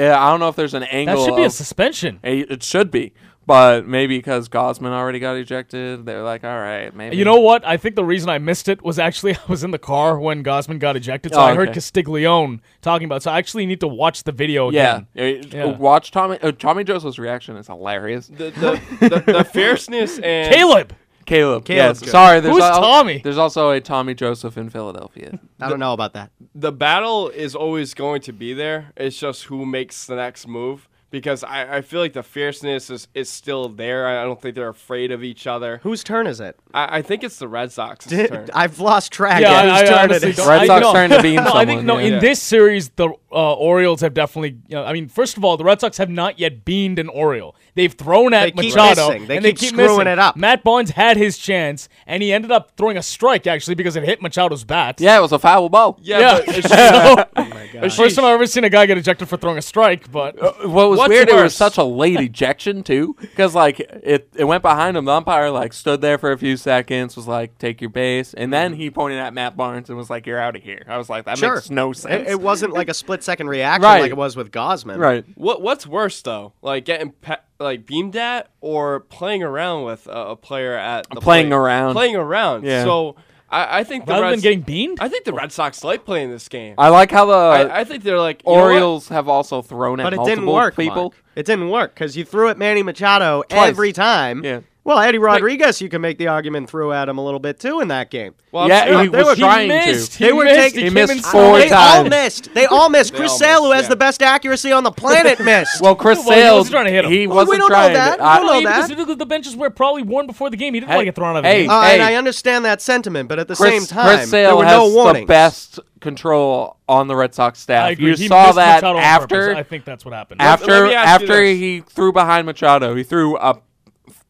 uh, 0.03 0.17
I 0.19 0.31
don't 0.31 0.41
know 0.41 0.49
if 0.49 0.57
there's 0.57 0.75
an 0.75 0.83
angle. 0.85 1.15
That 1.15 1.21
angle. 1.21 1.25
should 1.27 1.37
be 1.37 1.43
a 1.43 1.47
of- 1.47 1.53
suspension. 1.53 2.21
Eh, 2.23 2.45
It 2.49 2.63
should 2.63 2.91
be, 2.91 3.13
but 3.47 3.87
maybe 3.87 4.19
because 4.19 4.49
Gausman 4.49 4.91
already 4.91 5.19
got 5.19 5.37
ejected, 5.37 6.05
they're 6.07 6.23
like, 6.23 6.45
all 6.45 6.59
right, 6.59 6.95
maybe. 6.95 7.17
You 7.17 7.25
know 7.25 7.41
what? 7.41 7.65
I 7.65 7.77
think 7.77 7.95
the 7.95 8.05
reason 8.05 8.29
I 8.29 8.39
missed 8.39 8.69
it 8.69 8.83
was 8.83 8.99
actually 8.99 9.35
I 9.37 9.41
was 9.49 9.65
in 9.65 9.71
the 9.71 9.79
car 9.79 10.19
when 10.19 10.43
Gausman 10.45 10.79
got 10.79 10.97
ejected, 10.97 11.33
so 11.35 11.41
Oh, 11.41 11.45
I 11.45 11.55
heard 11.55 11.69
okay. 11.69 11.75
Castiglione 11.75 12.61
talking 12.83 13.05
about. 13.07 13.17
it. 13.17 13.23
So 13.23 13.31
I 13.31 13.39
actually 13.39 13.67
need 13.67 13.81
to 13.81 13.89
watch 13.89 14.25
the 14.25 14.33
video 14.33 14.71
Yeah, 14.71 15.03
again. 15.15 15.45
Uh, 15.53 15.57
Yeah. 15.57 15.65
watch 15.77 16.11
Tommy. 16.11 16.39
Uh, 16.43 16.53
Tommy 16.53 16.85
Joseph's 16.85 17.19
reaction 17.19 17.57
is 17.57 17.67
hilarious. 17.67 18.27
The, 18.29 18.51
the, 18.51 18.81
the, 19.09 19.33
the 19.33 19.45
fierceness 19.53 20.19
and 20.19 20.53
Caleb. 20.55 20.95
Caleb. 21.27 21.65
Caleb's 21.65 22.01
yes. 22.01 22.05
good. 22.07 22.11
Sorry, 22.11 22.41
there's 22.41 22.55
Who's 22.55 22.63
al- 22.65 22.81
Tommy? 22.81 23.19
There's 23.19 23.39
also 23.39 23.71
a 23.71 23.81
Tommy 23.81 24.15
Joseph 24.15 24.57
in 24.57 24.71
Philadelphia. 24.71 25.39
I 25.61 25.69
don't 25.69 25.81
know 25.81 25.93
about 25.93 26.13
that. 26.15 26.31
the 26.55 26.73
battle 26.73 27.29
is 27.29 27.55
always 27.55 27.95
going 27.95 28.21
to 28.23 28.33
be 28.33 28.53
there. 28.55 28.93
It's 28.97 29.19
just 29.19 29.45
who 29.45 29.65
makes 29.67 30.07
the 30.07 30.17
next 30.17 30.47
move. 30.47 30.89
Because 31.11 31.45
I, 31.45 31.77
I 31.77 31.81
feel 31.83 32.01
like 32.01 32.13
the 32.13 32.25
fierceness 32.25 32.91
is, 32.91 33.07
is 33.15 33.29
still 33.29 33.69
there. 33.69 34.09
I 34.09 34.25
don't 34.25 34.43
think 34.43 34.57
they're 34.57 34.69
afraid 34.69 35.13
of 35.13 35.23
each 35.23 35.47
other. 35.47 35.79
Whose 35.85 36.03
turn 36.03 36.27
is 36.27 36.41
it? 36.41 36.59
I, 36.73 36.99
I 36.99 37.03
think 37.03 37.23
it's 37.23 37.37
the 37.37 37.47
Red 37.47 37.71
Sox's 37.71 38.11
turn. 38.29 38.49
I've 38.53 38.81
lost 38.81 39.13
track. 39.13 39.41
Yeah, 39.41 39.53
of 39.53 39.55
I, 39.55 39.63
whose 39.63 39.73
I 39.73 39.85
turn 39.85 39.95
it 39.95 40.11
honestly 40.11 40.31
is. 40.31 40.37
don't. 40.39 40.49
Red 40.49 40.61
I, 40.63 40.67
Sox 40.67 40.83
no, 40.83 40.91
trying 40.93 41.11
to 41.11 41.23
beat 41.23 41.35
no, 41.37 41.53
I 41.55 41.65
think 41.67 41.79
someone, 41.79 41.87
no. 41.87 41.99
yeah. 41.99 42.15
In 42.15 42.19
this 42.19 42.43
series, 42.43 42.89
the 42.97 43.11
uh, 43.35 43.55
Orioles 43.55 44.01
have 44.01 44.15
definitely. 44.15 44.59
You 44.69 44.77
know, 44.77 44.85
I 44.85 44.93
mean, 44.93 45.09
first 45.09 45.37
of 45.37 45.45
all, 45.45 45.57
the 45.57 45.65
Red 45.65 45.81
Sox 45.81 45.99
have 45.99 46.09
not 46.11 46.39
yet 46.39 46.65
beamed 46.65 46.99
an 46.99 47.09
Oriole. 47.09 47.57
They've 47.75 47.93
thrown 47.93 48.33
at 48.33 48.55
They 48.55 48.63
Machado, 48.69 49.09
missing. 49.09 49.27
They 49.27 49.37
and 49.39 49.45
keep 49.45 49.57
they 49.59 49.67
keep 49.67 49.69
screwing 49.75 49.89
missing. 50.05 50.07
it 50.07 50.19
up. 50.19 50.37
Matt 50.37 50.63
Barnes 50.63 50.91
had 50.91 51.17
his 51.17 51.37
chance, 51.39 51.89
and 52.07 52.23
he 52.23 52.33
ended 52.33 52.53
up 52.53 52.73
throwing 52.77 52.97
a 52.97 53.03
strike 53.03 53.47
actually 53.47 53.75
because 53.75 53.97
it 53.97 54.05
hit 54.05 54.21
Machado's 54.23 54.63
bat. 54.65 55.01
Yeah, 55.01 55.19
it 55.19 55.23
was 55.23 55.33
a 55.33 55.39
foul 55.39 55.69
ball. 55.69 55.99
Yeah, 56.01 56.19
Yeah. 56.21 56.43
but 56.47 56.57
it's 56.59 56.69
So- 56.69 57.25
but 57.35 57.93
First 57.93 58.17
time 58.17 58.25
I've 58.25 58.35
ever 58.35 58.47
seen 58.47 58.63
a 58.65 58.71
guy 58.71 58.87
get 58.87 58.97
ejected 58.99 59.29
for 59.29 59.37
throwing 59.37 59.59
a 59.59 59.63
strike, 59.63 60.11
but 60.13 60.37
What 60.69 60.91
was 60.91 60.99
What's 60.99 61.09
weird? 61.09 61.29
It 61.29 61.35
was 61.35 61.55
such 61.57 61.77
a 61.77 61.83
late 62.03 62.21
ejection 62.21 62.83
too, 62.85 63.17
because 63.21 63.55
like 63.55 63.81
it, 63.81 64.29
it 64.37 64.45
went 64.45 64.63
behind 64.63 64.97
him. 64.97 65.05
The 65.07 65.13
umpire 65.13 65.51
like 65.51 65.73
stood 65.73 66.01
there 66.01 66.17
for 66.19 66.31
a 66.31 66.39
few 66.39 66.57
seconds, 66.57 67.17
was 67.17 67.27
like, 67.27 67.59
"Take 67.59 67.81
your 67.81 67.91
base," 67.91 68.33
and 68.35 68.53
then 68.53 68.75
he 68.75 68.91
pointed 68.91 69.19
at 69.19 69.35
Matt 69.35 69.57
Barnes 69.57 69.89
and 69.89 69.99
was 69.99 70.09
like, 70.11 70.27
"You're 70.27 70.39
out 70.39 70.55
of 70.55 70.63
here." 70.63 70.85
I 70.89 70.97
was 70.99 71.11
like, 71.11 71.25
"That 71.25 71.39
Sure. 71.39 71.57
makes 71.57 71.71
no 71.71 71.91
It, 71.91 71.97
sense." 71.97 72.29
it 72.31 72.41
wasn't 72.41 72.73
like 72.73 72.89
a 72.89 72.95
split 72.95 73.24
second 73.25 73.49
reaction 73.49 73.83
Right. 73.83 74.01
like 74.03 74.11
it 74.11 74.17
was 74.17 74.37
with 74.37 74.51
Gausman. 74.53 74.99
right. 74.99 75.25
What 75.35 75.63
what's 75.63 75.87
worse 75.87 76.21
though, 76.23 76.53
like 76.63 76.85
getting 76.85 77.11
pe- 77.13 77.37
like 77.59 77.87
beamed 77.87 78.17
at 78.17 78.51
or 78.61 79.01
playing 79.01 79.43
around 79.43 79.85
with 79.85 80.07
a, 80.07 80.11
a 80.31 80.37
player 80.37 80.75
at 80.77 81.07
the 81.11 81.21
Playing 81.21 81.49
plate? 81.49 81.57
around. 81.57 81.93
playing 81.95 82.17
around. 82.17 82.65
Yeah. 82.65 82.85
So 82.85 83.17
I, 83.51 83.81
I 83.81 83.85
think 83.85 84.07
the 84.07 84.13
rather 84.13 84.25
Red 84.25 84.33
than 84.35 84.41
getting 84.41 84.61
beamed, 84.63 84.99
I 85.01 85.09
think 85.09 85.25
the 85.25 85.33
Red 85.33 85.53
Sox 85.53 85.85
like 85.85 86.05
playing 86.05 86.31
this 86.31 86.49
game. 86.49 86.75
I 86.79 86.89
like 86.89 87.11
how 87.11 87.27
the 87.27 87.33
I, 87.33 87.81
I 87.81 87.85
think 87.85 88.03
they're 88.03 88.19
like 88.19 88.43
you 88.45 88.53
know 88.53 88.61
what? 88.61 88.65
Orioles 88.73 89.09
have 89.09 89.29
also 89.29 89.63
thrown 89.63 90.01
at 90.01 90.05
But 90.05 90.13
it 90.15 90.17
multiple 90.17 90.37
didn't 90.37 90.53
work, 90.53 90.77
people. 90.77 91.03
Mark. 91.03 91.15
It 91.37 91.47
didn't 91.47 91.71
work 91.71 91.95
because 91.95 92.17
you 92.17 92.25
threw 92.25 92.49
at 92.49 92.59
Manny 92.59 92.83
Machado 92.83 93.43
Twice. 93.49 93.69
every 93.69 93.93
time. 93.93 94.45
Yeah. 94.45 94.61
Well, 94.87 94.99
Eddie 94.99 95.17
Rodriguez, 95.17 95.81
you 95.81 95.89
can 95.89 96.03
make 96.03 96.19
the 96.19 96.27
argument 96.27 96.69
threw 96.69 96.93
at 96.93 97.09
him 97.09 97.17
a 97.17 97.25
little 97.25 97.41
bit 97.41 97.59
too 97.59 97.81
in 97.81 97.89
that 97.89 98.11
game. 98.11 98.35
Well, 98.53 98.69
Yeah, 98.69 98.85
saying- 98.85 98.99
he 99.01 99.09
they 99.09 99.19
was 99.19 99.27
were- 99.29 99.37
trying 99.37 99.71
he 99.71 99.77
missed. 99.93 100.13
to. 100.13 100.19
He 100.19 100.25
They 100.27 100.33
were 100.35 100.45
missed. 100.45 100.57
taking- 100.61 100.79
He 100.81 100.85
He 100.85 100.89
came 100.89 100.95
missed 100.95 101.13
inside. 101.15 101.31
four 101.33 101.59
they 101.59 101.69
times. 101.71 101.97
all 101.97 102.05
missed. 102.05 102.55
They 102.55 102.67
all 102.67 102.89
missed. 102.91 103.15
Chris 103.15 103.31
all 103.33 103.39
Sale, 103.39 103.65
who 103.65 103.71
has 103.73 103.85
yeah. 103.85 103.89
the 103.89 103.97
best 103.97 104.23
accuracy 104.23 104.73
on 104.73 104.85
the 104.85 104.91
planet, 105.03 105.41
missed. 105.41 105.81
Well, 105.81 105.95
Chris 105.95 106.19
Well, 106.19 106.35
he 106.37 106.43
Sale, 106.43 106.57
wasn't 106.59 106.73
trying 106.75 106.85
to 106.85 106.91
hit 106.93 107.05
him. 107.07 107.11
he 107.13 107.27
Well, 107.27 107.37
wasn't 107.37 107.51
we 107.51 107.57
don't 107.57 107.71
know 107.71 107.75
trying. 107.77 107.93
that. 107.95 108.17
To, 108.19 108.23
We 108.23 108.29
I- 108.29 108.37
don't 108.37 108.47
know 108.47 108.71
that. 108.71 108.89
because 108.91 109.17
the 109.17 109.27
benches 109.27 109.57
were 109.57 109.71
probably 109.71 110.03
worn 110.03 110.27
before 110.27 110.51
the 110.51 110.57
game. 110.59 110.75
He 110.75 110.81
didn't 110.81 110.91
Hey, 110.91 110.97
want 110.97 111.03
to 111.03 111.05
get 111.07 111.15
thrown 111.15 111.31
out 111.31 111.37
of 111.39 111.43
the 111.45 111.49
hey, 111.49 111.61
game. 111.63 111.71
Uh, 111.71 111.83
and 111.85 112.03
I 112.03 112.15
understand 112.17 112.67
that 112.67 112.83
sentiment, 112.83 113.31
but 113.31 113.39
at 113.39 113.49
the 113.49 113.57
Chris, 113.57 113.71
same 113.71 113.87
time, 113.87 114.19
Chris 114.19 114.29
Sale 114.31 114.49
there 114.51 114.57
were 114.57 114.65
has 114.67 114.95
no 114.95 115.13
the 115.15 115.25
best 115.25 115.81
control 116.03 116.77
on 116.89 117.09
the 117.09 117.17
Red 117.17 117.35
Sox 117.35 117.59
staff. 117.59 117.87
I. 117.87 117.91
You 117.99 118.15
He 118.15 118.29
saw 118.29 118.53
that 118.53 118.85
after. 118.85 119.57
I 119.57 119.63
think 119.63 119.87
that's 119.87 120.05
what 120.05 120.13
happened. 120.13 120.43
After 120.43 120.67
let 120.83 120.89
me 120.89 120.95
ask 120.95 121.21
you 121.23 121.27
after 121.29 121.43
he 121.43 121.81
threw 121.81 122.13
behind 122.13 122.45
Machado, 122.45 122.95
he 122.95 123.03
threw 123.03 123.39
a 123.39 123.57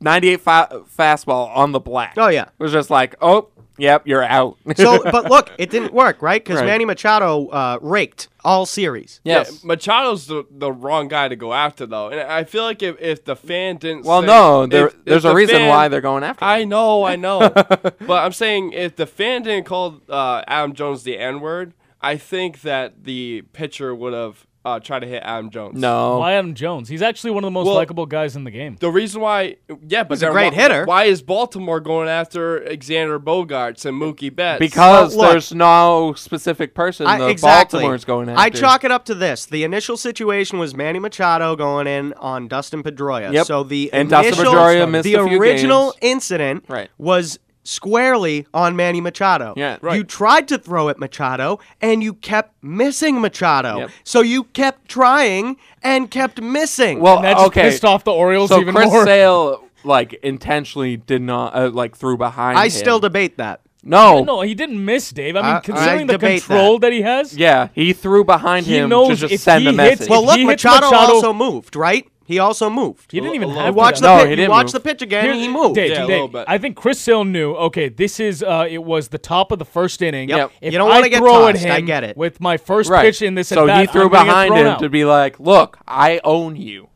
98 0.04 0.40
fa- 0.40 0.82
fastball 0.96 1.54
on 1.56 1.72
the 1.72 1.80
black. 1.80 2.14
Oh, 2.16 2.28
yeah. 2.28 2.42
it 2.44 2.50
was 2.62 2.72
just 2.72 2.90
like, 2.90 3.16
oh, 3.20 3.48
yep, 3.78 4.06
you're 4.06 4.22
out. 4.22 4.56
So, 4.76 5.02
but 5.02 5.30
look, 5.30 5.50
it 5.58 5.70
didn't 5.70 5.92
work, 5.92 6.20
right? 6.22 6.42
Because 6.44 6.60
Right. 6.60 6.66
Manny 6.66 6.84
Machado 6.84 7.48
uh, 7.48 7.78
raked 7.80 8.28
all 8.44 8.66
series. 8.66 9.20
yes. 9.24 9.62
Yeah, 9.64 9.68
Machado's 9.74 10.26
the, 10.26 10.44
the 10.50 10.70
wrong 10.70 11.08
guy 11.08 11.28
to 11.28 11.36
go 11.36 11.54
after 11.54 11.86
though, 11.86 12.08
and 12.10 12.20
I 12.20 12.44
feel 12.44 12.62
like 12.64 12.82
if, 12.82 13.00
if 13.00 13.24
the 13.24 13.34
fan 13.34 13.78
didn't 13.78 14.04
well, 14.04 14.20
say- 14.20 14.26
no, 14.26 14.66
there, 14.66 14.88
if- 14.88 14.94
if 14.94 15.04
there's 15.06 15.24
a 15.24 15.28
the 15.28 15.34
reason 15.34 15.56
fan- 15.56 15.68
why 15.70 15.88
they're 15.88 16.00
going 16.02 16.22
after. 16.22 16.44
him. 16.44 16.50
I 16.50 16.64
know, 16.64 17.04
I 17.04 17.16
know, 17.26 17.48
but 17.48 17.96
I'm 18.10 18.32
saying 18.32 18.72
if 18.72 18.96
the 18.96 19.06
fan 19.06 19.42
didn't 19.42 19.64
call 19.64 20.00
uh, 20.08 20.42
Adam 20.46 20.74
Jones 20.74 21.02
the 21.04 21.18
N 21.18 21.40
word, 21.40 21.72
I 22.02 22.16
think 22.18 22.60
that 22.60 23.04
the 23.04 23.42
pitcher 23.54 23.94
would 23.94 24.12
have 24.12 24.46
uh, 24.64 24.80
try 24.80 24.98
to 24.98 25.06
hit 25.06 25.22
Adam 25.24 25.50
Jones. 25.50 25.78
No. 25.80 26.18
Why 26.20 26.32
Adam 26.34 26.54
Jones? 26.54 26.88
He's 26.88 27.02
actually 27.02 27.32
one 27.32 27.44
of 27.44 27.48
the 27.48 27.52
most 27.52 27.66
Well- 27.66 27.74
likable 27.74 28.06
guys 28.06 28.34
in 28.36 28.44
the 28.44 28.50
game. 28.50 28.76
The 28.80 28.90
reason 28.90 29.20
why, 29.20 29.56
yeah, 29.86 30.04
but 30.04 30.14
He's 30.14 30.22
a 30.22 30.30
great 30.30 30.52
why, 30.52 30.58
hitter. 30.62 30.84
Why 30.86 31.04
is 31.04 31.20
Baltimore 31.22 31.80
going 31.80 32.08
after 32.08 32.64
Alexander 32.64 33.20
Bogaerts 33.20 33.84
and 33.84 34.00
Mookie 34.00 34.34
Betts? 34.34 34.58
Because 34.60 35.14
Well, 35.14 35.24
look- 35.26 35.32
there's 35.32 35.52
no 35.54 36.14
specific 36.16 36.74
person 36.74 37.06
I, 37.06 37.18
the 37.18 37.28
exactly. 37.28 37.78
Baltimore's 37.80 38.04
going 38.04 38.28
after. 38.28 38.40
I 38.40 38.48
chalk 38.50 38.84
it 38.84 38.90
up 38.90 39.04
to 39.06 39.14
this. 39.14 39.44
The 39.46 39.64
initial 39.64 39.96
situation 39.96 40.58
was 40.58 40.74
Manny 40.74 40.98
Machado 40.98 41.56
going 41.56 41.86
in 41.86 42.14
on 42.14 42.48
Dustin 42.48 42.82
Pedroia. 42.82 43.32
Yep. 43.32 43.46
So 43.46 43.62
the 43.64 43.90
And 43.92 44.08
Dustin 44.08 44.34
initial, 44.34 44.54
Pedroia 44.54 44.90
missed 44.90 45.04
the 45.04 45.14
a 45.14 45.24
few 45.26 45.38
original 45.40 45.92
games. 45.92 45.98
incident 46.00 46.64
Right. 46.68 46.88
was 46.98 47.38
squarely 47.64 48.46
on 48.54 48.76
Manny 48.76 49.00
Machado. 49.00 49.54
Yeah. 49.56 49.78
right. 49.80 49.96
You 49.96 50.04
tried 50.04 50.48
to 50.48 50.58
throw 50.58 50.88
at 50.88 50.98
Machado 50.98 51.58
and 51.80 52.02
you 52.02 52.14
kept 52.14 52.62
missing 52.62 53.20
Machado. 53.20 53.78
Yep. 53.78 53.90
So 54.04 54.20
you 54.20 54.44
kept 54.44 54.88
trying 54.88 55.56
and 55.82 56.10
kept 56.10 56.40
missing. 56.40 57.00
Well, 57.00 57.16
And 57.16 57.24
that 57.24 57.34
just 57.36 57.46
okay. 57.48 57.62
pissed 57.62 57.84
off 57.84 58.04
the 58.04 58.12
Orioles 58.12 58.50
so 58.50 58.60
even 58.60 58.74
Chris 58.74 58.90
more. 58.90 59.04
Sale 59.04 59.64
like 59.82 60.12
intentionally 60.22 60.96
did 60.96 61.22
not 61.22 61.54
uh, 61.54 61.70
like 61.70 61.96
threw 61.96 62.16
behind. 62.16 62.56
I 62.58 62.64
him. 62.66 62.70
still 62.70 63.00
debate 63.00 63.36
that. 63.38 63.60
no. 63.82 64.24
No, 64.24 64.40
he 64.40 64.54
didn't 64.54 64.82
miss, 64.82 65.10
Dave. 65.10 65.36
I 65.36 65.42
mean, 65.42 65.50
I- 65.52 65.56
I 65.56 65.60
considering 65.60 66.06
the 66.06 66.18
control 66.18 66.78
that. 66.78 66.92
he 66.92 67.02
has, 67.02 67.36
Yeah, 67.36 67.68
he 67.74 67.92
threw 67.92 68.24
behind 68.24 68.64
He 68.64 68.78
him 68.78 68.88
knows 68.88 69.08
to 69.08 69.16
just 69.16 69.34
if 69.34 69.40
send 69.40 69.62
he 69.62 69.68
a 69.68 69.70
hits- 69.72 69.76
message. 69.76 70.00
if 70.02 70.08
Well, 70.10 70.24
look, 70.24 70.40
Machado, 70.40 70.90
Machado- 70.90 71.14
also 71.14 71.32
moved, 71.34 71.76
right? 71.76 72.06
He 72.26 72.38
also 72.38 72.70
moved. 72.70 73.12
he 73.12 73.20
didn't 73.20 73.34
even 73.34 73.50
You 73.50 73.54
have 73.56 73.66
to 73.66 73.72
watch 73.72 74.00
the 74.00 74.06
No, 74.06 74.16
pitch, 74.18 74.24
he 74.24 74.30
you 74.30 74.36
didn't 74.36 74.50
watch 74.50 74.66
move. 74.66 74.72
the 74.72 74.80
pitch 74.80 75.02
again. 75.02 75.24
Here- 75.26 75.34
he 75.34 75.48
moved. 75.48 75.74
Dave, 75.74 75.90
Yeah, 75.90 75.96
a 75.96 75.98
Dave, 76.00 76.08
little 76.08 76.28
bit. 76.28 76.44
I 76.48 76.58
think 76.58 76.76
Chris 76.76 76.98
Sale 77.00 77.24
knew. 77.24 77.54
Okay, 77.54 77.88
this 77.88 78.18
is 78.20 78.42
uh, 78.42 78.66
it 78.68 78.82
was 78.82 79.08
the 79.08 79.18
top 79.18 79.52
of 79.52 79.58
the 79.58 79.64
first 79.64 80.00
inning. 80.02 80.28
Yep. 80.28 80.50
If 80.60 80.72
You 80.72 80.78
don't 80.78 80.88
wanna 80.88 81.08
get 81.08 81.18
throw 81.18 81.46
at 81.48 81.56
tossed, 81.56 81.66
I 81.66 81.80
get 81.80 82.04
it. 82.04 82.16
with 82.16 82.40
my 82.40 82.56
first 82.56 82.88
right. 82.90 83.02
pitch 83.02 83.22
in 83.22 83.34
this 83.34 83.48
so 83.48 83.62
at 83.62 83.66
bat, 83.66 83.80
he 83.82 83.86
threw 83.86 84.02
I'm 84.04 84.08
gonna 84.08 84.24
get 84.24 84.30
behind 84.30 84.48
thrown 84.50 84.60
him 84.60 84.66
out. 84.68 84.78
to 84.80 84.88
be 84.88 85.04
like, 85.04 85.38
"Look, 85.38 85.78
I 85.86 86.20
own 86.24 86.56
you." 86.56 86.88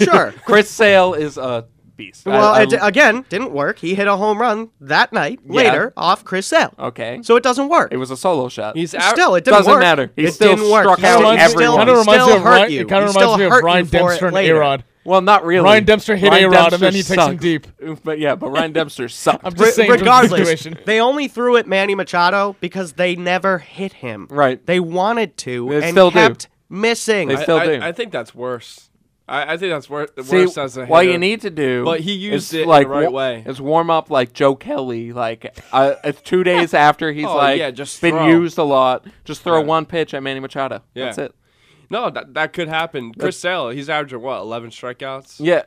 Sure. 0.00 0.32
Chris 0.44 0.70
Sale 0.70 1.14
is 1.14 1.36
a 1.38 1.66
beast. 1.96 2.26
Well, 2.26 2.52
I- 2.52 2.58
I- 2.58 2.62
it, 2.62 2.72
um, 2.74 2.86
again, 2.88 3.24
didn't 3.28 3.52
work. 3.52 3.78
He 3.78 3.94
hit 3.94 4.06
a 4.06 4.16
home 4.16 4.38
run 4.38 4.70
that 4.80 5.12
night 5.12 5.40
Yeah. 5.46 5.52
later 5.56 5.92
off 5.96 6.24
Chris 6.24 6.46
Sale. 6.46 6.74
okay. 6.78 7.20
So 7.22 7.36
it 7.36 7.42
doesn't 7.42 7.68
work. 7.68 7.92
It 7.92 7.96
was 7.96 8.10
a 8.10 8.16
solo 8.16 8.48
shot. 8.48 8.76
he's 8.76 8.94
out. 8.94 9.10
Still, 9.14 9.34
it 9.34 9.44
didn't 9.44 9.58
Doesn't 9.58 9.72
work. 9.72 9.80
matter. 9.80 10.10
He 10.16 10.24
it 10.24 10.32
still 10.34 10.54
didn't 10.56 10.70
work. 10.70 10.84
struck 10.84 11.04
out 11.04 11.18
still- 11.18 11.30
everyone. 11.30 11.48
Still, 11.50 11.76
Kind 11.76 11.90
of 11.90 11.96
reminds 11.98 12.22
still 12.24 12.26
me 12.28 12.36
of 12.36 12.42
hurt 12.42 12.70
you. 12.70 12.80
It 12.82 12.88
kind 12.88 13.04
of 13.04 13.14
reminds 13.14 13.38
me 13.38 13.44
of 13.44 13.50
hurt 13.52 13.64
Ryan 13.64 13.86
Dempster 13.86 14.26
and 14.26 14.34
later. 14.34 14.56
A-Rod. 14.56 14.84
well, 15.04 15.20
not 15.20 15.44
really. 15.44 15.64
Ryan 15.64 15.84
Dempster 15.84 16.16
hit 16.16 16.30
Ryan 16.30 16.44
A-Rod 16.44 16.72
and 16.74 16.82
then 16.82 16.92
Dempster 16.92 17.14
he 17.14 17.16
takes 17.16 17.28
him 17.28 17.36
deep. 17.36 17.66
But 18.04 18.18
yeah, 18.18 18.34
but 18.34 18.50
Ryan 18.50 18.72
Dempster 18.72 19.08
sucked. 19.08 19.44
I'm 19.44 19.52
Re- 19.54 19.58
just 19.66 19.76
saying, 19.76 19.88
from 19.88 19.98
the 19.98 20.04
regardless, 20.04 20.66
they 20.84 21.00
only 21.00 21.28
threw 21.28 21.56
at 21.56 21.66
Manny 21.66 21.94
Machado 21.94 22.56
because 22.60 22.92
they 22.94 23.14
never 23.16 23.58
hit 23.58 23.94
him. 23.94 24.26
Right. 24.30 24.64
They 24.66 24.80
wanted 24.80 25.36
to 25.38 25.68
They 25.70 25.76
and 25.76 25.90
still 25.92 26.10
do. 26.10 26.14
kept 26.18 26.48
missing. 26.68 27.28
They 27.28 27.36
still 27.36 27.58
I, 27.58 27.66
do. 27.66 27.78
I 27.82 27.92
think 27.92 28.10
that's 28.12 28.34
worse. 28.34 28.90
I, 29.28 29.54
I 29.54 29.56
think 29.56 29.72
that's 29.72 29.90
wor- 29.90 30.08
See, 30.22 30.36
worse 30.44 30.56
as 30.56 30.76
a 30.76 30.80
hitter. 30.82 30.90
what 30.92 31.06
you 31.06 31.18
need 31.18 31.40
to 31.40 31.50
do, 31.50 31.84
But 31.84 32.00
he 32.00 32.12
used 32.12 32.52
is 32.52 32.54
it 32.54 32.62
in 32.62 32.68
like 32.68 32.86
the 32.86 32.90
right 32.92 33.10
wa- 33.12 33.18
way. 33.18 33.42
Is 33.46 33.60
warm 33.60 33.90
up 33.90 34.08
like 34.10 34.32
Joe 34.32 34.54
Kelly, 34.54 35.12
like 35.12 35.58
uh, 35.72 35.94
it's 36.04 36.20
two 36.22 36.44
days 36.52 36.74
after 36.74 37.10
he's 37.12 37.26
Oh, 37.26 37.36
like 37.36 37.58
yeah, 37.58 37.70
just 37.72 38.00
been 38.00 38.12
throw. 38.14 38.28
used 38.28 38.56
a 38.58 38.62
lot. 38.62 39.04
Just 39.24 39.42
throw 39.42 39.60
one 39.62 39.84
pitch 39.86 40.14
at 40.14 40.22
Manny 40.22 40.38
Machado. 40.40 40.82
Yeah. 40.94 41.06
That's 41.06 41.18
it. 41.18 41.34
No, 41.90 42.10
that 42.10 42.34
that 42.34 42.52
could 42.52 42.68
happen. 42.68 43.12
Chris 43.14 43.38
Sale, 43.38 43.70
he's 43.70 43.88
averaging 43.88 44.20
what, 44.20 44.40
eleven 44.40 44.70
strikeouts? 44.70 45.36
Yeah, 45.38 45.62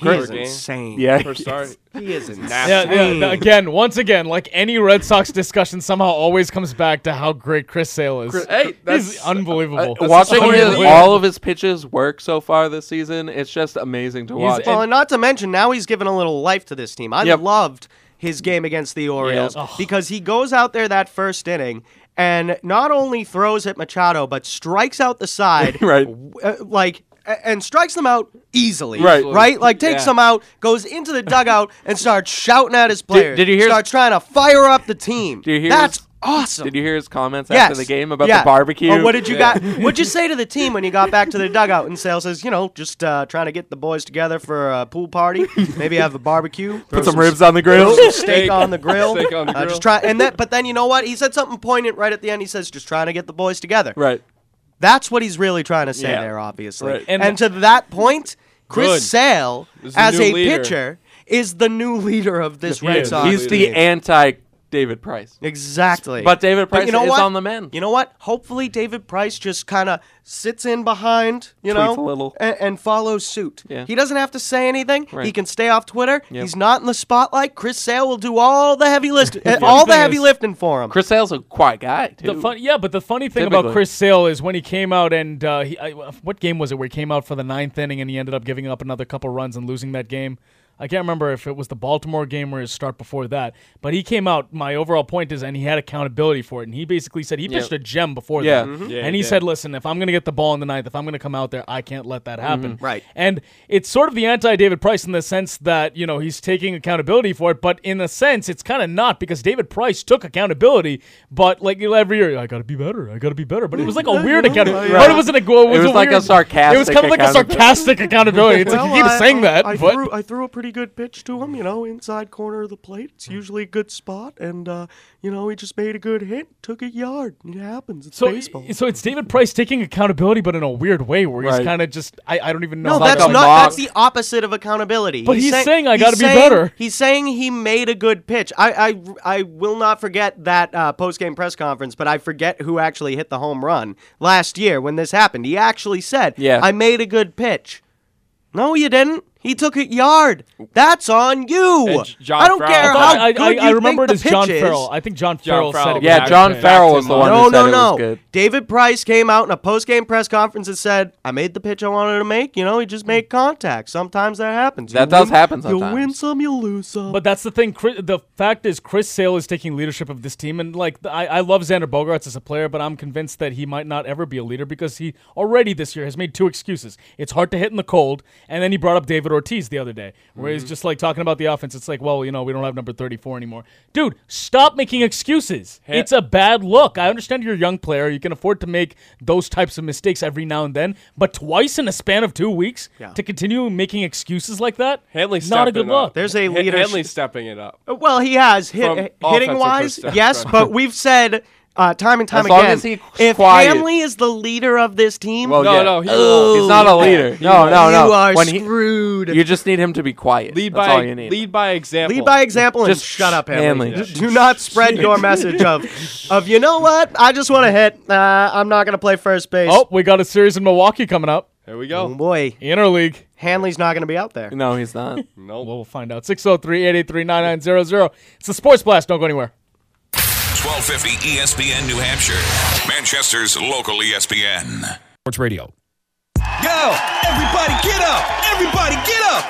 he 0.00 0.08
is 0.08 0.30
game? 0.30 0.38
insane. 0.40 1.00
yeah. 1.00 1.22
Per 1.22 1.34
start. 1.34 1.76
He 1.92 2.12
is 2.12 2.28
insane. 2.28 2.48
Yeah, 2.48 2.92
yeah, 2.92 3.32
again, 3.32 3.72
once 3.72 3.96
again, 3.96 4.26
like 4.26 4.48
any 4.52 4.78
Red 4.78 5.04
Sox 5.04 5.32
discussion, 5.32 5.80
somehow 5.80 6.06
always 6.06 6.50
comes 6.50 6.72
back 6.74 7.02
to 7.04 7.12
how 7.12 7.32
great 7.32 7.66
Chris 7.66 7.90
Sale 7.90 8.22
is. 8.22 8.46
Hey, 8.46 8.64
He's 8.66 8.74
that's 8.84 9.24
unbelievable. 9.26 9.96
Uh, 10.00 10.06
watching 10.08 10.42
his, 10.42 10.62
unbelievable. 10.64 10.86
all 10.86 11.14
of 11.14 11.22
his 11.22 11.38
pitches 11.38 11.86
work 11.86 12.20
so 12.20 12.40
far 12.40 12.68
this 12.68 12.86
season, 12.86 13.28
it's 13.28 13.50
just 13.50 13.76
amazing 13.76 14.26
to 14.28 14.36
He's- 14.38 14.58
watch. 14.58 14.66
Well, 14.66 14.82
and 14.82 14.90
not 14.90 15.08
to 15.10 15.18
mention, 15.18 15.50
now 15.50 15.70
he's 15.72 15.86
given 15.86 16.06
a 16.06 16.16
little 16.16 16.42
life 16.42 16.64
to 16.66 16.74
this 16.74 16.94
team. 16.94 17.12
I 17.12 17.24
Yep. 17.24 17.40
loved 17.40 17.88
his 18.16 18.40
game 18.40 18.64
against 18.64 18.94
the 18.94 19.08
Orioles 19.08 19.56
Ugh. 19.56 19.68
because 19.78 20.08
he 20.08 20.20
goes 20.20 20.52
out 20.52 20.72
there 20.72 20.86
that 20.88 21.08
first 21.08 21.48
inning 21.48 21.82
and 22.16 22.58
not 22.62 22.90
only 22.90 23.24
throws 23.24 23.66
at 23.66 23.76
Machado, 23.78 24.26
but 24.26 24.44
strikes 24.44 25.00
out 25.00 25.18
the 25.18 25.26
side, 25.26 25.80
Right. 25.82 26.06
uh, 26.42 26.56
like, 26.60 26.98
a- 26.98 27.09
and 27.26 27.62
strikes 27.62 27.94
them 27.94 28.06
out 28.06 28.28
easily, 28.52 29.00
Right. 29.00 29.24
Right, 29.24 29.60
like 29.60 29.78
takes 29.78 30.02
Yeah. 30.02 30.06
them 30.12 30.18
out, 30.18 30.42
goes 30.60 30.84
into 30.84 31.12
the 31.12 31.22
dugout, 31.22 31.70
and 31.84 31.98
starts 31.98 32.30
shouting 32.30 32.74
at 32.74 32.90
his 32.90 33.02
players. 33.02 33.36
did 33.36 33.48
you 33.48 33.56
hear- 33.56 33.68
Starts 33.68 33.90
trying 33.90 34.12
to 34.12 34.20
fire 34.20 34.64
up 34.66 34.86
the 34.86 34.94
team. 34.94 35.40
Did 35.42 35.52
you 35.54 35.60
hear 35.60 35.70
That's 35.70 35.98
his- 35.98 36.06
awesome. 36.22 36.64
Did 36.64 36.74
you 36.74 36.82
hear 36.82 36.94
his 36.96 37.08
comments 37.08 37.48
Yes. 37.50 37.70
after 37.70 37.76
the 37.76 37.84
game 37.86 38.12
about 38.12 38.28
Yeah. 38.28 38.40
the 38.40 38.44
barbecue? 38.44 38.90
Or 38.92 39.02
what 39.02 39.12
did 39.12 39.26
you 39.28 39.36
Yeah. 39.36 39.54
got? 39.58 39.62
What'd 39.82 39.98
you 39.98 40.04
say 40.04 40.28
to 40.28 40.34
the 40.36 40.44
team 40.44 40.72
when 40.74 40.84
you 40.84 40.90
got 40.90 41.10
back 41.10 41.30
to 41.30 41.38
the 41.38 41.48
dugout? 41.48 41.86
And 41.86 41.98
Sale 41.98 42.20
says, 42.20 42.44
you 42.44 42.50
know, 42.50 42.70
just 42.74 43.02
uh, 43.02 43.24
trying 43.26 43.46
to 43.46 43.52
get 43.52 43.70
the 43.70 43.76
boys 43.76 44.04
together 44.04 44.38
for 44.38 44.70
a 44.70 44.84
pool 44.86 45.08
party. 45.08 45.46
Maybe 45.78 45.96
have 45.96 46.14
a 46.14 46.18
barbecue. 46.18 46.80
throw 46.90 46.98
Put 47.00 47.04
some 47.06 47.18
ribs 47.18 47.40
on 47.40 47.54
the 47.54 47.62
grill. 47.62 47.94
throw 47.94 48.04
some 48.10 48.22
steak 48.24 48.50
on 48.50 48.70
the 48.70 48.78
grill. 48.78 49.14
Steak 49.16 49.32
on 49.32 49.46
the 49.46 49.52
Uh, 49.52 49.60
grill. 49.60 49.68
just 49.70 49.82
try, 49.82 49.98
and 49.98 50.20
that. 50.20 50.36
But 50.36 50.50
then 50.50 50.64
you 50.66 50.74
know 50.74 50.86
what? 50.86 51.06
He 51.06 51.16
said 51.16 51.32
something 51.32 51.58
poignant 51.58 51.96
right 51.96 52.12
at 52.12 52.20
the 52.22 52.30
end. 52.30 52.42
He 52.42 52.48
says, 52.48 52.70
just 52.70 52.86
trying 52.88 53.06
to 53.06 53.12
get 53.14 53.26
the 53.26 53.32
boys 53.32 53.58
together. 53.60 53.92
right. 53.96 54.20
That's 54.80 55.10
what 55.10 55.22
he's 55.22 55.38
really 55.38 55.62
trying 55.62 55.86
to 55.86 55.94
say 55.94 56.10
Yeah. 56.10 56.22
there, 56.22 56.38
obviously. 56.38 56.92
Right. 56.92 57.04
And, 57.06 57.22
And- 57.22 57.38
to 57.38 57.48
that 57.50 57.90
point, 57.90 58.36
Chris 58.68 58.86
Good. 58.88 59.02
Sale, 59.02 59.68
Is 59.82 59.94
the 59.94 60.00
as 60.00 60.18
new 60.18 60.24
a 60.24 60.32
leader. 60.32 60.58
pitcher, 60.58 60.98
is 61.26 61.54
the 61.56 61.68
new 61.68 61.96
leader 61.96 62.40
of 62.40 62.60
this 62.60 62.80
He 62.80 62.86
Red 62.86 62.96
is. 62.98 63.08
Sox. 63.10 63.28
He's 63.30 63.46
the 63.46 63.66
team. 63.66 63.74
anti 63.76 64.32
David 64.70 65.02
Price. 65.02 65.38
Exactly. 65.42 66.22
But 66.22 66.40
David 66.40 66.68
Price 66.68 66.86
you 66.86 66.92
know 66.92 67.04
is 67.04 67.10
what? 67.10 67.20
on 67.20 67.32
the 67.32 67.40
mend. 67.40 67.74
You 67.74 67.80
know 67.80 67.90
what? 67.90 68.14
Hopefully, 68.20 68.68
David 68.68 69.06
Price 69.06 69.38
just 69.38 69.66
kind 69.66 69.88
of 69.88 70.00
sits 70.22 70.64
in 70.64 70.84
behind, 70.84 71.52
you 71.62 71.74
Tweets 71.74 71.96
know, 71.96 72.02
a 72.02 72.06
little. 72.06 72.36
And, 72.38 72.56
and 72.60 72.80
follows 72.80 73.26
suit. 73.26 73.64
Yeah. 73.68 73.84
He 73.84 73.94
doesn't 73.94 74.16
have 74.16 74.30
to 74.32 74.38
say 74.38 74.68
anything. 74.68 75.06
He 75.22 75.32
can 75.32 75.44
stay 75.46 75.68
off 75.68 75.86
Twitter. 75.86 76.22
Yep. 76.30 76.42
He's 76.42 76.54
not 76.54 76.80
in 76.80 76.86
the 76.86 76.94
spotlight. 76.94 77.54
Chris 77.54 77.78
Sale 77.78 78.08
will 78.08 78.16
do 78.16 78.38
all 78.38 78.76
the 78.76 78.86
heavy 78.86 79.10
lift, 79.10 79.36
uh, 79.44 79.58
all 79.62 79.86
the 79.86 79.92
thing 79.92 80.00
heavy 80.00 80.16
is- 80.16 80.22
lifting 80.22 80.54
for 80.54 80.82
him. 80.82 80.90
Chris 80.90 81.08
Sale's 81.08 81.32
a 81.32 81.40
quiet 81.40 81.80
guy 81.80 82.08
too. 82.08 82.34
The 82.34 82.40
fun, 82.40 82.58
yeah, 82.58 82.78
but 82.78 82.92
the 82.92 83.00
funny 83.00 83.28
thing 83.28 83.46
about 83.46 83.72
Chris 83.72 83.90
Sale 83.90 84.26
is 84.26 84.40
when 84.40 84.54
he 84.54 84.60
came 84.60 84.92
out 84.92 85.12
and 85.12 85.44
uh, 85.44 85.60
he, 85.60 85.78
I, 85.78 85.90
what 85.92 86.38
game 86.38 86.58
was 86.58 86.70
it 86.70 86.76
where 86.78 86.86
he 86.86 86.90
came 86.90 87.10
out 87.10 87.26
for 87.26 87.34
the 87.34 87.44
ninth 87.44 87.76
inning 87.76 88.00
and 88.00 88.08
he 88.08 88.18
ended 88.18 88.34
up 88.34 88.44
giving 88.44 88.66
up 88.66 88.80
another 88.82 89.04
couple 89.04 89.30
runs 89.30 89.56
and 89.56 89.66
losing 89.66 89.92
that 89.92 90.08
game. 90.08 90.38
I 90.80 90.88
can't 90.88 91.02
remember 91.02 91.30
if 91.30 91.46
it 91.46 91.54
was 91.54 91.68
the 91.68 91.76
Baltimore 91.76 92.26
game 92.26 92.52
or 92.54 92.60
his 92.60 92.72
start 92.72 92.98
before 92.98 93.28
that, 93.28 93.54
but 93.82 93.94
he 93.94 94.02
came 94.02 94.26
out. 94.26 94.52
My 94.52 94.74
overall 94.74 95.04
point 95.04 95.30
is, 95.30 95.42
and 95.44 95.56
he 95.56 95.62
had 95.64 95.78
accountability 95.78 96.42
for 96.42 96.62
it, 96.62 96.66
and 96.68 96.74
he 96.74 96.84
basically 96.84 97.22
said 97.22 97.38
he 97.38 97.46
Yeah. 97.46 97.58
pitched 97.60 97.72
a 97.72 97.78
gem 97.78 98.14
before 98.14 98.42
Yeah. 98.42 98.62
that, 98.64 98.68
Mhm. 98.68 98.90
Yeah, 98.90 98.98
and 99.04 99.14
he 99.14 99.20
he 99.20 99.22
said, 99.22 99.42
"Listen, 99.42 99.74
if 99.74 99.84
I'm 99.84 99.98
going 99.98 100.06
to 100.06 100.12
get 100.12 100.24
the 100.24 100.32
ball 100.32 100.54
in 100.54 100.60
the 100.60 100.64
ninth, 100.66 100.86
if 100.86 100.94
I'm 100.96 101.04
going 101.04 101.12
to 101.12 101.18
come 101.18 101.34
out 101.34 101.50
there, 101.50 101.62
I 101.68 101.82
can't 101.82 102.06
let 102.06 102.24
that 102.24 102.38
happen." 102.40 102.78
Right. 102.80 103.04
And 103.14 103.42
it's 103.68 103.86
sort 103.86 104.08
of 104.08 104.14
the 104.14 104.24
anti 104.24 104.56
David 104.56 104.80
Price 104.80 105.04
in 105.04 105.12
the 105.12 105.20
sense 105.20 105.58
that, 105.58 105.94
you 105.94 106.06
know, 106.06 106.18
he's 106.20 106.40
taking 106.40 106.74
accountability 106.74 107.34
for 107.34 107.50
it, 107.50 107.60
but 107.60 107.78
in 107.82 108.00
a 108.00 108.08
sense, 108.08 108.48
it's 108.48 108.62
kind 108.62 108.80
of 108.82 108.88
not 108.88 109.20
because 109.20 109.42
David 109.42 109.68
Price 109.68 110.02
took 110.02 110.24
accountability, 110.24 111.02
but 111.30 111.60
like 111.60 111.80
you 111.80 111.88
know, 111.90 111.94
every 111.94 112.16
year, 112.16 112.38
I 112.38 112.46
got 112.46 112.58
to 112.58 112.64
be 112.64 112.76
better, 112.76 113.10
I 113.10 113.18
got 113.18 113.28
to 113.28 113.34
be 113.34 113.44
better. 113.44 113.68
But 113.68 113.78
it 113.80 113.84
was 113.84 113.94
like 113.96 114.06
a 114.06 114.12
weird 114.22 114.46
accountability. 114.46 114.92
But 114.94 115.10
it 115.10 115.14
wasn't 115.14 115.36
a, 115.36 115.40
it 115.40 115.46
was, 115.46 115.76
It 115.76 115.82
was 115.82 115.90
a 115.90 115.94
like 115.94 116.10
a 116.12 116.22
sarcastic 116.22 116.76
It 116.76 116.78
was 116.78 116.88
kind 116.88 117.04
of 117.04 117.10
like 117.10 117.20
a 117.20 117.24
accountability. 117.24 117.52
sarcastic 117.58 118.00
accountability. 118.00 118.60
It's 118.62 118.72
like 118.72 118.96
you 118.96 119.02
keep 119.02 119.12
saying 119.18 119.42
that, 119.42 119.66
I, 119.66 119.76
but. 119.76 119.92
threw, 119.92 120.10
I 120.10 120.22
threw 120.22 120.44
a 120.44 120.48
pretty 120.48 120.69
good 120.72 120.96
pitch 120.96 121.24
to 121.24 121.42
him, 121.42 121.54
you 121.54 121.62
know, 121.62 121.84
inside 121.84 122.30
corner 122.30 122.62
of 122.62 122.70
the 122.70 122.76
plate. 122.76 123.10
It's 123.14 123.28
usually 123.28 123.62
a 123.62 123.66
good 123.66 123.90
spot, 123.90 124.34
and 124.38 124.68
uh, 124.68 124.86
you 125.22 125.30
know, 125.30 125.48
he 125.48 125.56
just 125.56 125.76
made 125.76 125.94
a 125.96 125.98
good 125.98 126.22
hit, 126.22 126.48
took 126.62 126.82
a 126.82 126.90
yard. 126.90 127.36
It 127.44 127.56
happens. 127.56 128.06
It's 128.06 128.16
so, 128.16 128.30
baseball. 128.30 128.64
so 128.72 128.86
it's 128.86 129.02
David 129.02 129.28
Price 129.28 129.52
taking 129.52 129.82
accountability, 129.82 130.40
but 130.40 130.54
in 130.56 130.62
a 130.62 130.70
weird 130.70 131.02
way, 131.02 131.26
where 131.26 131.42
he's 131.42 131.52
Right. 131.52 131.64
kind 131.64 131.82
of 131.82 131.90
just 131.90 132.18
I, 132.26 132.40
I 132.40 132.52
don't 132.52 132.64
even 132.64 132.82
know. 132.82 132.90
No, 132.90 132.98
how 132.98 133.04
that's 133.06 133.20
not. 133.20 133.32
mock- 133.32 133.62
That's 133.64 133.76
the 133.76 133.90
opposite 133.94 134.44
of 134.44 134.52
accountability. 134.52 135.22
But 135.22 135.36
he's 135.36 135.50
say- 135.50 135.64
saying, 135.64 135.86
"I 135.88 135.96
gotta 135.96 136.16
be 136.16 136.24
better." 136.24 136.72
He's 136.76 136.94
saying 136.94 137.26
he 137.26 137.50
made 137.50 137.88
a 137.88 137.94
good 137.94 138.26
pitch. 138.26 138.52
I 138.58 138.72
I, 139.24 139.38
I 139.38 139.42
will 139.42 139.76
not 139.76 140.00
forget 140.00 140.44
that 140.44 140.74
uh, 140.74 140.92
post 140.92 141.18
game 141.18 141.34
press 141.34 141.56
conference, 141.56 141.94
but 141.94 142.08
I 142.08 142.18
forget 142.18 142.60
who 142.62 142.78
actually 142.78 143.16
hit 143.16 143.30
the 143.30 143.38
home 143.38 143.64
run 143.64 143.96
last 144.18 144.58
year 144.58 144.80
when 144.80 144.96
this 144.96 145.10
happened. 145.12 145.46
He 145.46 145.56
actually 145.56 146.00
said, 146.00 146.34
Yeah. 146.36 146.60
I 146.62 146.72
made 146.72 147.00
a 147.00 147.06
good 147.06 147.36
pitch." 147.36 147.82
No, 148.52 148.74
you 148.74 148.88
didn't. 148.88 149.22
He 149.40 149.54
took 149.54 149.74
a 149.76 149.86
yard. 149.90 150.44
That's 150.74 151.08
on 151.08 151.48
you. 151.48 152.04
John 152.20 152.42
I 152.42 152.46
don't 152.46 152.58
Farrell- 152.58 152.72
care 152.72 152.90
I 152.90 152.94
how 152.94 153.00
I, 153.00 153.24
I, 153.28 153.32
good 153.32 153.42
I, 153.42 153.50
you 153.52 153.60
I 153.60 153.70
remember 153.70 154.06
think 154.06 154.20
it 154.20 154.22
the 154.22 154.28
as 154.28 154.32
John 154.32 154.46
pitch 154.46 154.56
is. 154.56 154.62
Farrell. 154.62 154.88
I 154.92 155.00
think 155.00 155.16
John, 155.16 155.38
John 155.38 155.72
Farrell 155.72 155.72
said 155.72 155.96
it. 155.96 156.02
Yeah, 156.02 156.20
was 156.20 156.28
John 156.28 156.50
actually 156.52 156.62
Farrell 156.62 156.88
back 156.90 156.96
was 156.96 157.06
the 157.08 157.16
one 157.16 157.30
No, 157.30 157.44
who 157.44 157.50
no, 157.50 157.58
said 157.62 157.68
it 157.68 157.70
no. 157.72 157.90
was 157.92 157.98
good. 157.98 158.18
David 158.32 158.68
Price 158.68 159.02
came 159.04 159.30
out 159.30 159.44
in 159.44 159.50
a 159.50 159.56
post 159.56 159.86
game 159.86 160.04
press 160.04 160.28
conference 160.28 160.68
and 160.68 160.76
said, 160.76 161.12
"I 161.24 161.30
made 161.30 161.54
the 161.54 161.60
pitch 161.60 161.82
I 161.82 161.88
wanted 161.88 162.18
to 162.18 162.24
make. 162.24 162.56
You 162.56 162.64
know, 162.64 162.78
he 162.78 162.84
just 162.86 163.06
made 163.06 163.30
contact. 163.30 163.88
Sometimes 163.88 164.38
that 164.38 164.52
happens. 164.52 164.92
That 164.92 165.00
You 165.00 165.06
does 165.06 165.26
win- 165.28 165.34
happen 165.34 165.62
You 165.62 165.78
win 165.78 165.88
sometimes. 166.12 166.18
some, 166.18 166.40
you 166.42 166.54
lose 166.54 166.86
some. 166.86 167.12
But 167.12 167.24
that's 167.24 167.42
the 167.42 167.50
thing. 167.50 167.72
Chris, 167.72 167.96
the 168.02 168.18
fact 168.36 168.66
is, 168.66 168.78
Chris 168.78 169.08
Sale 169.08 169.36
is 169.36 169.46
taking 169.46 169.74
leadership 169.74 170.10
of 170.10 170.20
this 170.22 170.36
team, 170.36 170.60
and 170.60 170.76
like 170.76 170.98
I, 171.06 171.26
I 171.26 171.40
love 171.40 171.62
Xander 171.62 171.86
Bogaerts 171.86 172.26
as 172.26 172.36
a 172.36 172.40
player, 172.42 172.68
but 172.68 172.80
I'm 172.82 172.96
convinced 172.96 173.38
that 173.38 173.54
he 173.54 173.64
might 173.64 173.86
not 173.86 174.04
ever 174.06 174.26
be 174.26 174.36
a 174.36 174.44
leader 174.44 174.66
because 174.66 174.98
he 174.98 175.14
already 175.36 175.72
this 175.72 175.96
year 175.96 176.04
has 176.04 176.16
made 176.16 176.34
two 176.34 176.46
excuses. 176.46 176.98
It's 177.16 177.32
hard 177.32 177.50
to 177.52 177.58
hit 177.58 177.70
in 177.70 177.76
the 177.78 177.82
cold, 177.82 178.22
and 178.48 178.62
then 178.62 178.70
he 178.70 178.76
brought 178.76 178.96
up 178.96 179.06
David 179.06 179.29
David 179.30 179.34
Ortiz 179.34 179.68
the 179.68 179.78
other 179.78 179.92
day, 179.92 180.12
where 180.34 180.52
he's 180.52 180.62
mm-hmm. 180.62 180.68
just 180.68 180.84
like 180.84 180.98
talking 180.98 181.20
about 181.20 181.38
the 181.38 181.46
offense. 181.46 181.74
It's 181.74 181.88
like, 181.88 182.02
well, 182.02 182.24
you 182.24 182.32
know, 182.32 182.42
we 182.42 182.52
don't 182.52 182.64
have 182.64 182.74
number 182.74 182.92
34 182.92 183.36
anymore. 183.36 183.64
Dude, 183.92 184.16
stop 184.26 184.76
making 184.76 185.02
excuses. 185.02 185.80
Hey- 185.84 186.00
It's 186.00 186.12
a 186.12 186.20
bad 186.22 186.64
look. 186.64 186.98
I 186.98 187.08
understand 187.08 187.42
you're 187.44 187.54
a 187.54 187.58
young 187.58 187.78
player. 187.78 188.08
You 188.08 188.20
can 188.20 188.32
afford 188.32 188.60
to 188.60 188.66
make 188.66 188.96
those 189.20 189.48
types 189.48 189.78
of 189.78 189.84
mistakes 189.84 190.22
every 190.22 190.44
now 190.44 190.64
and 190.64 190.74
then, 190.74 190.96
but 191.16 191.32
twice 191.32 191.78
in 191.78 191.86
a 191.86 191.92
span 191.92 192.24
of 192.24 192.34
two 192.34 192.50
weeks 192.50 192.88
Yeah. 192.98 193.12
to 193.12 193.22
continue 193.22 193.70
making 193.70 194.02
excuses 194.02 194.60
like 194.60 194.76
that, 194.76 195.02
Hanley's 195.10 195.48
not 195.48 195.68
a 195.68 195.70
stepping 195.70 195.86
good 195.86 195.92
look. 195.92 196.14
There's 196.14 196.34
a 196.34 196.46
Ha- 196.46 196.52
leadership- 196.52 196.80
Hanley's 196.80 197.10
stepping 197.10 197.46
it 197.46 197.58
up. 197.58 197.80
Well, 197.86 198.18
he 198.20 198.34
has 198.34 198.70
hit, 198.70 199.14
hitting 199.24 199.58
wise, 199.58 200.00
yes, 200.12 200.44
but 200.44 200.72
we've 200.72 200.94
said 200.94 201.44
uh, 201.76 201.94
time 201.94 202.20
and 202.20 202.28
time 202.28 202.44
As 202.46 202.48
long 202.50 202.60
again, 202.60 202.70
as 202.72 202.82
he's 202.82 202.98
if 203.18 203.36
quiet. 203.36 203.68
Hanley 203.68 204.00
is 204.00 204.16
the 204.16 204.28
leader 204.28 204.78
of 204.78 204.96
this 204.96 205.16
team, 205.18 205.50
Well, 205.50 205.62
No, 205.62 205.72
yeah. 205.74 205.82
no, 205.82 206.00
he 206.00 206.08
Oh, 206.10 206.54
he's 206.60 206.68
not 206.68 206.86
a 206.86 206.96
leader. 206.96 207.34
He 207.36 207.44
No, 207.44 207.66
no, 207.70 207.90
no. 207.90 208.06
you 208.06 208.12
are 208.12 208.34
When 208.34 208.48
he- 208.48 208.58
screwed. 208.58 209.28
You 209.30 209.44
just 209.44 209.64
need 209.66 209.78
him 209.78 209.92
to 209.94 210.02
be 210.02 210.12
quiet. 210.12 210.54
Lead 210.56 210.74
That's 210.74 210.86
by 210.88 210.94
all 210.94 211.02
you 211.04 211.14
need. 211.14 211.30
lead 211.30 211.52
by 211.52 211.70
example. 211.70 212.16
Lead 212.16 212.24
by 212.24 212.42
example 212.42 212.84
and 212.84 212.92
Just 212.92 213.04
shut 213.06 213.32
up, 213.32 213.48
Hanley. 213.48 213.92
Hanley. 213.92 214.12
Do 214.12 214.30
not 214.30 214.58
spread 214.60 214.98
your 214.98 215.16
message 215.30 215.62
of, 215.62 215.86
of 216.30 216.48
you 216.48 216.58
know 216.58 216.80
what? 216.80 217.12
I 217.18 217.32
just 217.32 217.50
want 217.50 217.64
to 217.66 217.72
hit. 217.72 217.98
Uh, 218.10 218.50
I'm 218.52 218.68
not 218.68 218.84
going 218.84 218.92
to 218.94 218.98
play 218.98 219.16
first 219.16 219.50
base. 219.50 219.70
Oh, 219.72 219.86
we 219.90 220.02
got 220.02 220.20
a 220.20 220.24
series 220.24 220.56
in 220.56 220.64
Milwaukee 220.64 221.06
coming 221.06 221.30
up. 221.30 221.50
Here 221.66 221.76
we 221.78 221.86
Oh, 221.94 222.08
go. 222.08 222.14
boy, 222.14 222.56
Interleague. 222.60 223.16
Hanley's 223.36 223.78
not 223.78 223.92
going 223.94 224.02
to 224.02 224.06
be 224.06 224.16
out 224.16 224.32
there. 224.34 224.50
No, 224.50 224.74
he's 224.76 224.94
not. 224.94 225.16
Nope. 225.36 225.66
Well, 225.66 225.76
we'll 225.76 225.84
find 225.84 226.10
out. 226.12 226.26
603 226.26 226.82
883 226.84 227.24
9900. 227.24 228.10
It's 228.36 228.46
the 228.48 228.54
Sports 228.54 228.82
Blast. 228.82 229.08
Don't 229.08 229.18
go 229.20 229.24
anywhere. 229.24 229.52
1250 230.60 231.40
ESPN 231.40 231.86
New 231.88 231.96
Hampshire, 231.96 232.36
Manchester's 232.86 233.56
local 233.56 234.00
ESPN. 234.04 234.84
Sports 235.24 235.38
Radio. 235.38 235.72
Yo, 236.36 236.80
everybody 237.24 237.72
get 237.80 238.02
up! 238.04 238.20
Everybody 238.52 238.96
get 239.08 239.22
up! 239.32 239.49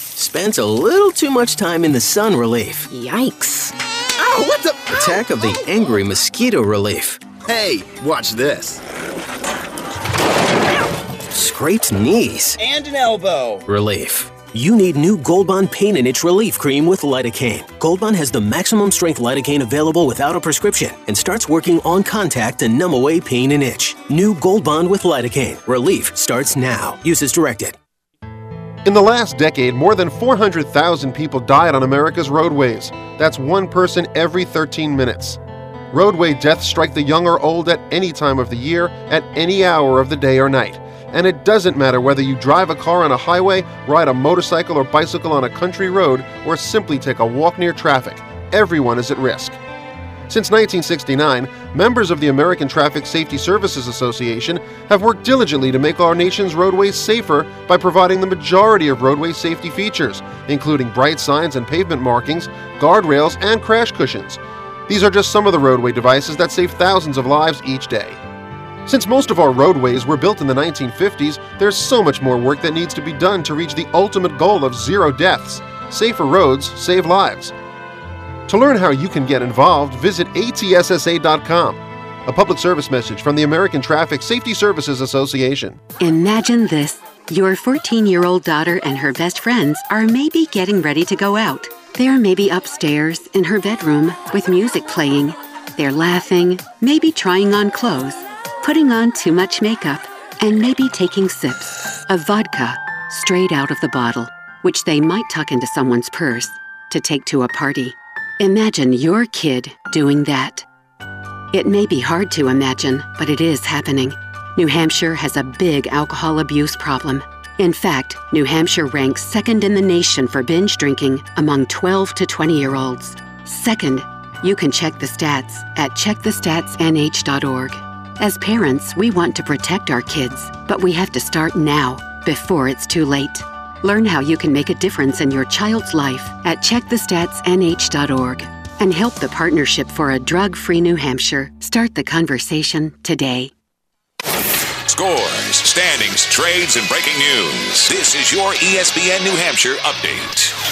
Spends 0.21 0.59
a 0.59 0.65
little 0.65 1.11
too 1.11 1.31
much 1.31 1.55
time 1.55 1.83
in 1.83 1.91
the 1.93 1.99
sun 1.99 2.35
relief. 2.35 2.87
Yikes. 2.91 3.73
Ow, 3.73 4.43
what 4.47 4.61
the? 4.61 4.69
Attack 4.95 5.31
of 5.31 5.41
the 5.41 5.63
angry 5.67 6.03
mosquito 6.03 6.61
relief. 6.61 7.17
Hey, 7.47 7.81
watch 8.03 8.33
this. 8.33 8.79
Scraped 11.35 11.91
knees 11.91 12.55
And 12.61 12.87
an 12.87 12.93
elbow. 12.95 13.61
relief. 13.65 14.31
You 14.53 14.75
need 14.75 14.95
new 14.95 15.17
Gold 15.17 15.47
Bond 15.47 15.71
pain 15.71 15.97
and 15.97 16.07
itch 16.07 16.23
relief 16.23 16.59
cream 16.59 16.85
with 16.85 17.01
lidocaine. 17.01 17.65
Gold 17.79 18.01
Bond 18.01 18.15
has 18.15 18.29
the 18.29 18.41
maximum 18.41 18.91
strength 18.91 19.19
lidocaine 19.19 19.63
available 19.63 20.05
without 20.05 20.35
a 20.35 20.39
prescription 20.39 20.93
and 21.07 21.17
starts 21.17 21.49
working 21.49 21.79
on 21.81 22.03
contact 22.03 22.59
to 22.59 22.69
numb 22.69 22.93
away 22.93 23.19
pain 23.19 23.53
and 23.53 23.63
itch. 23.63 23.95
New 24.11 24.35
Gold 24.35 24.63
Bond 24.63 24.87
with 24.87 25.01
lidocaine. 25.01 25.65
Relief 25.65 26.15
starts 26.15 26.55
now. 26.55 26.99
Use 27.03 27.23
as 27.23 27.31
directed. 27.31 27.75
In 28.83 28.95
the 28.95 29.01
last 29.01 29.37
decade, 29.37 29.75
more 29.75 29.93
than 29.93 30.09
400,000 30.09 31.13
people 31.13 31.39
died 31.39 31.75
on 31.75 31.83
America's 31.83 32.31
roadways. 32.31 32.89
That's 33.19 33.37
one 33.37 33.67
person 33.67 34.07
every 34.15 34.43
13 34.43 34.95
minutes. 34.95 35.37
Roadway 35.93 36.33
deaths 36.33 36.65
strike 36.65 36.95
the 36.95 37.03
young 37.03 37.27
or 37.27 37.39
old 37.41 37.69
at 37.69 37.79
any 37.93 38.11
time 38.11 38.39
of 38.39 38.49
the 38.49 38.55
year, 38.55 38.87
at 38.87 39.23
any 39.37 39.63
hour 39.63 40.01
of 40.01 40.09
the 40.09 40.15
day 40.15 40.39
or 40.39 40.49
night. 40.49 40.79
And 41.09 41.27
it 41.27 41.45
doesn't 41.45 41.77
matter 41.77 42.01
whether 42.01 42.23
you 42.23 42.35
drive 42.35 42.71
a 42.71 42.75
car 42.75 43.03
on 43.03 43.11
a 43.11 43.17
highway, 43.17 43.61
ride 43.87 44.07
a 44.07 44.15
motorcycle 44.15 44.77
or 44.77 44.83
bicycle 44.83 45.31
on 45.31 45.43
a 45.43 45.49
country 45.49 45.91
road, 45.91 46.25
or 46.47 46.57
simply 46.57 46.97
take 46.97 47.19
a 47.19 47.25
walk 47.25 47.59
near 47.59 47.73
traffic. 47.73 48.19
Everyone 48.51 48.97
is 48.97 49.11
at 49.11 49.19
risk. 49.19 49.51
Since 50.31 50.49
1969, 50.49 51.75
members 51.75 52.09
of 52.09 52.21
the 52.21 52.29
American 52.29 52.69
Traffic 52.69 53.05
Safety 53.05 53.37
Services 53.37 53.89
Association 53.89 54.61
have 54.87 55.01
worked 55.01 55.25
diligently 55.25 55.73
to 55.73 55.77
make 55.77 55.99
our 55.99 56.15
nation's 56.15 56.55
roadways 56.55 56.95
safer 56.95 57.43
by 57.67 57.75
providing 57.75 58.21
the 58.21 58.27
majority 58.27 58.87
of 58.87 59.01
roadway 59.01 59.33
safety 59.33 59.69
features, 59.69 60.21
including 60.47 60.89
bright 60.91 61.19
signs 61.19 61.57
and 61.57 61.67
pavement 61.67 62.01
markings, 62.01 62.47
guardrails, 62.79 63.35
and 63.41 63.61
crash 63.61 63.91
cushions. 63.91 64.39
These 64.87 65.03
are 65.03 65.09
just 65.09 65.33
some 65.33 65.47
of 65.47 65.51
the 65.51 65.59
roadway 65.59 65.91
devices 65.91 66.37
that 66.37 66.53
save 66.53 66.71
thousands 66.71 67.17
of 67.17 67.25
lives 67.25 67.61
each 67.65 67.87
day. 67.87 68.15
Since 68.85 69.07
most 69.07 69.31
of 69.31 69.39
our 69.41 69.51
roadways 69.51 70.05
were 70.05 70.15
built 70.15 70.39
in 70.39 70.47
the 70.47 70.53
1950s, 70.53 71.59
there's 71.59 71.75
so 71.75 72.01
much 72.01 72.21
more 72.21 72.37
work 72.37 72.61
that 72.61 72.73
needs 72.73 72.93
to 72.93 73.01
be 73.01 73.11
done 73.11 73.43
to 73.43 73.53
reach 73.53 73.75
the 73.75 73.89
ultimate 73.93 74.37
goal 74.37 74.63
of 74.63 74.75
zero 74.75 75.11
deaths. 75.11 75.61
Safer 75.89 76.25
roads 76.25 76.71
save 76.79 77.05
lives. 77.05 77.51
To 78.51 78.57
learn 78.57 78.75
how 78.75 78.89
you 78.89 79.07
can 79.07 79.25
get 79.25 79.41
involved, 79.41 79.95
visit 80.01 80.27
atssa.com. 80.33 81.75
A 82.27 82.33
public 82.33 82.59
service 82.59 82.91
message 82.91 83.21
from 83.21 83.37
the 83.37 83.43
American 83.43 83.81
Traffic 83.81 84.21
Safety 84.21 84.53
Services 84.53 84.99
Association. 84.99 85.79
Imagine 86.01 86.67
this. 86.67 86.99
Your 87.29 87.55
14 87.55 88.05
year 88.05 88.25
old 88.25 88.43
daughter 88.43 88.81
and 88.83 88.97
her 88.97 89.13
best 89.13 89.39
friends 89.39 89.79
are 89.89 90.03
maybe 90.03 90.47
getting 90.47 90.81
ready 90.81 91.05
to 91.05 91.15
go 91.15 91.37
out. 91.37 91.65
They're 91.93 92.19
maybe 92.19 92.49
upstairs 92.49 93.25
in 93.27 93.45
her 93.45 93.61
bedroom 93.61 94.13
with 94.33 94.49
music 94.49 94.85
playing. 94.85 95.33
They're 95.77 95.93
laughing, 95.93 96.59
maybe 96.81 97.13
trying 97.13 97.53
on 97.53 97.71
clothes, 97.71 98.15
putting 98.63 98.91
on 98.91 99.13
too 99.13 99.31
much 99.31 99.61
makeup, 99.61 100.01
and 100.41 100.59
maybe 100.59 100.89
taking 100.89 101.29
sips 101.29 102.03
of 102.09 102.27
vodka 102.27 102.77
straight 103.11 103.53
out 103.53 103.71
of 103.71 103.79
the 103.79 103.87
bottle, 103.93 104.27
which 104.63 104.83
they 104.83 104.99
might 104.99 105.29
tuck 105.31 105.53
into 105.53 105.67
someone's 105.67 106.09
purse 106.09 106.49
to 106.89 106.99
take 106.99 107.23
to 107.23 107.43
a 107.43 107.47
party. 107.47 107.93
Imagine 108.41 108.91
your 108.91 109.27
kid 109.27 109.71
doing 109.91 110.23
that. 110.23 110.65
It 111.53 111.67
may 111.67 111.85
be 111.85 111.99
hard 111.99 112.31
to 112.31 112.47
imagine, 112.47 113.03
but 113.19 113.29
it 113.29 113.39
is 113.39 113.63
happening. 113.63 114.11
New 114.57 114.65
Hampshire 114.65 115.13
has 115.13 115.37
a 115.37 115.43
big 115.43 115.85
alcohol 115.85 116.39
abuse 116.39 116.75
problem. 116.75 117.21
In 117.59 117.71
fact, 117.71 118.15
New 118.33 118.43
Hampshire 118.43 118.87
ranks 118.87 119.23
second 119.23 119.63
in 119.63 119.75
the 119.75 119.81
nation 119.81 120.27
for 120.27 120.41
binge 120.41 120.77
drinking 120.77 121.21
among 121.37 121.67
12 121.67 122.15
to 122.15 122.25
20 122.25 122.57
year 122.57 122.73
olds. 122.73 123.15
Second, 123.45 124.03
you 124.43 124.55
can 124.55 124.71
check 124.71 124.97
the 124.97 125.05
stats 125.05 125.61
at 125.77 125.91
checkthestatsnh.org. 125.91 127.71
As 128.19 128.39
parents, 128.39 128.95
we 128.95 129.11
want 129.11 129.35
to 129.35 129.43
protect 129.43 129.91
our 129.91 130.01
kids, 130.01 130.49
but 130.67 130.81
we 130.81 130.91
have 130.93 131.11
to 131.11 131.19
start 131.19 131.55
now, 131.55 131.99
before 132.25 132.67
it's 132.67 132.87
too 132.87 133.05
late. 133.05 133.43
Learn 133.83 134.05
how 134.05 134.19
you 134.19 134.37
can 134.37 134.53
make 134.53 134.69
a 134.69 134.75
difference 134.75 135.21
in 135.21 135.31
your 135.31 135.45
child's 135.45 135.93
life 135.93 136.27
at 136.45 136.59
checkthestatsnh.org 136.59 138.43
and 138.79 138.93
help 138.93 139.15
the 139.15 139.29
Partnership 139.29 139.87
for 139.87 140.11
a 140.11 140.19
Drug 140.19 140.55
Free 140.55 140.81
New 140.81 140.95
Hampshire 140.95 141.51
start 141.59 141.95
the 141.95 142.03
conversation 142.03 142.93
today. 143.03 143.51
Scores, 144.87 145.55
standings, 145.55 146.25
trades, 146.25 146.75
and 146.75 146.87
breaking 146.87 147.17
news. 147.17 147.87
This 147.87 148.13
is 148.13 148.31
your 148.31 148.53
ESPN 148.53 149.23
New 149.23 149.35
Hampshire 149.37 149.75
update. 149.77 150.71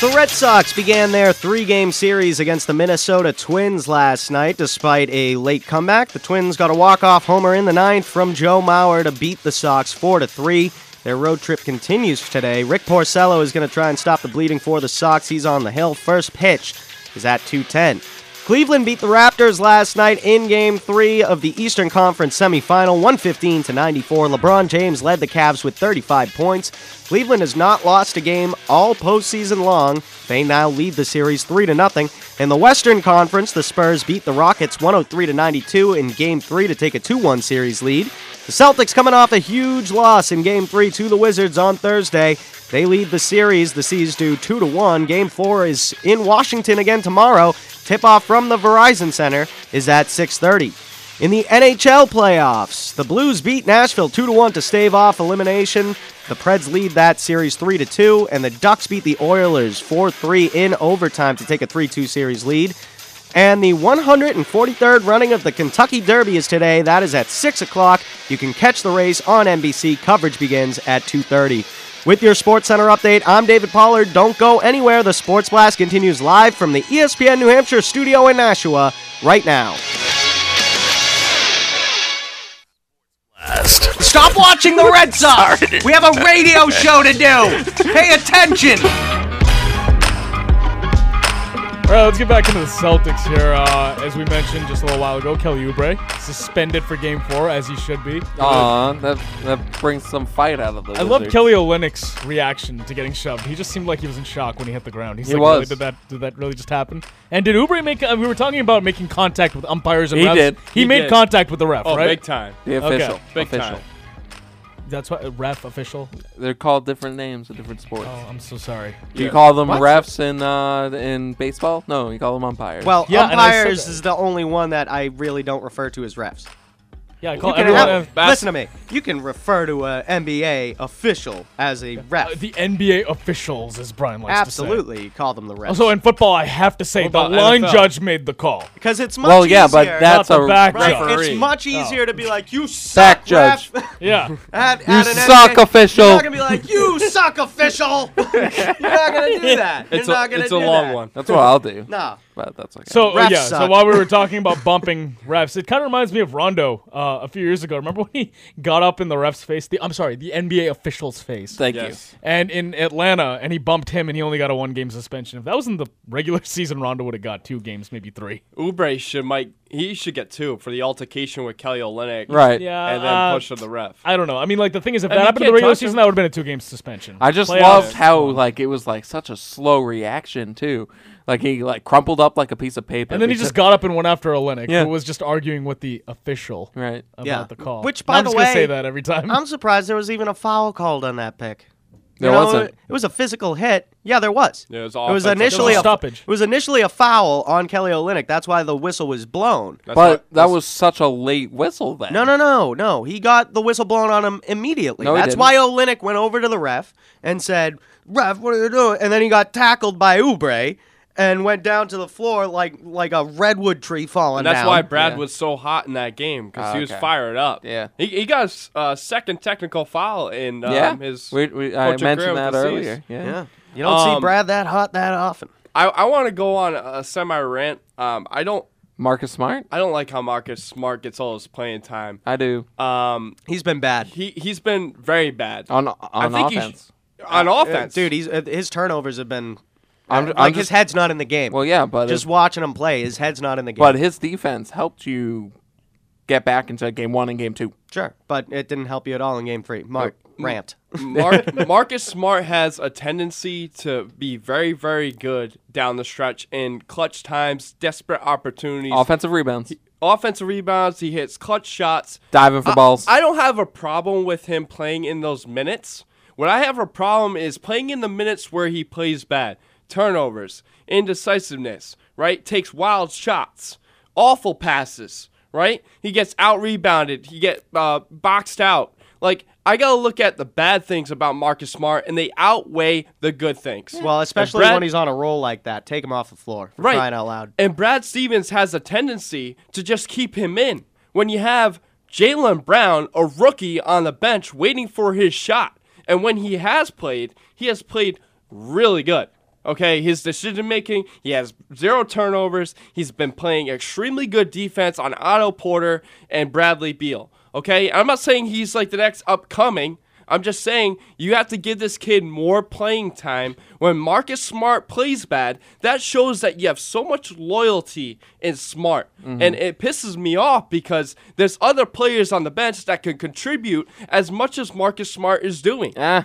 The 0.00 0.14
Red 0.14 0.30
Sox 0.30 0.72
began 0.72 1.10
their 1.10 1.32
three 1.32 1.64
game 1.64 1.90
series 1.90 2.38
against 2.38 2.66
the 2.68 2.72
Minnesota 2.72 3.32
Twins 3.32 3.88
last 3.88 4.30
night. 4.30 4.56
Despite 4.56 5.10
a 5.10 5.36
late 5.36 5.66
comeback, 5.66 6.10
the 6.10 6.20
Twins 6.20 6.56
got 6.56 6.70
a 6.70 6.74
walk 6.74 7.02
off 7.02 7.26
homer 7.26 7.54
in 7.54 7.64
the 7.64 7.72
ninth 7.72 8.06
from 8.06 8.32
Joe 8.32 8.62
Mauer 8.62 9.02
to 9.02 9.10
beat 9.10 9.42
the 9.42 9.50
Sox 9.50 9.92
4 9.92 10.24
3. 10.24 10.70
Their 11.08 11.16
road 11.16 11.40
trip 11.40 11.60
continues 11.60 12.28
today. 12.28 12.64
Rick 12.64 12.84
Porcello 12.84 13.42
is 13.42 13.50
going 13.50 13.66
to 13.66 13.72
try 13.72 13.88
and 13.88 13.98
stop 13.98 14.20
the 14.20 14.28
bleeding 14.28 14.58
for 14.58 14.78
the 14.78 14.90
Sox. 14.90 15.26
He's 15.26 15.46
on 15.46 15.64
the 15.64 15.70
hill. 15.70 15.94
First 15.94 16.34
pitch 16.34 16.74
is 17.14 17.24
at 17.24 17.40
210. 17.46 18.02
Cleveland 18.48 18.86
beat 18.86 19.00
the 19.00 19.06
Raptors 19.06 19.60
last 19.60 19.94
night 19.94 20.24
in 20.24 20.48
Game 20.48 20.78
3 20.78 21.22
of 21.22 21.42
the 21.42 21.52
Eastern 21.62 21.90
Conference 21.90 22.34
semifinal, 22.34 22.94
115 22.94 23.62
to 23.64 23.74
94. 23.74 24.28
LeBron 24.28 24.68
James 24.68 25.02
led 25.02 25.20
the 25.20 25.26
Cavs 25.26 25.62
with 25.62 25.76
35 25.76 26.32
points. 26.32 26.72
Cleveland 27.06 27.42
has 27.42 27.56
not 27.56 27.84
lost 27.84 28.16
a 28.16 28.22
game 28.22 28.54
all 28.66 28.94
postseason 28.94 29.62
long. 29.62 30.02
They 30.28 30.44
now 30.44 30.70
lead 30.70 30.94
the 30.94 31.04
series 31.04 31.44
3 31.44 31.66
to 31.66 31.74
nothing. 31.74 32.08
In 32.38 32.48
the 32.48 32.56
Western 32.56 33.02
Conference, 33.02 33.52
the 33.52 33.62
Spurs 33.62 34.02
beat 34.02 34.24
the 34.24 34.32
Rockets 34.32 34.80
103 34.80 35.26
to 35.26 35.34
92 35.34 35.92
in 35.92 36.08
Game 36.08 36.40
3 36.40 36.68
to 36.68 36.74
take 36.74 36.94
a 36.94 37.00
2-1 37.00 37.42
series 37.42 37.82
lead. 37.82 38.06
The 38.06 38.52
Celtics 38.52 38.94
coming 38.94 39.12
off 39.12 39.32
a 39.32 39.38
huge 39.38 39.90
loss 39.90 40.32
in 40.32 40.42
Game 40.42 40.64
3 40.64 40.90
to 40.92 41.10
the 41.10 41.18
Wizards 41.18 41.58
on 41.58 41.76
Thursday. 41.76 42.38
They 42.70 42.84
lead 42.84 43.08
the 43.08 43.18
series. 43.18 43.72
The 43.72 43.82
C's 43.82 44.14
do 44.14 44.36
2 44.36 44.60
to 44.60 44.66
1. 44.66 45.06
Game 45.06 45.28
4 45.28 45.66
is 45.66 45.94
in 46.04 46.24
Washington 46.24 46.78
again 46.78 47.00
tomorrow. 47.00 47.54
Tip-off 47.84 48.24
from 48.24 48.50
the 48.50 48.58
Verizon 48.58 49.12
Center 49.12 49.46
is 49.72 49.88
at 49.88 50.08
6:30. 50.10 50.74
In 51.20 51.30
the 51.30 51.46
NHL 51.48 52.06
playoffs, 52.06 52.94
the 52.94 53.04
Blues 53.04 53.40
beat 53.40 53.66
Nashville 53.66 54.10
2 54.10 54.30
1 54.30 54.52
to 54.52 54.62
stave 54.62 54.94
off 54.94 55.18
elimination. 55.18 55.96
The 56.28 56.34
Preds 56.34 56.70
lead 56.70 56.92
that 56.92 57.18
series 57.18 57.56
3 57.56 57.78
2, 57.78 58.28
and 58.30 58.44
the 58.44 58.50
Ducks 58.50 58.86
beat 58.86 59.04
the 59.04 59.16
Oilers 59.20 59.80
4 59.80 60.10
3 60.10 60.50
in 60.52 60.74
overtime 60.78 61.36
to 61.36 61.46
take 61.46 61.62
a 61.62 61.66
3 61.66 61.88
2 61.88 62.06
series 62.06 62.44
lead. 62.44 62.74
And 63.34 63.64
the 63.64 63.72
143rd 63.72 65.06
running 65.06 65.32
of 65.32 65.42
the 65.42 65.52
Kentucky 65.52 66.00
Derby 66.00 66.36
is 66.36 66.46
today. 66.46 66.82
That 66.82 67.02
is 67.02 67.14
at 67.14 67.26
6 67.28 67.62
o'clock. 67.62 68.02
You 68.28 68.38
can 68.38 68.52
catch 68.52 68.82
the 68.82 68.90
race 68.90 69.20
on 69.22 69.46
NBC. 69.46 70.00
Coverage 70.00 70.38
begins 70.38 70.78
at 70.86 71.02
2.30. 71.02 71.64
With 72.06 72.22
your 72.22 72.34
Sports 72.34 72.68
Center 72.68 72.86
update, 72.86 73.22
I'm 73.26 73.44
David 73.44 73.70
Pollard. 73.70 74.12
Don't 74.12 74.38
go 74.38 74.58
anywhere. 74.60 75.02
The 75.02 75.12
Sports 75.12 75.48
Blast 75.48 75.78
continues 75.78 76.22
live 76.22 76.54
from 76.54 76.72
the 76.72 76.82
ESPN 76.82 77.38
New 77.38 77.48
Hampshire 77.48 77.82
studio 77.82 78.28
in 78.28 78.36
Nashua 78.36 78.92
right 79.22 79.44
now. 79.44 79.74
Stop 83.64 84.36
watching 84.36 84.76
the 84.76 84.90
Red 84.90 85.12
Sox. 85.12 85.60
We 85.84 85.92
have 85.92 86.04
a 86.04 86.24
radio 86.24 86.70
show 86.70 87.02
to 87.02 87.12
do. 87.12 87.92
Pay 87.92 88.14
attention. 88.14 88.78
All 91.88 91.94
right, 91.94 92.04
let's 92.04 92.18
get 92.18 92.28
back 92.28 92.46
into 92.48 92.60
the 92.60 92.66
Celtics 92.66 93.26
here. 93.26 93.54
Uh, 93.54 93.98
as 94.04 94.14
we 94.14 94.22
mentioned 94.26 94.68
just 94.68 94.82
a 94.82 94.84
little 94.84 95.00
while 95.00 95.16
ago, 95.16 95.34
Kelly 95.38 95.60
Oubre 95.64 95.96
suspended 96.20 96.84
for 96.84 96.98
Game 96.98 97.18
Four, 97.20 97.48
as 97.48 97.66
he 97.66 97.74
should 97.76 98.04
be. 98.04 98.20
Aw, 98.38 98.92
that 98.92 99.18
that 99.44 99.80
brings 99.80 100.04
some 100.06 100.26
fight 100.26 100.60
out 100.60 100.74
of 100.76 100.84
the. 100.84 100.92
I 100.92 101.02
love 101.02 101.26
Kelly 101.30 101.52
Olynyk's 101.52 102.22
reaction 102.26 102.78
to 102.84 102.92
getting 102.92 103.14
shoved. 103.14 103.46
He 103.46 103.54
just 103.54 103.70
seemed 103.70 103.86
like 103.86 104.00
he 104.00 104.06
was 104.06 104.18
in 104.18 104.24
shock 104.24 104.58
when 104.58 104.66
he 104.66 104.72
hit 104.74 104.84
the 104.84 104.90
ground. 104.90 105.18
He's 105.18 105.28
He 105.28 105.34
like, 105.34 105.40
really, 105.40 105.58
was. 105.60 105.68
did 105.70 105.78
that 105.78 105.94
did 106.08 106.20
that 106.20 106.36
really 106.36 106.52
just 106.52 106.68
happen? 106.68 107.02
And 107.30 107.42
did 107.42 107.56
Oubre 107.56 107.82
make? 107.82 108.02
Uh, 108.02 108.14
we 108.20 108.26
were 108.26 108.34
talking 108.34 108.60
about 108.60 108.82
making 108.84 109.08
contact 109.08 109.56
with 109.56 109.64
umpires 109.64 110.12
and 110.12 110.20
He 110.20 110.26
refs. 110.26 110.34
did. 110.34 110.56
He, 110.74 110.80
He 110.80 110.86
made 110.86 111.02
did. 111.02 111.10
contact 111.10 111.50
with 111.50 111.58
the 111.58 111.66
ref, 111.66 111.84
Oh, 111.86 111.96
right? 111.96 112.06
big 112.06 112.20
time. 112.20 112.54
The 112.66 112.74
official. 112.84 113.14
Okay. 113.14 113.22
Big 113.32 113.46
official. 113.46 113.76
time. 113.76 113.82
That's 114.88 115.10
what 115.10 115.38
ref 115.38 115.64
official. 115.64 116.08
They're 116.36 116.54
called 116.54 116.86
different 116.86 117.16
names 117.16 117.50
in 117.50 117.56
different 117.56 117.80
sports. 117.80 118.06
Oh, 118.08 118.26
I'm 118.28 118.40
so 118.40 118.56
sorry. 118.56 118.94
Do 119.14 119.22
you 119.22 119.30
call 119.30 119.52
them 119.54 119.68
What? 119.68 119.80
refs 119.80 120.18
in 120.20 120.42
uh, 120.42 120.90
in 120.96 121.34
baseball? 121.34 121.84
No, 121.86 122.10
you 122.10 122.18
call 122.18 122.34
them 122.34 122.44
umpires. 122.44 122.84
Well, 122.84 123.04
Yeah, 123.08 123.28
and 123.30 123.40
I 123.40 123.50
said 123.50 123.58
umpires 123.60 123.84
that. 123.84 123.90
is 123.90 124.02
the 124.02 124.16
only 124.16 124.44
one 124.44 124.70
that 124.70 124.90
I 124.90 125.06
really 125.06 125.42
don't 125.42 125.62
refer 125.62 125.90
to 125.90 126.04
as 126.04 126.14
refs. 126.14 126.46
Yeah, 127.20 127.32
I 127.32 127.34
You 127.34 127.40
call 127.40 127.52
can 127.54 127.60
everyone. 127.62 127.88
have- 127.88 128.08
a- 128.16 128.26
listen 128.28 128.46
to 128.46 128.52
me. 128.52 128.68
You 128.90 129.00
can 129.00 129.20
refer 129.20 129.66
to 129.66 129.84
an 129.86 130.04
NBA 130.06 130.76
official 130.78 131.46
as 131.58 131.82
a 131.82 131.96
ref. 132.08 132.28
uh, 132.28 132.34
the 132.38 132.50
NBA 132.56 133.08
officials, 133.08 133.76
as 133.78 133.90
Brian 133.90 134.22
likes 134.22 134.38
to 134.38 134.50
say. 134.52 134.62
Absolutely, 134.62 135.10
call 135.10 135.34
them 135.34 135.48
the 135.48 135.54
refs. 135.56 135.68
Also, 135.70 135.88
in 135.88 135.98
football, 136.00 136.32
I 136.32 136.44
have 136.44 136.76
to 136.78 136.84
say 136.84 137.08
the 137.08 137.18
line 137.28 137.62
NFL? 137.62 137.72
judge 137.72 138.00
made 138.00 138.24
the 138.24 138.34
call. 138.34 138.64
because 138.74 139.00
it's 139.00 139.18
much 139.18 139.26
well, 139.28 139.44
yeah, 139.44 139.64
easier. 139.64 139.84
but 139.84 140.00
that's 140.00 140.30
a 140.30 140.46
back 140.46 140.74
right. 140.74 140.92
judge. 140.92 141.10
It's 141.10 141.20
referee. 141.22 141.34
much 141.38 141.66
Oh. 141.66 141.70
easier 141.70 142.06
to 142.06 142.14
be 142.14 142.26
like, 142.26 142.52
"You 142.52 142.68
suck, 142.68 143.18
Back 143.18 143.24
judge. 143.26 143.72
Yeah. 144.00 144.36
at, 144.52 144.86
You 144.86 144.94
at 144.94 145.06
an 145.08 145.14
suck, 145.14 145.50
NBA. 145.50 145.62
official. 145.64 146.04
You're 146.06 146.14
not 146.14 146.22
gonna 146.24 146.36
be 146.36 146.40
like, 146.42 146.70
"You 146.70 146.98
suck, 147.10 147.38
official." 147.38 148.10
You're 148.16 148.42
not 148.44 149.12
gonna 149.12 149.40
do 149.40 149.56
that. 149.56 149.86
It's 149.90 150.06
You're 150.06 150.16
a, 150.16 150.20
not 150.20 150.30
gonna 150.30 150.42
it's 150.42 150.50
do 150.50 150.58
a 150.58 150.64
long 150.64 150.84
that. 150.86 150.94
one. 150.94 151.10
That's 151.14 151.28
what 151.28 151.40
I'll 151.40 151.58
do. 151.58 151.84
No. 151.88 152.14
But 152.38 152.56
that's 152.56 152.76
okay. 152.76 152.84
So 152.86 153.10
uh, 153.10 153.24
Refs 153.26 153.30
yeah, 153.30 153.42
so 153.42 153.58
suck. 153.58 153.70
while 153.70 153.84
we 153.84 153.96
were 153.96 154.04
talking 154.18 154.38
about 154.38 154.62
bumping 154.62 155.16
refs, 155.26 155.56
it 155.56 155.66
kind 155.66 155.82
of 155.82 155.86
reminds 155.86 156.12
me 156.12 156.20
of 156.20 156.34
Rondo 156.34 156.84
uh, 156.92 157.18
a 157.22 157.26
few 157.26 157.42
years 157.42 157.64
ago. 157.64 157.74
Remember 157.74 158.02
when 158.02 158.10
he 158.12 158.32
got 158.62 158.84
up 158.84 159.00
in 159.00 159.08
the 159.08 159.18
ref's 159.18 159.42
face? 159.42 159.66
The 159.66 159.82
I'm 159.82 159.92
sorry, 159.92 160.14
the 160.14 160.30
NBA 160.30 160.70
official's 160.70 161.20
face. 161.20 161.56
Thank 161.56 161.74
Yes. 161.74 162.14
and 162.22 162.48
in 162.50 162.76
Atlanta, 162.76 163.40
and 163.42 163.52
he 163.52 163.58
bumped 163.58 163.90
him, 163.90 164.08
and 164.08 164.14
he 164.14 164.22
only 164.22 164.38
got 164.38 164.52
a 164.52 164.54
one 164.54 164.72
game 164.72 164.88
suspension. 164.90 165.40
If 165.40 165.46
that 165.46 165.56
was 165.56 165.66
in 165.66 165.78
the 165.78 165.86
regular 166.08 166.40
season, 166.44 166.80
Rondo 166.80 167.02
would 167.02 167.14
have 167.14 167.22
got 167.22 167.44
two 167.44 167.60
games, 167.60 167.90
maybe 167.90 168.10
three. 168.10 168.42
Oubre 168.56 169.00
should 169.00 169.24
might 169.24 169.52
he 169.70 169.94
should 169.94 170.14
get 170.14 170.30
two 170.30 170.56
for 170.58 170.70
the 170.70 170.82
altercation 170.82 171.44
with 171.44 171.56
Kelly 171.56 171.80
Olynyk. 171.80 172.26
Right. 172.30 172.60
Yeah, 172.60 172.86
And 172.94 173.02
then 173.02 173.12
uh, 173.12 173.34
push 173.34 173.48
to 173.48 173.54
the 173.56 173.68
ref. 173.68 174.00
I 174.04 174.16
don't 174.16 174.26
know. 174.26 174.38
I 174.38 174.46
mean, 174.46 174.58
like 174.58 174.72
the 174.72 174.80
thing 174.80 174.94
is, 174.94 175.04
if 175.04 175.10
I 175.10 175.14
that 175.14 175.20
mean, 175.20 175.26
happened 175.26 175.44
in 175.44 175.46
the 175.48 175.52
regular 175.54 175.74
season, 175.74 175.90
him. 175.90 175.96
that 175.96 176.04
would 176.06 176.10
have 176.12 176.16
been 176.16 176.24
a 176.24 176.30
two 176.30 176.42
game 176.42 176.60
suspension. 176.60 177.16
I 177.20 177.30
just 177.30 177.50
Playoffs- 177.50 177.60
loved 177.62 177.92
how 177.94 178.20
like 178.20 178.60
it 178.60 178.66
was 178.66 178.86
like 178.86 179.04
such 179.04 179.30
a 179.30 179.36
slow 179.36 179.80
reaction 179.80 180.54
too. 180.54 180.88
Like 181.26 181.42
he 181.42 181.62
like 181.62 181.84
crumpled 181.84 182.20
up 182.20 182.38
like 182.38 182.50
a 182.52 182.56
piece 182.56 182.76
of 182.78 182.86
paper. 182.86 183.12
And 183.14 183.20
then 183.22 183.28
he 183.28 183.36
just 183.36 183.52
got 183.54 183.72
up 183.74 183.84
and 183.84 183.94
went 183.94 184.06
after 184.08 184.30
Olynyk, 184.32 184.68
Yeah. 184.70 184.84
who 184.84 184.88
was 184.90 185.04
just 185.04 185.22
arguing 185.22 185.64
with 185.64 185.80
the 185.80 186.02
official 186.08 186.70
right. 186.74 187.04
about 187.14 187.26
Yeah. 187.26 187.44
the 187.44 187.56
call. 187.56 187.82
Which, 187.82 188.06
by 188.06 188.18
I'm 188.18 188.24
the 188.24 188.30
just 188.30 188.36
gonna 188.36 188.48
way, 188.48 188.52
say 188.54 188.66
that 188.66 188.86
every 188.86 189.02
time. 189.02 189.30
I'm 189.30 189.44
surprised 189.44 189.88
there 189.88 189.96
was 189.96 190.10
even 190.10 190.28
a 190.28 190.34
foul 190.34 190.72
called 190.72 191.04
on 191.04 191.16
that 191.16 191.36
pick. 191.36 191.66
You 192.20 192.24
There 192.24 192.32
know, 192.32 192.44
wasn't. 192.46 192.70
It 192.88 192.92
was 192.92 193.04
a 193.04 193.08
physical 193.08 193.54
hit. 193.54 193.92
Yeah, 194.02 194.18
there 194.18 194.32
was. 194.32 194.66
Yeah, 194.68 194.80
it 194.80 194.84
was 194.84 194.96
It 194.96 195.12
was 195.12 195.26
initially 195.26 195.74
It 195.74 195.76
was 195.76 195.76
a 195.76 195.78
a 195.78 195.82
stoppage. 195.82 196.20
It 196.22 196.26
was 196.28 196.40
initially 196.40 196.80
a 196.80 196.88
foul 196.88 197.42
on 197.46 197.68
Kelly 197.68 197.92
Olynyk. 197.92 198.26
That's 198.26 198.48
why 198.48 198.62
the 198.64 198.76
whistle 198.76 199.06
was 199.06 199.24
blown. 199.24 199.78
That's 199.86 199.94
but 199.94 200.10
what- 200.10 200.24
that 200.32 200.50
was 200.50 200.64
such 200.64 200.98
a 200.98 201.06
late 201.06 201.52
whistle 201.52 201.94
then. 201.96 202.12
No, 202.12 202.24
no, 202.24 202.36
no, 202.36 202.74
no. 202.74 203.04
He 203.04 203.20
got 203.20 203.54
the 203.54 203.60
whistle 203.60 203.84
blown 203.84 204.10
on 204.10 204.24
him 204.24 204.40
immediately. 204.48 205.04
No, 205.04 205.14
he 205.14 205.20
That's 205.20 205.30
didn't. 205.34 205.40
why 205.40 205.54
Olynyk 205.54 206.02
went 206.02 206.18
over 206.18 206.40
to 206.40 206.48
the 206.48 206.58
ref 206.58 206.92
and 207.22 207.40
said, 207.40 207.78
"Ref, 208.06 208.38
what 208.38 208.54
are 208.54 208.62
you 208.64 208.68
doing?" 208.70 208.98
And 209.00 209.12
then 209.12 209.22
he 209.22 209.28
got 209.28 209.52
tackled 209.52 209.98
by 209.98 210.18
Oubre 210.20 210.76
and 211.18 211.44
went 211.44 211.62
down 211.62 211.88
to 211.88 211.96
the 211.98 212.08
floor 212.08 212.46
like 212.46 212.76
like 212.82 213.12
a 213.12 213.24
redwood 213.24 213.82
tree 213.82 214.06
falling 214.06 214.38
And 214.40 214.46
that's 214.46 214.60
down. 214.60 214.66
why 214.68 214.82
Brad 214.82 215.12
Yeah. 215.12 215.18
was 215.18 215.34
so 215.34 215.56
hot 215.56 215.86
in 215.86 215.92
that 215.94 216.16
game 216.16 216.46
because 216.46 216.72
he 216.74 216.80
was 216.80 216.90
okay. 216.90 217.00
fired 217.00 217.36
up. 217.36 217.64
Yeah. 217.64 217.88
he, 217.98 218.06
he 218.06 218.24
got 218.24 218.40
a 218.40 218.44
s- 218.44 218.70
a 218.74 218.96
second 218.96 219.42
technical 219.42 219.84
foul 219.84 220.28
in 220.28 220.64
um, 220.64 220.72
yeah. 220.72 220.96
his. 220.96 221.30
we, 221.32 221.46
we, 221.48 221.76
I 221.76 221.96
mentioned 221.96 222.36
that 222.38 222.54
earlier. 222.54 223.02
Yeah. 223.08 223.24
Yeah, 223.24 223.46
you 223.74 223.82
don't 223.82 223.98
see 224.04 224.10
Um, 224.14 224.20
Brad 224.20 224.46
that 224.46 224.66
hot 224.66 224.92
that 224.94 225.12
often. 225.12 225.48
I, 225.74 225.88
I 225.88 226.04
want 226.04 226.26
to 226.26 226.32
go 226.32 226.56
on 226.56 226.74
a 226.74 227.04
semi 227.04 227.38
rant. 227.38 227.80
Um, 227.98 228.26
I 228.30 228.42
don't 228.44 228.64
Marcus 228.96 229.30
Smart. 229.30 229.66
I 229.70 229.78
don't 229.78 229.92
like 229.92 230.10
how 230.10 230.22
Marcus 230.22 230.62
Smart 230.64 231.02
gets 231.02 231.20
all 231.20 231.34
his 231.34 231.46
playing 231.46 231.82
time. 231.82 232.20
I 232.26 232.36
do 232.36 232.64
Um, 232.78 233.36
He's 233.46 233.62
been 233.62 233.78
bad. 233.80 234.08
he 234.08 234.32
he's 234.36 234.58
been 234.60 234.94
very 234.98 235.30
bad 235.30 235.66
on 235.70 235.88
on 235.88 236.32
think 236.32 236.50
he 236.50 236.54
sh- 236.56 236.58
offense. 236.58 236.92
on 237.26 237.46
offense, 237.48 237.94
dude. 237.94 238.12
He's 238.12 238.26
uh, 238.26 238.42
his 238.46 238.70
turnovers 238.70 239.18
have 239.18 239.28
been. 239.28 239.58
I'm- 240.10 240.26
like 240.26 240.34
I'm 240.38 240.52
his 240.52 240.62
just- 240.62 240.70
head's 240.70 240.94
not 240.94 241.10
in 241.10 241.18
the 241.18 241.24
game. 241.24 241.52
Well, 241.52 241.64
yeah, 241.64 241.86
but 241.86 242.06
just 242.08 242.24
if- 242.24 242.28
watching 242.30 242.62
him 242.62 242.74
play, 242.74 243.02
his 243.04 243.18
head's 243.18 243.40
not 243.40 243.58
in 243.58 243.64
the 243.64 243.72
game. 243.72 243.80
but 243.82 243.94
his 243.96 244.18
defense 244.18 244.70
helped 244.70 245.06
you 245.06 245.52
get 246.26 246.44
back 246.44 246.70
into 246.70 246.90
game 246.92 247.12
one 247.12 247.28
and 247.28 247.38
game 247.38 247.54
two. 247.54 247.72
sure, 247.90 248.14
but 248.26 248.46
it 248.50 248.68
didn't 248.68 248.86
help 248.86 249.06
you 249.08 249.14
at 249.14 249.20
all 249.20 249.38
in 249.38 249.46
Game 249.46 249.62
Three. 249.62 249.82
Mark, 249.82 250.14
rant. 250.38 250.74
Mark, 251.00 251.54
Marcus 251.68 252.04
Smart 252.04 252.44
has 252.44 252.78
a 252.78 252.90
tendency 252.90 253.66
to 253.68 254.04
be 254.18 254.36
very, 254.36 254.72
very 254.72 255.10
good 255.12 255.58
down 255.72 255.96
the 255.96 256.04
stretch 256.04 256.46
in 256.50 256.82
clutch 256.82 257.22
times, 257.22 257.72
desperate 257.72 258.20
opportunities, 258.22 258.92
Offensive 258.94 259.30
rebounds, 259.30 259.72
offensive 260.02 260.46
rebounds. 260.46 261.00
He 261.00 261.12
hits 261.12 261.36
clutch 261.38 261.66
shots. 261.66 262.20
diving 262.30 262.62
for 262.62 262.70
I- 262.70 262.74
balls. 262.74 263.06
I 263.08 263.20
don't 263.20 263.36
have 263.36 263.58
a 263.58 263.66
problem 263.66 264.24
with 264.24 264.46
him 264.46 264.66
playing 264.66 265.04
in 265.04 265.20
those 265.22 265.46
minutes. 265.46 266.04
What 266.36 266.48
I 266.48 266.60
have 266.60 266.78
a 266.78 266.86
problem 266.86 267.36
is 267.36 267.58
playing 267.58 267.90
in 267.90 268.00
the 268.00 268.08
minutes 268.08 268.52
where 268.52 268.68
he 268.68 268.84
plays 268.84 269.24
bad. 269.24 269.56
Turnovers, 269.88 270.62
indecisiveness, 270.86 271.96
right? 272.16 272.44
Takes 272.44 272.74
wild 272.74 273.10
shots, 273.10 273.78
awful 274.14 274.54
passes, 274.54 275.30
right? 275.52 275.82
He 276.00 276.12
gets 276.12 276.34
out 276.38 276.60
rebounded. 276.60 277.26
He 277.26 277.38
get 277.40 277.64
uh, 277.74 278.00
boxed 278.10 278.60
out. 278.60 278.94
Like 279.20 279.46
I 279.66 279.76
gotta 279.76 279.96
look 279.96 280.20
at 280.20 280.36
the 280.36 280.44
bad 280.44 280.84
things 280.84 281.10
about 281.10 281.34
Marcus 281.34 281.70
Smart, 281.70 282.04
and 282.06 282.16
they 282.16 282.30
outweigh 282.36 283.06
the 283.20 283.32
good 283.32 283.58
things. 283.58 283.94
Well, 284.00 284.20
especially 284.20 284.60
Brad- 284.60 284.74
when 284.74 284.82
he's 284.82 284.94
on 284.94 285.08
a 285.08 285.14
roll 285.14 285.40
like 285.40 285.64
that, 285.64 285.86
take 285.86 286.04
him 286.04 286.12
off 286.12 286.30
the 286.30 286.36
floor. 286.36 286.72
Right. 286.76 286.96
crying 286.96 287.14
out 287.14 287.26
loud. 287.26 287.52
And 287.58 287.76
Brad 287.76 288.04
Stevens 288.04 288.50
has 288.50 288.72
a 288.72 288.80
tendency 288.80 289.56
to 289.72 289.82
just 289.82 290.08
keep 290.08 290.36
him 290.36 290.56
in. 290.56 290.84
When 291.12 291.28
you 291.28 291.40
have 291.40 291.80
Jaylen 292.10 292.64
Brown, 292.64 293.08
a 293.14 293.26
rookie 293.26 293.80
on 293.80 294.04
the 294.04 294.12
bench, 294.12 294.54
waiting 294.54 294.88
for 294.88 295.14
his 295.14 295.34
shot. 295.34 295.78
And 296.06 296.22
when 296.22 296.38
he 296.38 296.56
has 296.56 296.90
played, 296.90 297.34
he 297.54 297.66
has 297.66 297.82
played 297.82 298.18
really 298.50 299.02
good. 299.02 299.28
Okay, 299.68 300.00
his 300.00 300.22
decision 300.22 300.66
making, 300.66 301.04
he 301.22 301.32
has 301.32 301.52
zero 301.76 302.02
turnovers. 302.02 302.74
He's 302.94 303.10
been 303.10 303.32
playing 303.32 303.68
extremely 303.68 304.26
good 304.26 304.50
defense 304.50 304.98
on 304.98 305.14
Otto 305.18 305.52
Porter 305.52 306.02
and 306.30 306.50
Bradley 306.50 306.94
Beal. 306.94 307.30
Okay, 307.54 307.92
I'm 307.92 308.06
not 308.06 308.18
saying 308.18 308.46
he's 308.46 308.74
like 308.74 308.88
the 308.88 308.96
next 308.96 309.22
upcoming. 309.26 309.98
I'm 310.26 310.42
just 310.42 310.62
saying 310.62 310.96
you 311.16 311.34
have 311.34 311.48
to 311.48 311.56
give 311.56 311.78
this 311.78 311.98
kid 311.98 312.24
more 312.24 312.62
playing 312.62 313.12
time. 313.12 313.56
When 313.78 313.96
Marcus 313.96 314.42
Smart 314.42 314.88
plays 314.88 315.24
bad, 315.24 315.58
that 315.80 316.02
shows 316.02 316.40
that 316.40 316.60
you 316.60 316.68
have 316.68 316.78
so 316.78 317.04
much 317.04 317.36
loyalty 317.36 318.18
in 318.40 318.56
Smart. 318.56 319.10
Mm-hmm. 319.20 319.42
And 319.42 319.54
it 319.54 319.78
pisses 319.78 320.16
me 320.16 320.36
off 320.36 320.70
because 320.70 321.16
there's 321.36 321.58
other 321.60 321.86
players 321.86 322.32
on 322.32 322.44
the 322.44 322.50
bench 322.50 322.84
that 322.84 323.02
can 323.02 323.18
contribute 323.18 323.88
as 324.08 324.30
much 324.30 324.58
as 324.58 324.74
Marcus 324.74 325.12
Smart 325.12 325.42
is 325.42 325.62
doing. 325.62 325.96
Eh, 325.96 326.22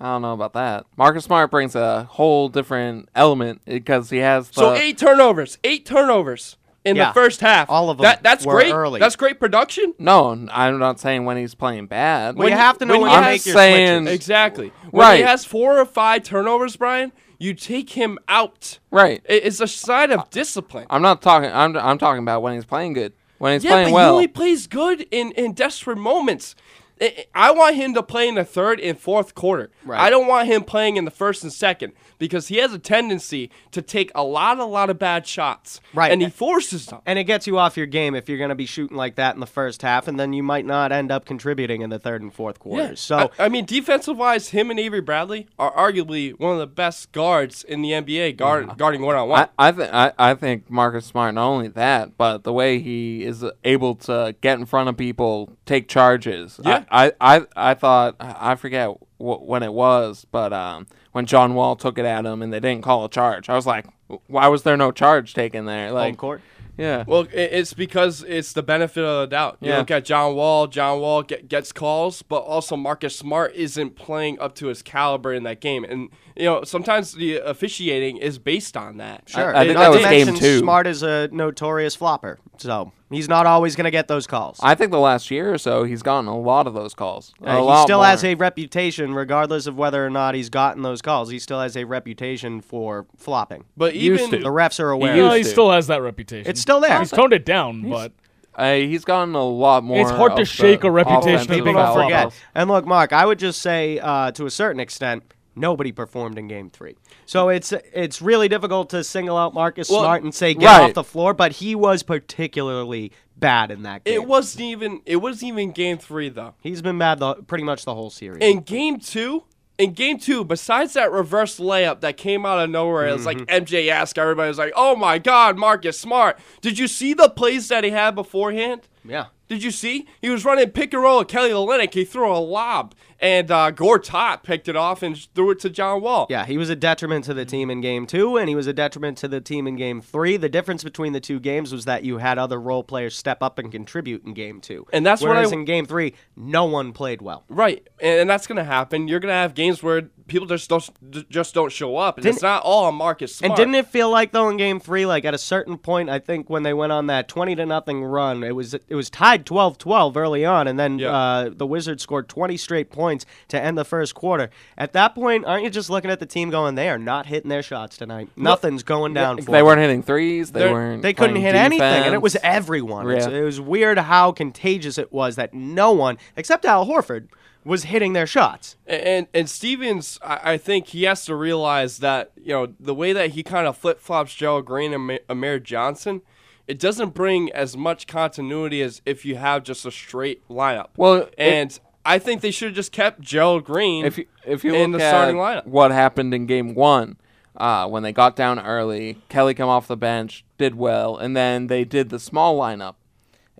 I 0.00 0.06
don't 0.06 0.22
know 0.22 0.32
about 0.32 0.54
that. 0.54 0.86
Marcus 0.96 1.24
Smart 1.24 1.50
brings 1.50 1.74
a 1.74 2.04
whole 2.04 2.48
different 2.48 3.08
element 3.14 3.60
because 3.66 4.08
he 4.10 4.18
has 4.18 4.48
the, 4.48 4.54
So 4.54 4.72
eight 4.74 4.96
turnovers, 4.98 5.58
eight 5.62 5.84
turnovers 5.84 6.56
in 6.84 6.96
Yeah, 6.96 7.08
the 7.08 7.12
first 7.14 7.40
half. 7.42 7.68
all 7.68 7.90
of 7.90 7.98
them 7.98 8.04
That, 8.04 8.22
that's 8.22 8.46
were 8.46 8.54
great. 8.54 8.72
early. 8.72 8.98
That's 9.00 9.16
great 9.16 9.38
production. 9.38 9.92
No, 9.98 10.30
I'm 10.50 10.78
not 10.78 10.98
saying 11.00 11.26
when 11.26 11.36
he's 11.36 11.54
playing 11.54 11.86
bad. 11.86 12.36
Well, 12.36 12.48
you 12.48 12.54
have 12.56 12.78
to 12.78 12.86
know 12.86 12.94
when, 12.94 13.02
when 13.02 13.10
you 13.10 13.16
you 13.16 13.20
make 13.22 13.40
have 13.40 13.46
your 13.46 13.54
saying- 13.54 14.02
switches. 14.04 14.14
Exactly. 14.14 14.72
When 14.90 15.16
he 15.18 15.22
has 15.22 15.44
four 15.44 15.78
or 15.78 15.84
five 15.84 16.22
turnovers, 16.22 16.76
Brian, 16.76 17.12
you 17.38 17.52
take 17.54 17.90
him 17.90 18.18
out. 18.28 18.78
Right. 18.90 19.20
It's 19.26 19.60
a 19.60 19.68
sign 19.68 20.10
of 20.12 20.30
discipline. 20.30 20.86
I'm 20.90 21.02
not 21.02 21.20
talking. 21.22 21.50
I'm 21.52 21.76
I'm 21.76 21.98
talking 21.98 22.22
about 22.22 22.40
when 22.42 22.54
he's 22.54 22.64
playing 22.66 22.94
good. 22.94 23.12
when 23.38 23.54
he's 23.54 23.64
yeah, 23.64 23.70
playing 23.72 23.88
but 23.88 23.94
well. 23.94 24.06
he 24.08 24.12
only 24.14 24.28
plays 24.28 24.66
good 24.66 25.06
in, 25.10 25.32
in 25.32 25.52
desperate 25.54 25.96
moments. 25.98 26.54
I- 27.00 27.24
I 27.34 27.50
want 27.52 27.76
him 27.76 27.94
to 27.94 28.02
play 28.02 28.28
in 28.28 28.34
the 28.34 28.44
third 28.44 28.78
and 28.80 28.98
fourth 28.98 29.34
quarter. 29.34 29.70
Right. 29.84 29.98
I 30.00 30.10
don't 30.10 30.26
want 30.26 30.46
him 30.48 30.62
playing 30.64 30.96
in 30.96 31.04
the 31.04 31.10
first 31.10 31.42
and 31.42 31.52
second 31.52 31.92
because 32.18 32.48
he 32.48 32.56
has 32.56 32.72
a 32.74 32.78
tendency 32.78 33.50
to 33.70 33.80
take 33.80 34.10
a 34.14 34.22
lot, 34.22 34.58
a 34.58 34.64
lot 34.64 34.90
of 34.90 34.98
bad 34.98 35.26
shots. 35.26 35.80
Right. 35.94 36.12
And 36.12 36.20
he 36.20 36.28
forces 36.28 36.86
them. 36.86 37.00
And 37.06 37.18
it 37.18 37.24
gets 37.24 37.46
you 37.46 37.56
off 37.58 37.76
your 37.76 37.86
game 37.86 38.14
if 38.14 38.28
you're 38.28 38.36
going 38.38 38.50
to 38.50 38.54
be 38.54 38.66
shooting 38.66 38.96
like 38.96 39.14
that 39.16 39.34
in 39.34 39.40
the 39.40 39.46
first 39.46 39.80
half, 39.82 40.06
and 40.08 40.20
then 40.20 40.32
you 40.34 40.42
might 40.42 40.66
not 40.66 40.92
end 40.92 41.10
up 41.10 41.24
contributing 41.24 41.80
in 41.80 41.88
the 41.90 41.98
third 41.98 42.20
and 42.20 42.32
fourth 42.34 42.58
quarters. 42.58 43.00
So 43.00 43.30
I, 43.38 43.46
I 43.46 43.48
mean, 43.48 43.64
defensive 43.64 44.16
wise, 44.18 44.50
him 44.50 44.70
and 44.70 44.78
Avery 44.78 45.00
Bradley 45.00 45.48
are 45.58 45.72
arguably 45.72 46.38
one 46.38 46.52
of 46.52 46.58
the 46.58 46.66
best 46.66 47.12
guards 47.12 47.64
in 47.64 47.80
the 47.80 47.92
NBA 47.92 48.36
guard, 48.36 48.76
guarding 48.76 49.00
one 49.02 49.16
on 49.16 49.28
one. 49.28 49.48
I, 49.58 49.68
I 49.68 49.72
think 49.72 49.90
I, 49.94 50.12
I 50.18 50.34
think 50.34 50.68
Marcus 50.70 51.06
Smart 51.06 51.34
not 51.34 51.46
only 51.48 51.68
that, 51.68 52.18
but 52.18 52.44
the 52.44 52.52
way 52.52 52.78
he 52.80 53.24
is 53.24 53.44
able 53.64 53.94
to 53.96 54.34
get 54.42 54.58
in 54.58 54.66
front 54.66 54.88
of 54.90 54.96
people, 54.98 55.56
take 55.64 55.88
charges. 55.88 56.60
Yeah. 56.62 56.84
I 56.90 57.12
I, 57.20 57.36
I, 57.38 57.46
I 57.56 57.74
thought 57.74 58.16
I 58.20 58.54
forget 58.54 58.88
wh- 59.18 59.42
when 59.42 59.62
it 59.62 59.72
was, 59.72 60.26
but 60.30 60.52
um, 60.52 60.86
when 61.12 61.26
John 61.26 61.54
Wall 61.54 61.76
took 61.76 61.98
it 61.98 62.04
at 62.04 62.24
him 62.26 62.42
and 62.42 62.52
they 62.52 62.60
didn't 62.60 62.82
call 62.82 63.04
a 63.04 63.08
charge, 63.08 63.48
I 63.48 63.54
was 63.54 63.66
like, 63.66 63.86
why 64.26 64.48
was 64.48 64.62
there 64.62 64.76
no 64.76 64.90
charge 64.92 65.34
taken 65.34 65.66
there? 65.66 65.92
Like 65.92 66.16
court. 66.16 66.40
Yeah. 66.78 67.04
Well, 67.06 67.26
it's 67.30 67.74
because 67.74 68.22
it's 68.22 68.54
the 68.54 68.62
benefit 68.62 69.04
of 69.04 69.20
the 69.20 69.26
doubt. 69.26 69.58
You 69.60 69.70
Yeah. 69.70 69.78
look 69.78 69.90
at 69.90 70.06
John 70.06 70.34
Wall. 70.34 70.66
John 70.66 71.00
Wall 71.00 71.22
get, 71.22 71.46
gets 71.46 71.72
calls, 71.72 72.22
but 72.22 72.38
also 72.38 72.74
Marcus 72.74 73.14
Smart 73.14 73.54
isn't 73.54 73.96
playing 73.96 74.40
up 74.40 74.54
to 74.54 74.68
his 74.68 74.80
caliber 74.80 75.34
in 75.34 75.42
that 75.42 75.60
game. 75.60 75.84
And 75.84 76.08
you 76.36 76.44
know, 76.46 76.64
sometimes 76.64 77.12
the 77.12 77.36
officiating 77.36 78.16
is 78.16 78.38
based 78.38 78.78
on 78.78 78.96
that. 78.96 79.28
Sure. 79.28 79.54
I 79.54 79.64
think 79.64 79.74
Not 79.74 79.92
that 79.92 79.98
to 79.98 80.08
was 80.16 80.26
game 80.26 80.34
two. 80.36 80.58
Smart 80.60 80.86
is 80.86 81.02
a 81.02 81.28
notorious 81.32 81.94
flopper, 81.96 82.38
so 82.56 82.92
he's 83.10 83.28
not 83.28 83.44
always 83.46 83.76
going 83.76 83.84
to 83.84 83.90
get 83.90 84.08
those 84.08 84.26
calls. 84.26 84.58
I 84.62 84.74
think 84.74 84.90
the 84.92 84.98
last 85.00 85.30
year 85.30 85.52
or 85.52 85.58
so 85.58 85.84
he's 85.84 86.02
gotten 86.02 86.26
a 86.28 86.38
lot 86.38 86.66
of 86.66 86.74
those 86.74 86.94
calls. 86.94 87.32
A 87.42 87.48
Uh, 87.50 87.56
he 87.56 87.62
lot 87.62 87.82
still 87.82 87.98
more. 87.98 88.06
has 88.06 88.24
a 88.24 88.34
reputation, 88.34 89.14
regardless 89.14 89.66
of 89.66 89.76
whether 89.76 90.04
or 90.04 90.10
not 90.10 90.34
he's 90.34 90.48
gotten 90.50 90.82
those 90.82 91.02
calls. 91.02 91.30
He 91.30 91.38
still 91.38 91.60
has 91.60 91.76
a 91.76 91.84
reputation 91.84 92.60
for 92.60 93.06
flopping. 93.16 93.64
But 93.76 93.94
Used 93.94 94.24
even 94.24 94.38
to. 94.40 94.44
the 94.44 94.50
refs 94.50 94.80
are 94.80 94.90
aware. 94.90 95.14
used 95.16 95.26
No, 95.28 95.34
he 95.34 95.42
still 95.44 95.70
has 95.70 95.86
that 95.88 96.02
reputation. 96.02 96.48
It's 96.50 96.60
still 96.60 96.80
there. 96.80 96.98
He's 96.98 97.10
toned 97.10 97.32
it 97.32 97.44
down, 97.44 97.88
but 97.90 98.12
Uh, 98.54 98.74
he's 98.74 99.04
gotten 99.04 99.34
a 99.34 99.44
lot 99.44 99.84
more. 99.84 100.00
It's 100.00 100.10
hard 100.10 100.36
to 100.36 100.44
shake 100.44 100.82
a 100.84 100.90
reputation 100.90 101.46
People 101.46 101.72
don't 101.72 101.94
forget. 101.94 102.32
And 102.54 102.68
look, 102.68 102.84
Mark, 102.86 103.12
I 103.12 103.24
would 103.24 103.38
just 103.38 103.62
say 103.62 103.98
uh, 104.00 104.32
to 104.32 104.44
a 104.44 104.50
certain 104.50 104.80
extent, 104.80 105.22
nobody 105.54 105.92
performed 105.92 106.36
in 106.36 106.48
Game 106.48 106.68
Three. 106.68 106.96
So 107.30 107.48
it's 107.48 107.72
it's 107.92 108.20
really 108.20 108.48
difficult 108.48 108.90
to 108.90 109.04
single 109.04 109.36
out 109.36 109.54
Marcus 109.54 109.88
Well, 109.88 110.00
Smart 110.00 110.24
and 110.24 110.34
say 110.34 110.52
get 110.52 110.66
right. 110.66 110.82
off 110.88 110.94
the 110.94 111.04
floor, 111.04 111.32
but 111.32 111.52
he 111.52 111.76
was 111.76 112.02
particularly 112.02 113.12
bad 113.36 113.70
in 113.70 113.84
that 113.84 114.02
game. 114.02 114.14
it 114.14 114.26
wasn't 114.26 114.62
even 114.62 115.00
it 115.06 115.14
wasn't 115.14 115.52
even 115.52 115.70
game 115.70 115.96
three 115.96 116.28
though. 116.28 116.54
He's 116.60 116.82
been 116.82 116.98
bad 116.98 117.20
the, 117.20 117.34
pretty 117.34 117.62
much 117.62 117.84
the 117.84 117.94
whole 117.94 118.10
series. 118.10 118.42
In 118.42 118.62
game 118.62 118.98
two, 118.98 119.44
in 119.78 119.92
game 119.92 120.18
two, 120.18 120.44
besides 120.44 120.94
that 120.94 121.12
reverse 121.12 121.60
layup 121.60 122.00
that 122.00 122.16
came 122.16 122.44
out 122.44 122.58
of 122.58 122.68
nowhere, 122.68 123.06
it 123.06 123.12
was 123.12 123.26
like 123.26 123.38
Mm-hmm. 123.38 123.64
MJ 123.64 123.88
asked 123.90 124.18
everybody 124.18 124.48
was 124.48 124.58
like, 124.58 124.72
"Oh 124.74 124.96
my 124.96 125.18
God, 125.18 125.56
Marcus 125.56 126.00
Smart! 126.00 126.36
Did 126.60 126.80
you 126.80 126.88
see 126.88 127.14
the 127.14 127.28
plays 127.30 127.68
that 127.68 127.84
he 127.84 127.90
had 127.90 128.16
beforehand? 128.16 128.88
Yeah. 129.04 129.26
Did 129.48 129.64
you 129.64 129.72
see? 129.72 130.06
He 130.22 130.30
was 130.30 130.44
running 130.44 130.70
pick 130.70 130.94
and 130.94 131.02
roll 131.02 131.18
with 131.18 131.26
Kelly 131.26 131.50
Olynyk. 131.50 131.92
He 131.92 132.04
threw 132.04 132.30
a 132.32 132.38
lob, 132.38 132.94
and 133.18 133.50
uh, 133.50 133.72
Gortat 133.72 134.44
picked 134.44 134.68
it 134.68 134.76
off 134.76 135.02
and 135.02 135.16
threw 135.34 135.50
it 135.50 135.58
to 135.60 135.70
John 135.70 136.02
Wall. 136.02 136.28
Yeah, 136.30 136.46
he 136.46 136.56
was 136.56 136.70
a 136.70 136.76
detriment 136.76 137.24
to 137.24 137.34
the 137.34 137.44
team 137.44 137.68
in 137.68 137.80
game 137.80 138.06
two, 138.06 138.36
and 138.36 138.48
he 138.48 138.54
was 138.54 138.68
a 138.68 138.72
detriment 138.72 139.18
to 139.18 139.28
the 139.28 139.40
team 139.40 139.66
in 139.66 139.74
game 139.74 140.00
three. 140.02 140.36
The 140.36 140.48
difference 140.48 140.84
between 140.84 141.14
the 141.14 141.20
two 141.20 141.40
games 141.40 141.72
was 141.72 141.84
that 141.86 142.04
you 142.04 142.18
had 142.18 142.38
other 142.38 142.60
role 142.60 142.84
players 142.84 143.16
step 143.16 143.42
up 143.42 143.58
and 143.58 143.72
contribute 143.72 144.24
in 144.24 144.34
game 144.34 144.60
two. 144.60 144.86
And 144.92 145.04
that's 145.04 145.20
what 145.20 145.32
I- 145.32 145.34
Whereas 145.34 145.50
in 145.50 145.64
game 145.64 145.84
three, 145.84 146.14
no 146.36 146.66
one 146.66 146.92
played 146.92 147.20
well. 147.20 147.42
Right, 147.48 147.84
and, 148.00 148.20
and 148.20 148.30
that's 148.30 148.46
gonna 148.46 148.62
happen. 148.62 149.08
You're 149.08 149.18
gonna 149.20 149.32
have 149.32 149.54
games 149.54 149.82
where 149.82 150.10
people 150.30 150.46
just 150.46 150.68
don't 150.70 151.28
just 151.28 151.52
don't 151.52 151.70
show 151.70 151.96
up, 151.98 152.16
and 152.16 152.24
it's 152.24 152.36
Didn't- 152.38 152.42
not 152.44 152.62
all 152.62 152.84
on 152.86 152.94
Marcus 152.94 153.34
Smart. 153.36 153.50
And 153.50 153.56
didn't 153.56 153.74
it 153.74 153.86
feel 153.88 154.08
like 154.10 154.32
though 154.32 154.48
in 154.48 154.56
game 154.56 154.80
three, 154.80 155.04
like 155.04 155.24
at 155.26 155.34
a 155.34 155.38
certain 155.38 155.76
point, 155.76 156.08
I 156.08 156.18
think 156.18 156.48
when 156.48 156.62
they 156.62 156.72
went 156.72 156.92
on 156.92 157.06
that 157.08 157.28
twenty 157.28 157.54
to 157.56 157.66
nothing 157.66 158.02
run, 158.02 158.42
it 158.42 158.54
was 158.54 158.72
it 158.74 158.94
was 158.94 159.10
tied 159.10 159.44
12-12 159.44 160.16
early 160.16 160.44
on, 160.44 160.66
and 160.66 160.78
then 160.78 160.98
Yeah. 160.98 161.12
uh, 161.14 161.50
the 161.54 161.66
Wizards 161.66 162.02
scored 162.02 162.28
twenty 162.28 162.56
straight 162.56 162.90
points 162.90 163.26
to 163.48 163.60
end 163.60 163.76
the 163.76 163.84
first 163.84 164.14
quarter. 164.14 164.48
At 164.78 164.92
that 164.94 165.14
point, 165.14 165.44
aren't 165.44 165.64
you 165.64 165.70
just 165.70 165.90
looking 165.90 166.10
at 166.10 166.20
the 166.20 166.26
team 166.26 166.48
going, 166.50 166.76
they 166.76 166.88
are 166.88 166.98
not 166.98 167.26
hitting 167.26 167.50
their 167.50 167.62
shots 167.62 167.96
tonight. 167.98 168.28
Nothing's 168.36 168.82
going 168.82 169.12
down 169.12 169.36
for 169.38 169.50
They 169.50 169.58
them. 169.58 169.66
weren't 169.66 169.80
hitting 169.80 170.02
threes. 170.02 170.52
They 170.52 170.60
They're- 170.60 170.72
weren't. 170.72 171.02
They 171.02 171.12
couldn't 171.12 171.34
playing 171.34 171.46
hit 171.46 171.54
anything, 171.56 171.82
and 171.82 172.14
it 172.14 172.22
was 172.22 172.36
everyone. 172.42 173.08
Yeah. 173.08 173.28
It 173.28 173.42
was 173.44 173.60
weird 173.60 173.98
how 173.98 174.32
contagious 174.32 174.96
it 174.96 175.12
was 175.12 175.36
that 175.36 175.52
no 175.52 175.92
one, 175.92 176.16
except 176.36 176.64
Al 176.64 176.86
Horford, 176.86 177.28
was 177.64 177.84
hitting 177.84 178.12
their 178.14 178.26
shots. 178.26 178.76
And 178.86 179.26
and 179.34 179.48
Stevens, 179.48 180.18
I, 180.22 180.52
I 180.52 180.56
think 180.58 180.88
he 180.88 181.04
has 181.04 181.24
to 181.26 181.34
realize 181.34 181.98
that 181.98 182.30
you 182.36 182.52
know 182.52 182.72
the 182.80 182.94
way 182.94 183.12
that 183.12 183.30
he 183.30 183.42
kind 183.42 183.66
of 183.66 183.76
flip 183.76 184.00
flops 184.00 184.34
Gerald 184.34 184.64
Green 184.66 184.92
and 184.94 185.06
Ma- 185.06 185.16
Amir 185.28 185.58
Johnson, 185.58 186.22
it 186.66 186.78
doesn't 186.78 187.14
bring 187.14 187.50
as 187.52 187.76
much 187.76 188.06
continuity 188.06 188.82
as 188.82 189.02
if 189.04 189.24
you 189.24 189.36
have 189.36 189.62
just 189.64 189.84
a 189.84 189.90
straight 189.90 190.46
lineup. 190.48 190.88
Well, 190.96 191.14
it- 191.22 191.34
and 191.38 191.80
I 192.04 192.18
think 192.18 192.40
they 192.40 192.50
should 192.50 192.68
have 192.68 192.76
just 192.76 192.92
kept 192.92 193.20
Gerald 193.20 193.64
Green 193.64 194.06
if 194.06 194.16
you 194.18 194.26
if 194.46 194.64
you 194.64 194.74
in 194.74 194.92
look 194.92 195.00
the 195.00 195.04
at 195.06 195.10
starting 195.10 195.36
lineup. 195.36 195.66
what 195.66 195.90
happened 195.90 196.32
in 196.32 196.46
game 196.46 196.74
one, 196.74 197.16
uh, 197.58 197.86
when 197.86 198.02
they 198.02 198.12
got 198.12 198.36
down 198.36 198.58
early, 198.58 199.18
Kelly 199.28 199.52
come 199.52 199.68
off 199.68 199.86
the 199.86 199.98
bench, 199.98 200.42
did 200.56 200.76
well, 200.76 201.18
and 201.18 201.36
then 201.36 201.66
they 201.66 201.84
did 201.84 202.08
the 202.08 202.18
small 202.18 202.58
lineup, 202.58 202.94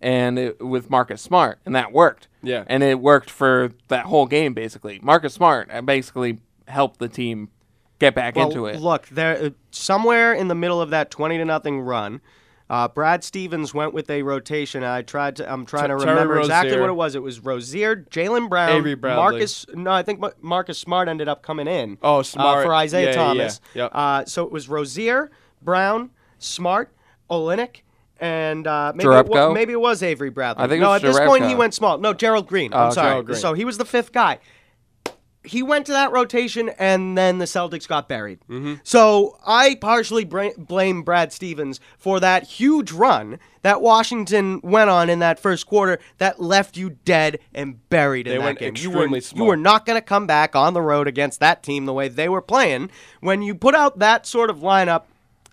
and 0.01 0.38
it, 0.38 0.61
with 0.64 0.88
Marcus 0.90 1.20
Smart, 1.22 1.59
and 1.66 1.74
that 1.74 1.92
worked. 1.92 2.28
Yeah. 2.42 2.64
and 2.68 2.82
it 2.82 3.01
worked 3.01 3.28
for 3.28 3.72
that 3.88 4.07
whole 4.07 4.26
game 4.26 4.55
basically. 4.55 4.98
Marcus 5.03 5.34
Smart 5.34 5.68
uh, 5.70 5.82
basically 5.82 6.38
helped 6.68 6.98
the 6.98 7.09
team 7.09 7.48
get 7.98 8.14
back 8.14 8.34
Well, 8.36 8.48
into 8.48 8.66
it. 8.66 8.80
Look, 8.80 9.09
there 9.09 9.36
uh, 9.44 9.51
somewhere 9.70 10.32
in 10.32 10.48
the 10.48 10.55
middle 10.55 10.80
of 10.80 10.90
that 10.90 11.11
twenty 11.11 11.36
to 11.36 11.44
nothing 11.44 11.80
run, 11.82 12.22
uh, 12.70 12.88
Brad 12.88 13.22
Stevens 13.24 13.74
went 13.74 13.92
with 13.92 14.09
a 14.09 14.22
rotation. 14.22 14.82
I 14.84 15.03
tried 15.03 15.36
to. 15.36 15.53
I'm 15.53 15.66
trying 15.66 15.90
to 15.90 15.98
Terry 15.98 16.11
remember 16.12 16.38
exactly 16.38 16.70
Rozier. 16.70 16.80
what 16.80 16.88
it 16.90 16.94
was. 16.94 17.14
It 17.14 17.22
was 17.22 17.40
Rozier, 17.40 17.96
Jaylen 17.96 18.48
Brown, 18.48 18.70
Avery 18.70 18.94
Bradley. 18.94 19.20
Marcus. 19.22 19.66
No, 19.74 19.90
I 19.90 20.03
think 20.03 20.24
Marcus 20.40 20.78
Smart 20.78 21.09
ended 21.09 21.28
up 21.28 21.42
coming 21.42 21.66
in. 21.68 21.98
Oh, 22.03 22.20
uh, 22.20 22.22
Smart. 22.22 22.64
for 22.64 22.74
Isaiah 22.74 23.07
Yeah, 23.07 23.11
yeah, 23.11 23.14
Thomas. 23.16 23.61
yeah. 23.74 23.82
Yep. 23.82 23.90
Uh, 23.94 24.24
so 24.24 24.44
it 24.46 24.53
was 24.53 24.68
Rozier, 24.70 25.30
Brown, 25.61 26.11
Smart, 26.38 26.90
Olynyk. 27.30 27.82
And 28.21 28.66
uh, 28.66 28.93
maybe, 28.95 29.09
it 29.09 29.53
maybe 29.55 29.73
it 29.73 29.81
was 29.81 30.03
Avery 30.03 30.29
Bradley. 30.29 30.62
I 30.62 30.68
think 30.68 30.83
it 30.83 30.85
no, 30.85 30.93
at 30.93 31.01
this 31.03 31.18
point 31.18 31.47
he 31.47 31.55
went 31.55 31.73
small. 31.73 31.97
No, 31.97 32.12
Gerald 32.12 32.47
Green. 32.47 32.73
I'm 32.75 32.89
okay. 32.89 32.95
sorry. 32.95 33.23
Green. 33.23 33.39
So 33.39 33.55
he 33.55 33.64
was 33.64 33.79
the 33.79 33.87
fifth 33.87 34.12
guy 34.12 34.41
he 35.43 35.62
went 35.62 35.87
to 35.87 35.93
that 35.93 36.12
rotation 36.12 36.68
and 36.79 37.16
then 37.16 37.39
the 37.39 37.47
Celtics 37.47 37.89
got 37.89 38.09
buried. 38.09 38.41
Mm-hmm. 38.49 38.75
So 38.83 39.39
I 39.47 39.75
partially 39.77 40.25
bra- 40.25 40.51
blame 40.59 41.03
Brad 41.03 41.33
Stevens 41.33 41.81
for 41.97 42.21
that 42.21 42.45
huge 42.45 42.93
run 42.93 43.39
that 43.62 43.81
Washington 43.81 44.61
went 44.62 44.91
on 44.91 45.09
in 45.09 45.21
that 45.21 45.41
first 45.41 45.66
quarter 45.66 45.99
that 46.18 46.41
left 46.41 46.77
you 46.77 46.91
dead 46.91 47.39
and 47.55 47.89
buried 47.89 48.27
in 48.27 48.33
They 48.35 48.39
that 48.39 48.45
went 48.45 48.59
game. 48.59 48.75
You 48.77 48.91
extremely 48.91 49.18
were, 49.18 49.21
small. 49.21 49.39
you 49.39 49.49
were 49.49 49.57
not 49.57 49.87
going 49.87 49.97
to 49.97 50.05
come 50.05 50.27
back 50.27 50.55
on 50.55 50.75
the 50.75 50.83
road 50.83 51.09
against 51.09 51.41
that 51.41 51.62
team 51.62 51.87
the 51.87 51.95
way 51.95 52.09
they 52.09 52.29
were 52.29 52.43
playing. 52.43 52.91
When 53.21 53.41
you 53.41 53.55
put 53.55 53.75
out 53.75 53.99
that 53.99 54.27
sort 54.27 54.51
of 54.51 54.59
lineup, 54.59 55.05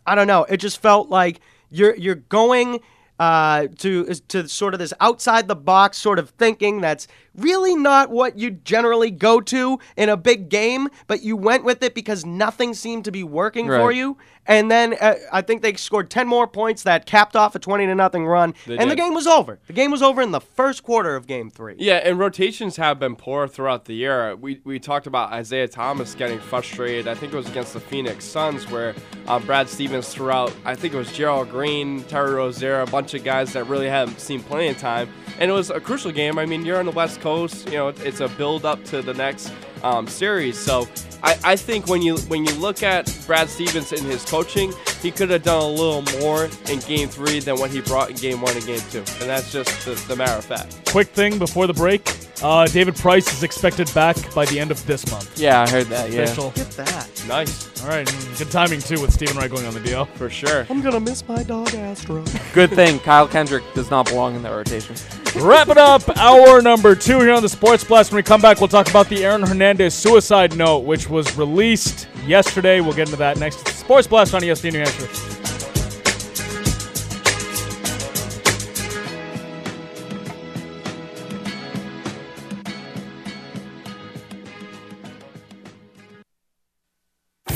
I 0.05 0.15
don't 0.15 0.27
know. 0.27 0.43
It 0.45 0.57
just 0.57 0.81
felt 0.81 1.09
like 1.09 1.39
you're 1.69 1.95
you're 1.95 2.15
going 2.15 2.79
uh, 3.19 3.67
to 3.79 4.05
to 4.05 4.47
sort 4.47 4.73
of 4.73 4.79
this 4.79 4.93
outside 4.99 5.47
the 5.47 5.55
box 5.55 5.97
sort 5.97 6.19
of 6.19 6.29
thinking 6.31 6.81
that's 6.81 7.07
really 7.35 7.75
not 7.75 8.09
what 8.09 8.37
you 8.37 8.49
generally 8.51 9.11
go 9.11 9.39
to 9.39 9.79
in 9.95 10.09
a 10.09 10.17
big 10.17 10.49
game, 10.49 10.89
but 11.05 11.21
you 11.21 11.37
went 11.37 11.63
with 11.63 11.83
it 11.83 11.93
because 11.93 12.25
nothing 12.25 12.73
seemed 12.73 13.05
to 13.05 13.11
be 13.11 13.23
working 13.23 13.67
for 13.67 13.91
you. 13.91 14.17
And 14.47 14.71
then 14.71 14.95
uh, 14.99 15.15
I 15.31 15.41
think 15.41 15.61
they 15.61 15.73
scored 15.73 16.09
ten 16.09 16.27
more 16.27 16.47
points 16.47 16.83
that 16.83 17.05
capped 17.05 17.35
off 17.35 17.53
a 17.53 17.59
twenty 17.59 17.85
to 17.85 17.93
nothing 17.95 18.25
run, 18.25 18.53
They 18.65 18.77
and 18.77 18.89
the 18.89 18.95
game 18.95 19.13
was 19.13 19.27
over. 19.27 19.59
The 19.67 19.73
game 19.73 19.91
was 19.91 20.01
over 20.01 20.21
in 20.21 20.31
the 20.31 20.39
first 20.39 20.83
quarter 20.83 21.15
of 21.15 21.27
Game 21.27 21.49
Three. 21.49 21.75
Yeah, 21.77 21.97
and 21.97 22.17
rotations 22.17 22.77
have 22.77 22.97
been 22.97 23.15
poor 23.15 23.47
throughout 23.47 23.85
the 23.85 23.93
year. 23.93 24.35
We, 24.35 24.61
we 24.63 24.79
talked 24.79 25.05
about 25.05 25.33
Isaiah 25.33 25.67
Thomas 25.67 26.15
getting 26.15 26.39
frustrated. 26.39 27.07
I 27.09 27.13
think 27.13 27.33
it 27.33 27.35
was 27.35 27.49
against 27.49 27.73
the 27.73 27.81
Phoenix 27.81 28.23
Suns 28.23 28.69
where 28.71 28.95
um, 29.27 29.45
Brad 29.45 29.67
Stevens 29.67 30.07
threw 30.07 30.31
out, 30.31 30.53
I 30.63 30.75
think 30.75 30.93
it 30.93 30.97
was 30.97 31.11
Gerald 31.11 31.49
Green, 31.49 32.03
Terry 32.05 32.33
Rozier, 32.33 32.81
a 32.81 32.87
bunch 32.87 33.06
of 33.13 33.23
guys 33.23 33.53
that 33.53 33.65
really 33.65 33.87
haven't 33.87 34.19
seen 34.19 34.41
playing 34.41 34.75
time. 34.75 35.09
And 35.39 35.49
it 35.49 35.53
was 35.53 35.69
a 35.69 35.79
crucial 35.79 36.11
game. 36.11 36.39
I 36.39 36.45
mean, 36.45 36.65
you're 36.65 36.79
on 36.79 36.85
the 36.85 36.91
West 36.91 37.21
Coast, 37.21 37.67
you 37.67 37.75
know, 37.75 37.89
it's 37.89 38.19
a 38.19 38.27
build 38.27 38.65
up 38.65 38.83
to 38.85 39.01
the 39.01 39.13
next 39.13 39.53
um, 39.83 40.07
series. 40.07 40.57
So 40.57 40.87
I, 41.23 41.37
I 41.43 41.55
think 41.55 41.87
when 41.87 42.01
you 42.01 42.17
when 42.27 42.45
you 42.45 42.53
look 42.55 42.83
at 42.83 43.15
Brad 43.25 43.49
Stevens 43.49 43.91
and 43.91 44.01
his 44.01 44.23
coaching, 44.25 44.73
he 45.01 45.11
could 45.11 45.29
have 45.29 45.43
done 45.43 45.61
a 45.61 45.67
little 45.67 46.01
more 46.19 46.45
in 46.69 46.79
game 46.79 47.07
three 47.07 47.39
than 47.39 47.59
what 47.59 47.69
he 47.69 47.81
brought 47.81 48.09
in 48.09 48.15
game 48.15 48.41
one 48.41 48.55
and 48.55 48.65
game 48.65 48.81
two. 48.91 48.99
And 48.99 49.29
that's 49.29 49.51
just 49.51 49.85
the, 49.85 49.93
the 50.07 50.15
matter 50.15 50.37
of 50.37 50.45
fact. 50.45 50.91
Quick 50.91 51.09
thing 51.09 51.37
before 51.37 51.67
the 51.67 51.73
break. 51.73 52.07
Uh, 52.43 52.67
David 52.67 52.95
Price 52.95 53.33
is 53.33 53.43
expected 53.43 53.91
back 53.95 54.15
by 54.33 54.45
the 54.45 54.59
end 54.59 54.69
of 54.69 54.85
this 54.85 55.09
month. 55.09 55.39
Yeah, 55.39 55.61
I 55.61 55.69
heard 55.69 55.87
that. 55.87 56.11
Yeah. 56.11 56.21
Official. 56.21 56.51
Get 56.51 56.69
that. 56.71 57.25
Nice. 57.27 57.81
All 57.81 57.89
right, 57.89 58.05
good 58.37 58.51
timing 58.51 58.79
too 58.79 59.01
with 59.01 59.11
Steven 59.11 59.37
Wright 59.37 59.49
going 59.49 59.65
on 59.65 59.73
the 59.73 59.79
deal. 59.79 60.05
For 60.05 60.29
sure. 60.29 60.65
I'm 60.69 60.81
gonna 60.81 60.99
miss 60.99 61.27
my 61.27 61.43
dog 61.43 61.73
Astro. 61.73 62.23
Good 62.53 62.71
thing 62.71 62.99
Kyle 62.99 63.27
Kendrick 63.27 63.63
does 63.73 63.89
not 63.89 64.07
belong 64.07 64.35
in 64.35 64.43
the 64.43 64.51
rotation. 64.51 64.95
Wrap 65.35 65.69
it 65.69 65.77
up. 65.77 66.07
Hour 66.17 66.61
number 66.61 66.95
two 66.95 67.19
here 67.19 67.33
on 67.33 67.41
the 67.41 67.49
Sports 67.49 67.83
Blast. 67.83 68.11
When 68.11 68.17
we 68.17 68.23
come 68.23 68.41
back, 68.41 68.59
we'll 68.59 68.67
talk 68.67 68.89
about 68.89 69.09
the 69.09 69.23
Aaron 69.25 69.43
Hernandez 69.43 69.93
suicide 69.93 70.55
note, 70.55 70.79
which 70.79 71.09
was 71.09 71.37
released 71.37 72.07
yesterday. 72.25 72.81
We'll 72.81 72.93
get 72.93 73.07
into 73.07 73.17
that 73.17 73.37
next. 73.37 73.67
Sports 73.67 74.07
Blast 74.07 74.33
on 74.33 74.41
ESPN 74.41 74.73
New 74.73 74.79
Hampshire. 74.79 75.36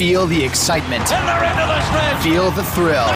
Feel 0.02 0.26
the 0.26 0.44
excitement. 0.44 1.08
Feel 2.24 2.50
the 2.50 2.64
thrill. 2.74 3.06